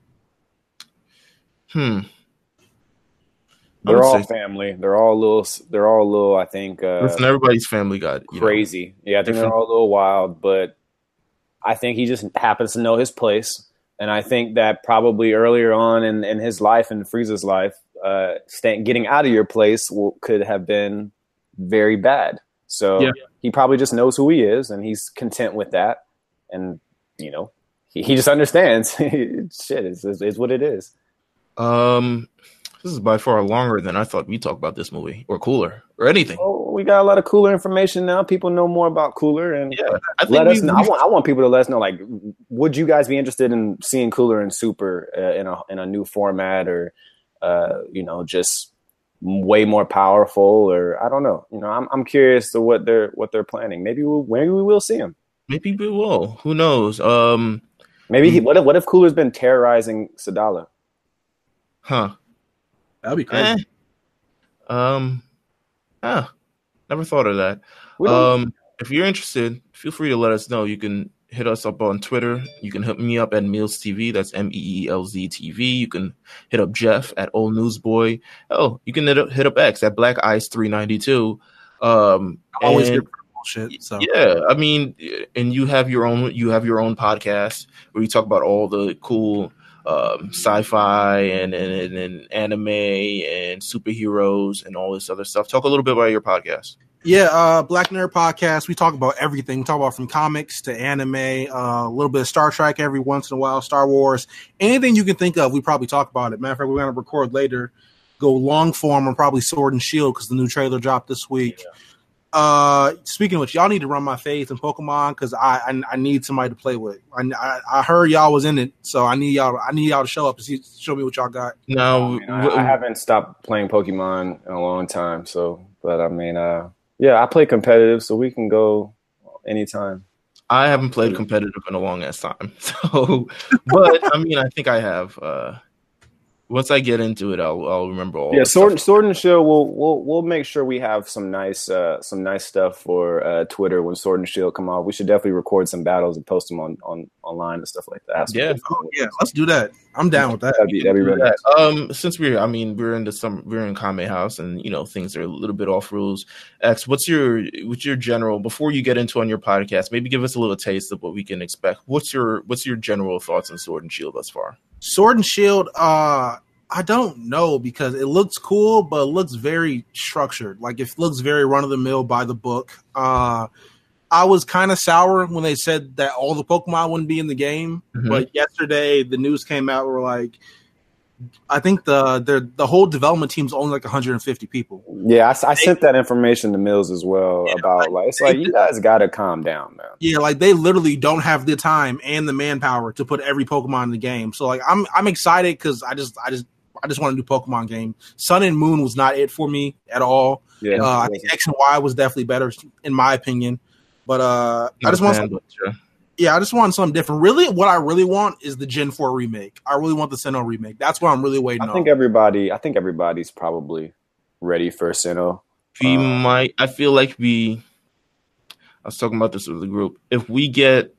[1.69, 2.01] Hmm.
[3.85, 4.73] They're all family.
[4.73, 5.47] They're all little.
[5.71, 6.37] They're all little.
[6.37, 6.83] I think.
[6.83, 8.95] Uh, Listen, everybody's family got crazy.
[9.05, 10.77] Know, yeah, I think they're all a little wild, but
[11.65, 13.69] I think he just happens to know his place.
[13.99, 18.35] And I think that probably earlier on in, in his life and Frieza's life, uh,
[18.47, 21.13] staying, getting out of your place will, could have been
[21.57, 22.41] very bad.
[22.67, 23.13] So yeah.
[23.41, 26.05] he probably just knows who he is, and he's content with that.
[26.51, 26.81] And
[27.19, 27.53] you know,
[28.05, 28.95] he, just understands.
[28.95, 30.95] Shit, is it's what it is.
[31.57, 32.29] Um,
[32.83, 35.83] this is by far longer than I thought we talk about this movie, or cooler,
[35.99, 36.39] or anything.
[36.41, 38.23] Oh, we got a lot of cooler information now.
[38.23, 40.75] People know more about cooler, and yeah, I let us know.
[40.75, 41.79] I want, I want people to let us know.
[41.79, 41.99] Like,
[42.49, 45.87] would you guys be interested in seeing cooler and super uh, in a in a
[45.87, 46.93] new format, or
[47.43, 48.73] uh, you know, just
[49.21, 51.47] way more powerful, or I don't know.
[51.51, 53.83] You know, I'm I'm curious to what they're what they're planning.
[53.83, 55.17] Maybe we'll, maybe we will see them.
[55.49, 56.39] Maybe we will.
[56.43, 57.01] Who knows?
[57.01, 57.63] Um,
[58.09, 58.41] Maybe he.
[58.41, 60.67] What if what if Cooler's been terrorizing Sadala?
[61.81, 62.15] Huh.
[63.03, 63.67] That'd be crazy.
[64.69, 64.73] Eh.
[64.73, 65.23] Um.
[66.03, 66.33] Ah,
[66.89, 67.61] never thought of that.
[68.09, 70.65] Um, if you're interested, feel free to let us know.
[70.65, 72.43] You can hit us up on Twitter.
[72.63, 74.13] You can hit me up at Meelz TV.
[74.13, 75.79] That's M E E L Z TV.
[75.79, 76.15] You can
[76.49, 78.21] hit up Jeff at Old Newsboy.
[78.51, 81.41] Oh, you can hit up, hit up X at Black Ice three ninety two.
[81.83, 83.07] Um, always and,
[83.55, 83.83] bullshit.
[83.83, 84.95] So yeah, I mean,
[85.35, 88.69] and you have your own you have your own podcast where you talk about all
[88.69, 89.53] the cool
[89.87, 95.49] um, sci-fi and, and, and anime and superheroes and all this other stuff.
[95.49, 96.77] Talk a little bit about your podcast.
[97.05, 98.67] Yeah, uh, Black Nerd Podcast.
[98.67, 99.59] We talk about everything.
[99.59, 102.99] We talk about from comics to anime, uh, a little bit of Star Trek every
[102.99, 104.27] once in a while, Star Wars,
[104.59, 105.53] anything you can think of.
[105.53, 106.41] We probably talk about it.
[106.41, 107.71] Matter of fact, we're going to record later,
[108.19, 111.61] go long form on probably Sword and Shield because the new trailer dropped this week.
[111.61, 111.71] Yeah.
[112.37, 115.83] Uh, speaking of which, y'all need to run my face in Pokemon because I, I,
[115.93, 116.99] I need somebody to play with.
[117.17, 120.03] I, I, I heard y'all was in it, so I need y'all I need y'all
[120.03, 121.55] to show up and see, show me what y'all got.
[121.67, 125.25] No, I, I, haven't stopped playing Pokemon in a long time.
[125.25, 126.69] So, but I mean, uh,
[126.99, 128.93] yeah, I play competitive, so we can go
[129.49, 130.05] anytime.
[130.51, 133.29] I haven't played competitive in a long ass time, so
[133.65, 135.19] but I mean, I think I have.
[135.23, 135.55] Uh,
[136.49, 138.35] once I get into it, I'll I'll remember all.
[138.35, 139.47] Yeah, sword sword and shield.
[139.47, 143.45] We'll we'll we'll make sure we have some nice uh, some nice stuff for uh,
[143.47, 144.85] Twitter when sword and shield come out.
[144.85, 148.03] We should definitely record some battles and post them on, on online and stuff like
[148.07, 148.33] that.
[148.33, 149.73] yeah, oh, yeah, let's do that.
[149.97, 150.55] I'm down with that.
[150.57, 151.35] That'd be, that'd be really nice.
[151.59, 154.71] Um, since we're I mean we're in the some we're in Kame House and you
[154.71, 156.27] know things are a little bit off rules.
[156.61, 159.91] X, what's your what's your general before you get into on your podcast?
[159.91, 161.81] Maybe give us a little taste of what we can expect.
[161.87, 164.59] What's your what's your general thoughts on Sword and Shield thus far?
[164.81, 166.37] Sword and Shield, uh,
[166.71, 170.61] I don't know because it looks cool, but it looks very structured.
[170.61, 172.73] Like it looks very run of the mill by the book.
[172.95, 173.47] Uh,
[174.11, 177.27] I was kind of sour when they said that all the Pokemon wouldn't be in
[177.27, 178.09] the game, mm-hmm.
[178.09, 179.87] but yesterday the news came out.
[179.87, 180.39] We're like,
[181.49, 184.85] I think the the the whole development team's only like 150 people.
[185.07, 188.21] Yeah, I, I sent that information to Meelz as well yeah, about like, like it's
[188.21, 189.87] like you guys got to calm down, man.
[189.99, 193.85] Yeah, like they literally don't have the time and the manpower to put every Pokemon
[193.85, 194.35] in the game.
[194.35, 196.45] So like I'm I'm excited because I just I just
[196.83, 197.95] I just want a new Pokemon game.
[198.17, 200.43] Sun and Moon was not it for me at all.
[200.61, 202.53] Yeah, uh, I think X and Y was definitely better
[202.85, 203.59] in my opinion.
[204.07, 205.17] But uh, I just want.
[205.17, 205.31] Some,
[205.65, 205.73] yeah,
[206.19, 207.21] I just want something different.
[207.23, 209.59] Really, what I really want is the Gen Four remake.
[209.67, 210.79] I really want the Sinnoh remake.
[210.79, 211.69] That's what I'm really waiting.
[211.69, 212.51] I think everybody.
[212.51, 213.93] I think everybody's probably
[214.41, 215.41] ready for Sinnoh.
[215.83, 216.55] We um, might.
[216.59, 217.63] I feel like we.
[218.51, 219.99] I was talking about this with the group.
[220.11, 220.95] If we get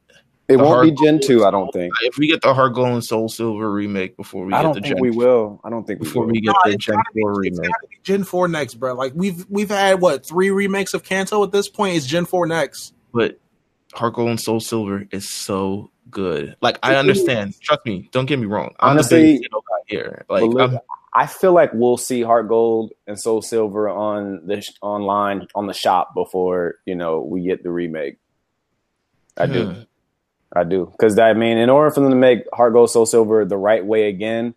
[0.49, 1.91] It The won't be Gen two, I don't think.
[2.03, 4.73] if we get the Heart Gold and Soul Silver remake before we I get don't
[4.75, 5.59] the think Gen we will.
[5.63, 6.31] I don't think we before will.
[6.33, 7.75] we get No, the it's Gen gotta be- Four it's remake.
[7.89, 8.93] be Gen Four next, bro.
[8.93, 11.95] Like we've we've had what three remakes of Kanto at this point.
[11.95, 12.93] It's Gen Four next.
[13.13, 13.39] But
[13.97, 16.55] Heart Gold and Soul Silver is so good.
[16.61, 17.59] Like I understand.
[17.61, 18.09] Trust me.
[18.11, 18.75] Don't get me wrong.
[18.79, 20.25] I'm Honestly, the biggest guy here.
[20.29, 20.79] Like I'm,
[21.13, 25.65] I feel like we'll see Heart Gold and Soul Silver on the sh- online on
[25.65, 28.17] the shop before you know we get the remake.
[29.35, 29.81] I do, Hmm.
[30.53, 33.45] I do, because I mean, in order for them to make Heart Gold Soul Silver
[33.45, 34.53] the right way again,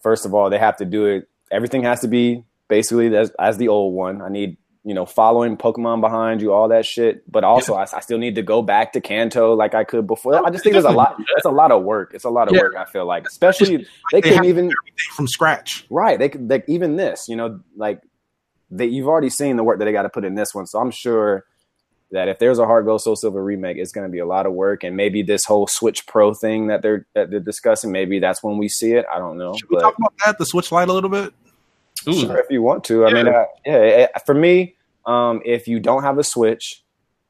[0.00, 1.28] first of all, they have to do it.
[1.50, 4.22] Everything has to be basically as, as the old one.
[4.22, 4.56] I need
[4.86, 7.30] you know following Pokemon behind you, all that shit.
[7.30, 10.46] But also, I, I still need to go back to Kanto like I could before.
[10.46, 11.16] I just think there's a lot.
[11.36, 12.12] It's a lot of work.
[12.14, 12.62] It's a lot of Yeah.
[12.62, 12.76] work.
[12.76, 14.70] I feel like, especially they They couldn't even.
[15.16, 15.84] from scratch.
[15.90, 16.18] Right.
[16.18, 18.00] They could like even this, you know, like
[18.70, 20.66] they you've already seen the work that they got to put in this one.
[20.66, 21.44] So I'm sure
[22.12, 24.46] that if there's a Heart Gold Soul Silver remake, it's going to be a lot
[24.46, 24.84] of work.
[24.84, 28.56] And maybe this whole Switch Pro thing that they're that they're discussing, maybe that's when
[28.58, 29.04] we see it.
[29.12, 29.54] I don't know.
[29.56, 30.38] Should we But talk about that?
[30.38, 31.34] The Switch Lite a little bit.
[32.08, 33.72] ooh, sure, if you want to, I mean, uh, yeah.
[34.14, 34.75] eh, For me,
[35.06, 36.82] um, if you don't have a Switch.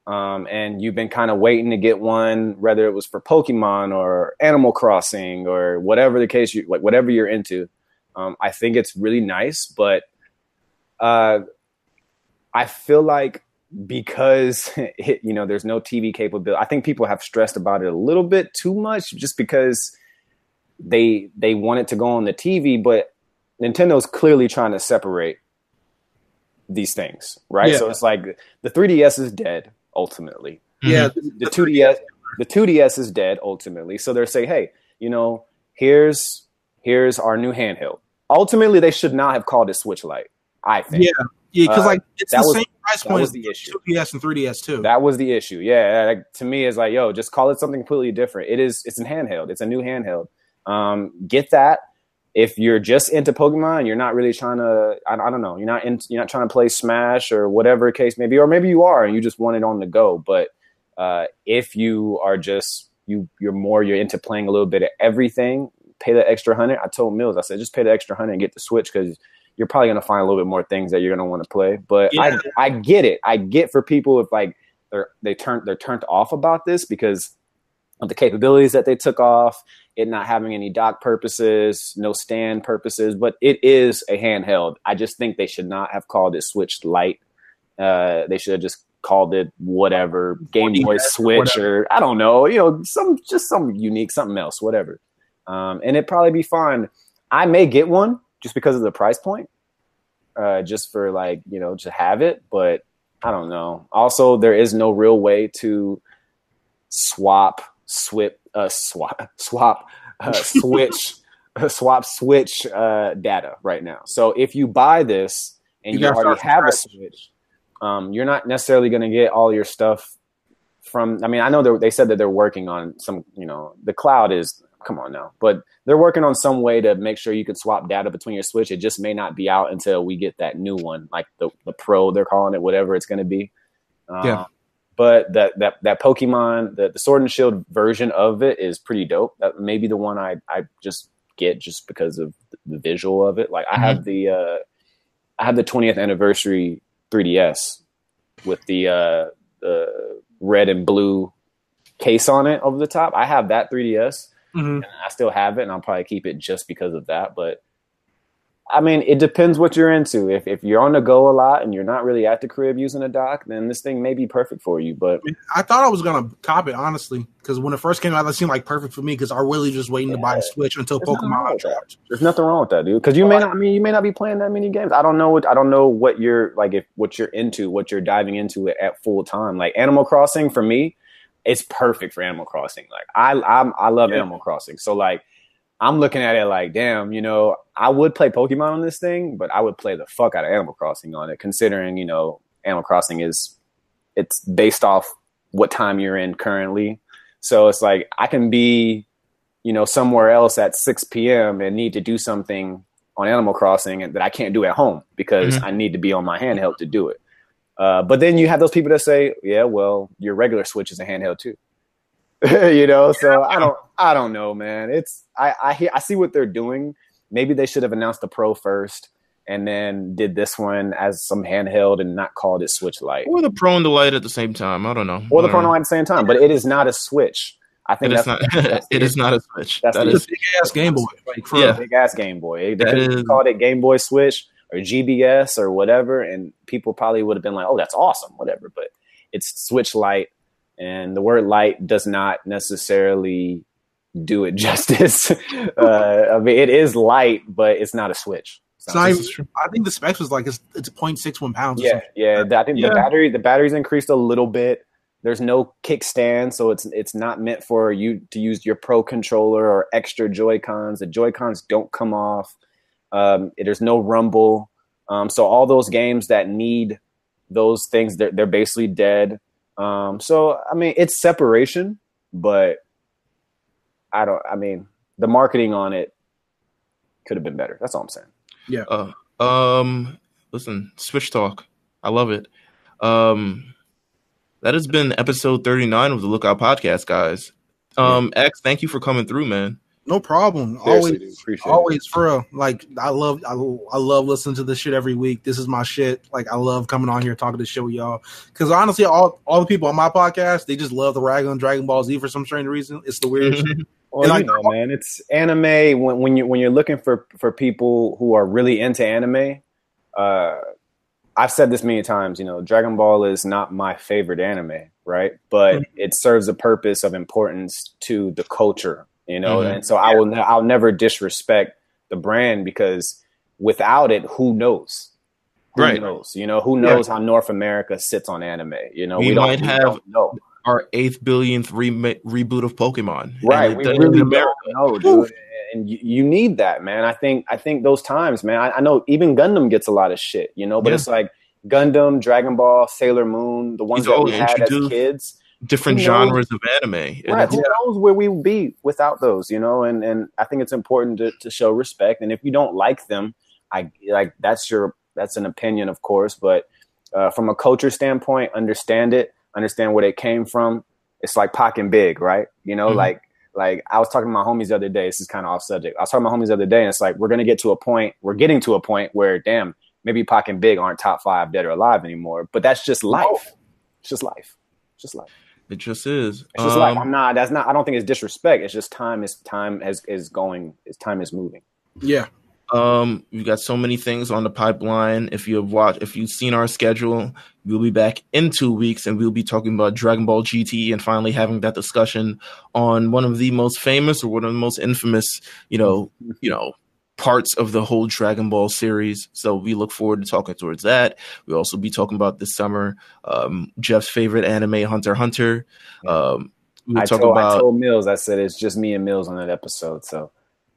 [0.06, 3.92] Um, and you've been kind of waiting to get one, whether it was for Pokemon
[3.92, 7.68] or Animal Crossing or whatever the case, you like whatever you're into.
[8.14, 10.04] Um, I think it's really nice, but
[11.00, 11.40] uh,
[12.54, 13.42] I feel like
[13.84, 17.92] because it, you know there's no TV capability, I think people have stressed about it
[17.92, 19.96] a little bit too much, just because
[20.78, 23.12] they they want it to go on the TV, but
[23.60, 25.38] Nintendo's clearly trying to separate
[26.68, 27.72] these things, right?
[27.72, 27.78] Yeah.
[27.78, 31.08] So it's like the 3DS is dead ultimately Yeah,
[31.38, 31.96] the 2DS
[32.38, 33.96] the 2DS is dead ultimately.
[33.98, 35.44] So they're saying, hey, you know,
[35.74, 36.46] here's
[36.82, 38.00] here's our new handheld.
[38.28, 40.26] Ultimately, they should not have called it Switch Lite.
[40.64, 41.10] I think yeah,
[41.52, 41.68] yeah.
[41.68, 43.72] Because Uh, like it's that the was- same price point as the issue.
[43.88, 44.82] 2DS and 3DS too.
[44.82, 45.58] That was the issue.
[45.58, 48.50] Yeah, like, to me, it's like, yo, just call it something completely different.
[48.50, 48.82] It is.
[48.84, 49.50] It's a handheld.
[49.50, 50.26] It's a new handheld.
[50.66, 51.78] Um, get that.
[52.36, 54.98] If you're just into Pokemon, you're not really trying to.
[55.08, 55.56] I, I don't know.
[55.56, 55.86] You're not.
[55.86, 58.82] In, you're not trying to play Smash or whatever case may be, or maybe you
[58.82, 60.18] are and you just want it on the go.
[60.18, 60.50] But
[60.98, 63.82] uh, if you are just you, you're more.
[63.82, 65.70] You're into playing a little bit of everything.
[65.98, 66.78] Pay the extra hundred.
[66.84, 67.38] I told Meelz.
[67.38, 69.18] I said just pay the extra hundred and get the Switch because
[69.56, 71.42] you're probably going to find a little bit more things that you're going to want
[71.42, 71.78] to play.
[71.88, 72.38] But Yeah.
[72.58, 73.18] I I get it.
[73.24, 74.54] I get for people if like
[74.90, 77.35] they're they turned they're turned off about this because
[78.00, 79.62] of the capabilities that they took off,
[79.96, 84.76] it not having any dock purposes, no stand purposes, but it is a handheld.
[84.84, 87.20] I just think they should not have called it Switch Lite.
[87.78, 92.18] Uh, they should have just called it whatever Game Boy 4DS, Switch or I don't
[92.18, 95.00] know, you know, some just some unique something else, whatever.
[95.46, 96.88] Um, and it'd probably be fine.
[97.30, 99.48] I may get one just because of the price point,
[100.36, 102.84] uh, just for like you know to have it, but
[103.22, 103.86] I don't know.
[103.92, 106.00] Also, there is no real way to
[106.88, 109.88] swap, swip, uh, swap, swap,
[110.20, 111.14] uh, switch,
[111.56, 114.00] uh, swap, switch uh, data right now.
[114.04, 117.30] So if you buy this and You you, already have a switch,
[117.80, 120.16] um, you're not necessarily going to get all your stuff
[120.82, 121.22] from.
[121.22, 123.24] I mean, I know they said that they're working on some.
[123.34, 124.62] You know, the cloud is.
[124.84, 127.88] Come on now, but they're working on some way to make sure you can swap
[127.88, 128.70] data between your Switch.
[128.70, 131.72] It just may not be out until we get that new one, like the the
[131.72, 132.12] Pro.
[132.12, 133.50] They're calling it whatever it's going to be.
[134.08, 134.44] Um, Yeah.
[134.96, 139.04] But that that that Pokemon, the, the Sword and Shield version of it is pretty
[139.04, 139.36] dope.
[139.40, 142.32] That may be the one I I just get just because of
[142.64, 143.50] the visual of it.
[143.50, 144.56] Like I have the uh,
[145.38, 147.82] I have the 20th anniversary 3DS
[148.46, 149.24] with the uh,
[149.60, 151.32] the red and blue
[151.98, 153.12] case on it over the top.
[153.14, 154.28] I have that 3DS.
[154.54, 154.76] Mhm.
[154.76, 157.34] and I still have it, and I'll probably keep it just because of that.
[157.34, 157.62] But
[158.72, 160.28] I mean, it depends what you're into.
[160.28, 162.78] If if you're on the go a lot and you're not really at the crib
[162.78, 164.92] using a dock, then this thing may be perfect for you.
[164.94, 165.20] But
[165.54, 168.32] I thought I was gonna cop it honestly because when it first came out, it
[168.32, 170.98] seemed like perfect for me because I really just waiting to buy a Switch until
[170.98, 171.98] There's Pokemon dropped.
[172.10, 173.00] there's nothing wrong with that, dude.
[173.00, 173.52] Because you may not.
[173.52, 174.90] I mean, you may not be playing that many games.
[174.90, 176.74] I don't know what I don't know what you're like.
[176.74, 179.58] If what you're into, what you're diving into at full time.
[179.58, 180.96] Like Animal Crossing for me,
[181.44, 182.88] it's perfect for Animal Crossing.
[182.90, 184.16] Like I I'm, I love Yeah.
[184.16, 184.76] Animal Crossing.
[184.76, 185.22] So like
[185.80, 189.36] I'm looking at it like, damn, you know, I would play Pokemon on this thing,
[189.36, 192.40] but I would play the fuck out of Animal Crossing on it, considering you know
[192.64, 193.58] Animal Crossing is
[194.16, 195.06] it's based off
[195.50, 196.98] what time you're in currently.
[197.40, 199.06] So it's like I can be,
[199.62, 201.60] you know, somewhere else at 6 p.m.
[201.60, 202.82] and need to do something
[203.18, 205.62] on Animal Crossing that I can't do at home because Mhm.
[205.62, 207.20] I need to be on my handheld to do it.
[207.78, 210.98] Uh, but then you have those people that say, "Yeah, well, your regular Switch is
[210.98, 211.56] a handheld too."
[212.50, 214.90] you know, so I don't, I don't know, man.
[214.90, 216.94] It's I, I hear, I see what they're doing.
[217.30, 219.08] Maybe they should have announced the Pro first,
[219.48, 223.26] and then did this one as some handheld and not called it Switch Lite.
[223.28, 224.86] Or the Pro and the Lite at the same time.
[224.86, 225.22] I don't know.
[225.30, 226.92] Or the Pro don't and Lite at the same time, but it is not a
[226.92, 227.56] Switch.
[227.88, 228.52] I think It is that's, not.
[228.64, 229.80] that's it the- is not a Switch.
[229.80, 231.04] That's That the- is Big ass Game Boy.
[231.26, 231.72] Like Yeah.
[231.78, 232.58] big ass Game Boy.
[232.58, 236.52] They That could have is- called it Game Boy Switch or GBS or whatever, and
[236.66, 238.70] people probably would have been like, "Oh, that's awesome," whatever.
[238.74, 238.88] But
[239.32, 240.28] it's Switch Lite,
[240.78, 243.64] and the word "light" does not necessarily
[244.24, 245.30] do it justice.
[245.30, 248.60] uh, I mean, it is light, but it's not a Switch.
[248.78, 249.48] It's not This even- is true.
[249.62, 251.80] I think the specs was like it's it's 0.61 pounds.
[251.82, 252.08] Or Yeah, something.
[252.14, 252.44] yeah.
[252.60, 252.88] I think Yeah.
[252.88, 254.82] the battery the battery's increased a little bit.
[255.22, 259.66] There's no kickstand, so it's it's not meant for you to use your Pro controller
[259.66, 261.00] or extra Joy Cons.
[261.00, 262.54] The Joy Cons don't come off.
[263.12, 264.70] Um, there's no rumble.
[265.08, 267.00] Um, so all those games that need
[267.50, 269.40] those things, they're they're basically dead.
[269.78, 271.98] Um, so I mean, it's separation,
[272.32, 272.78] but
[274.12, 274.42] I don't.
[274.50, 274.86] I mean,
[275.18, 276.14] the marketing on it
[277.26, 277.76] could have been better.
[277.80, 278.26] That's all I'm saying.
[278.68, 278.84] Yeah.
[278.88, 279.12] Uh,
[279.42, 280.18] um,
[280.52, 281.64] listen, Switch Talk.
[282.02, 282.46] I love it.
[283.00, 283.74] Um,
[284.62, 287.52] that has been episode 39 of the Lookout Podcast, guys.
[287.98, 289.78] Um, X, thank you for coming through, man.
[290.08, 290.78] No problem.
[290.78, 291.74] Seriously, always, dude, appreciate it.
[291.74, 292.46] always for real.
[292.52, 295.42] Like I love, I, I love listening to this shit every week.
[295.42, 296.24] This is my shit.
[296.32, 298.22] Like I love coming on here talking to shit with y'all.
[298.46, 301.58] Because honestly, all all the people on my podcast, they just love the rag on
[301.58, 303.02] Dragon Ball Z for some strange reason.
[303.04, 303.66] It's the weirdest.
[303.66, 303.78] shit.
[304.12, 306.00] Well, And you I- know, man, it's anime.
[306.00, 309.60] When when you when you're looking for for people who are really into anime,
[310.16, 310.56] uh,
[311.36, 312.38] I've said this many times.
[312.38, 315.32] You know, Dragon Ball is not my favorite anime, right?
[315.50, 319.06] But it serves a purpose of importance to the culture.
[319.26, 319.74] You know, Mhm.
[319.76, 320.26] and so I will.
[320.26, 321.78] ne- I'll never disrespect
[322.10, 323.22] the brand because
[323.58, 325.10] without it, who knows?
[325.74, 326.00] Who Right.
[326.00, 326.34] knows?
[326.36, 328.74] You know, who knows how North America sits on anime?
[328.94, 330.32] You know, We don't- might have- don't know.
[330.64, 333.34] Our eighth billionth re- reboot of Pokemon.
[333.44, 334.50] right And we really America.
[334.72, 335.32] don't know dude
[335.74, 338.80] and you, you need that man i think i think those times man I, I
[338.80, 340.94] know even gundam gets a lot of shit you know but Yeah.
[340.94, 341.30] it's like
[341.66, 346.06] gundam dragon ball sailor moon the ones are that we had as kids Different Who
[346.06, 346.28] knows?
[346.28, 347.22] genres of anime.
[347.26, 350.60] Right who knows where we would be without those you know and and i think
[350.62, 353.34] it's important to, to show respect and if you don't like them
[353.72, 356.68] i like that's your that's an opinion of course but
[357.14, 360.84] uh, from a culture standpoint understand it understand where they came from
[361.22, 362.46] it's like Pac and Big, right?
[362.64, 362.96] You know, Mhm.
[362.96, 363.22] like
[363.54, 365.06] like I was talking to my homies the other day.
[365.08, 365.96] This is kind of off subject.
[365.98, 367.58] I was talking to my homies the other day, and it's like we're gonna get
[367.60, 368.14] to a point.
[368.20, 369.74] We're getting to a point where, damn,
[370.04, 372.50] maybe Pac and Big aren't top five dead or alive anymore.
[372.52, 373.54] But that's just life.
[374.00, 374.56] It's just life.
[374.96, 375.30] It's just life.
[375.68, 376.44] It just is.
[376.54, 376.96] It's just life.
[376.96, 377.34] Um, I'm not.
[377.34, 377.66] That's not.
[377.66, 378.62] I don't think it's disrespect.
[378.62, 379.24] It's just time.
[379.24, 380.74] Is time has is going.
[380.84, 381.62] Is time is moving.
[382.00, 382.26] Yeah,
[382.72, 385.28] Um, we've got so many things on the pipeline.
[385.32, 387.34] If you have watched, if you've seen our schedule,
[387.64, 391.02] we'll be back in two weeks, and we'll be talking about Dragon Ball GT, and
[391.02, 392.40] finally having that discussion
[392.74, 396.10] on one of the most famous or one of the most infamous, you know,
[396.40, 396.72] you know,
[397.16, 399.28] parts of the whole Dragon Ball series.
[399.32, 401.18] So we look forward to talking towards that.
[401.46, 405.66] We'll also be talking about this summer um, Jeff's favorite anime, Hunter Hunter.
[406.06, 406.52] Um,
[406.86, 408.06] we'll I talk told, I about told Meelz.
[408.06, 410.04] I said it's just me and Meelz on that episode.
[410.04, 410.30] So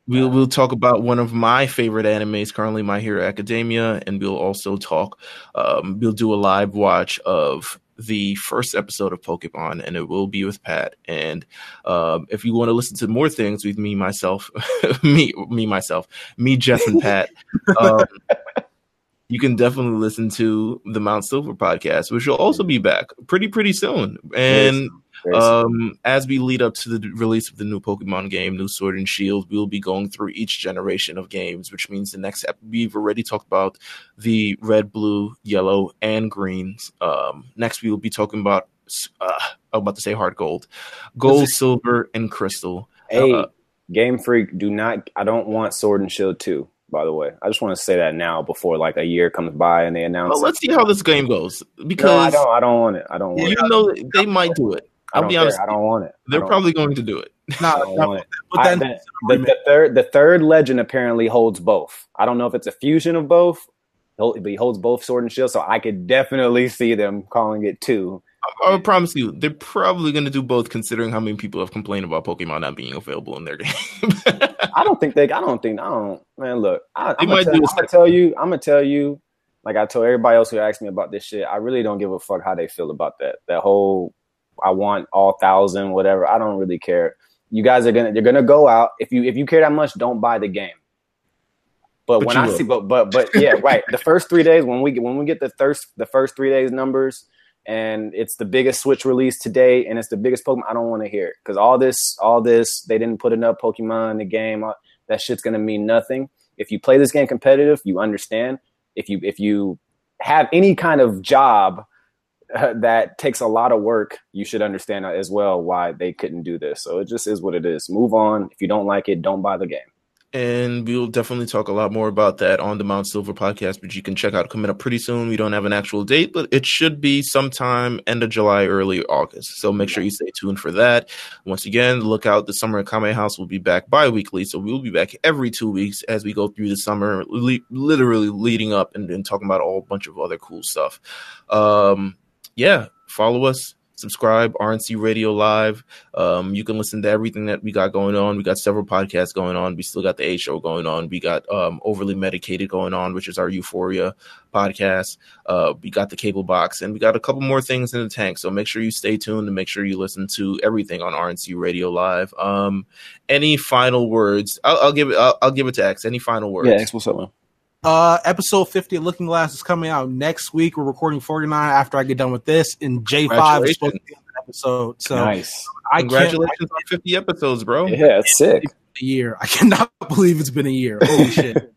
[0.09, 4.35] We'll we'll talk about one of my favorite animes currently, My Hero Academia, and we'll
[4.35, 5.19] also talk.
[5.53, 10.27] Um, we'll do a live watch of the first episode of Pokemon, and it will
[10.27, 10.95] be with Pat.
[11.05, 11.45] And
[11.85, 14.49] um, if you want to listen to more things with me, myself,
[15.03, 16.07] me, me, myself,
[16.37, 17.29] me, Jeff, and Pat,
[17.79, 18.05] um,
[19.27, 23.47] you can definitely listen to the Mount Silver podcast, which will also be back pretty
[23.47, 24.17] pretty soon.
[24.35, 24.89] And.
[25.33, 28.97] Um, as we lead up to the release of the new Pokemon game, New Sword
[28.97, 32.57] and Shield, we'll be going through each generation of games, which means the next ep-
[32.67, 33.77] we've already talked about
[34.17, 36.91] the red, blue, yellow, and greens.
[37.01, 38.67] Um, next, we will be talking about
[39.21, 39.39] uh,
[39.71, 40.67] I'm about to say hard gold,
[41.17, 42.89] gold, silver, and crystal.
[43.09, 43.45] Hey, Uh,
[43.91, 45.09] Game Freak, do not.
[45.15, 46.67] I don't want Sword and Shield two.
[46.91, 49.51] By the way, I just want to say that now before like a year comes
[49.55, 50.31] by and they announce.
[50.33, 52.47] Well, let's see how this game goes No, I because don't.
[52.47, 53.05] I don't want it.
[53.11, 53.69] I don't want you it.
[53.69, 54.89] know they might do it.
[55.13, 55.41] I I'll be care.
[55.41, 56.11] honest, I don't want it.
[56.27, 57.31] They're probably going to do it.
[57.61, 58.27] I don't want it.
[58.51, 58.79] but I- then
[59.27, 62.07] the, the third the third legend apparently holds both.
[62.15, 63.67] I don't know if it's a fusion of both,
[64.17, 65.51] but he holds both sword and shield.
[65.51, 68.21] So I could definitely see them calling it two.
[68.65, 71.71] I will promise you, they're probably going to do both, considering how many people have
[71.71, 73.71] complained about Pokemon not being available in their game.
[74.73, 75.23] I don't think they.
[75.29, 75.79] I don't think.
[75.79, 76.21] I don't.
[76.37, 76.83] Man, look.
[76.95, 78.27] I, might gonna tell, do a I'm gonna tell you.
[78.37, 79.21] I'm gonna tell you.
[79.65, 81.45] Like I told everybody else who asked me about this shit.
[81.45, 83.39] I really don't give a fuck how they feel about that.
[83.47, 84.13] That whole.
[84.63, 86.27] I want all thousand, whatever.
[86.29, 87.15] I don't really care.
[87.51, 88.11] You guys are gonna.
[88.13, 88.91] You're gonna go out.
[88.99, 90.71] If you if you care that much, don't buy the game.
[92.05, 92.57] But, But when I will.
[92.57, 93.83] see, but but but yeah, right.
[93.89, 96.49] The first three days when we get when we get the first the first three
[96.49, 97.25] days numbers,
[97.65, 100.63] and it's the biggest Switch release today, and it's the biggest Pokemon.
[100.69, 103.57] I don't want to hear it because all this, all this, they didn't put enough
[103.61, 104.63] Pokemon in the game.
[105.07, 106.29] That shit's gonna mean nothing.
[106.57, 108.59] if you play this game competitive, you understand.
[108.95, 109.79] If you if you
[110.21, 111.85] have any kind of job
[112.75, 116.57] that takes a lot of work, you should understand as well why they couldn't do
[116.57, 116.83] this.
[116.83, 117.89] So it just is what it is.
[117.89, 118.49] Move on.
[118.51, 119.79] If you don't like it, don't buy the game
[120.31, 123.95] and we'll definitely talk a lot more about that on the Mount Silver podcast, which
[123.95, 125.27] you can check out coming up pretty soon.
[125.27, 129.03] We don't have an actual date, but it should be sometime end of July, early
[129.05, 129.59] August.
[129.59, 131.09] So make sure you stay tuned for that.
[131.45, 132.45] Once again, look out.
[132.45, 136.03] The Summer Kame House will be back bi-weekly, so we'll be back every two weeks
[136.03, 139.81] as we go through the summer, literally leading up and, and talking about a whole
[139.81, 140.99] bunch of other cool stuff.
[141.49, 142.17] Um,
[142.59, 145.83] yeah, follow us subscribe RNC Radio Live.
[146.13, 148.37] Um, you can listen to everything that we got going on.
[148.37, 149.75] We got several podcasts going on.
[149.75, 151.09] We still got the A show going on.
[151.09, 154.15] We got um, Overly Medicated going on, which is our Euphoria
[154.53, 155.17] podcast.
[155.45, 158.09] Uh, we got the Cable Box, and we got a couple more things in the
[158.09, 158.37] tank.
[158.37, 161.57] So make sure you stay tuned and make sure you listen to everything on RNC
[161.57, 162.33] Radio Live.
[162.37, 162.85] Um,
[163.27, 164.59] any final words?
[164.63, 165.17] I'll, I'll give it.
[165.17, 166.05] I'll, I'll, give it to X.
[166.05, 166.69] Any final words?
[166.69, 166.93] Yeah, X.
[166.93, 167.27] What's up, man?
[167.81, 170.75] Uh, episode 50 of Looking Glass is coming out next week.
[170.75, 174.15] We're recording 49 after I get done with this, and J5 is supposed to be
[174.15, 175.01] on the episode.
[175.01, 175.65] So nice.
[175.91, 177.87] I Congratulations on 50 episodes, bro.
[177.87, 178.65] Yeah, it's sick.
[179.01, 179.37] A year.
[179.39, 180.99] I cannot believe it's been a year.
[181.01, 181.73] Holy shit.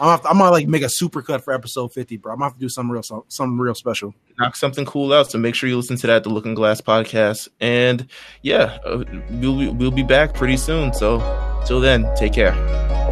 [0.00, 2.32] I'm gonna, to, I'm gonna like make a super cut for episode 50, bro.
[2.32, 4.14] I'm gonna have to do something real, something real special.
[4.40, 5.30] Knock something cool out.
[5.30, 7.48] So make sure you listen to that, the Looking Glass podcast.
[7.60, 8.08] And
[8.42, 10.92] yeah, uh, we'll we'll be back pretty soon.
[10.92, 11.18] So
[11.64, 13.07] till then, take care.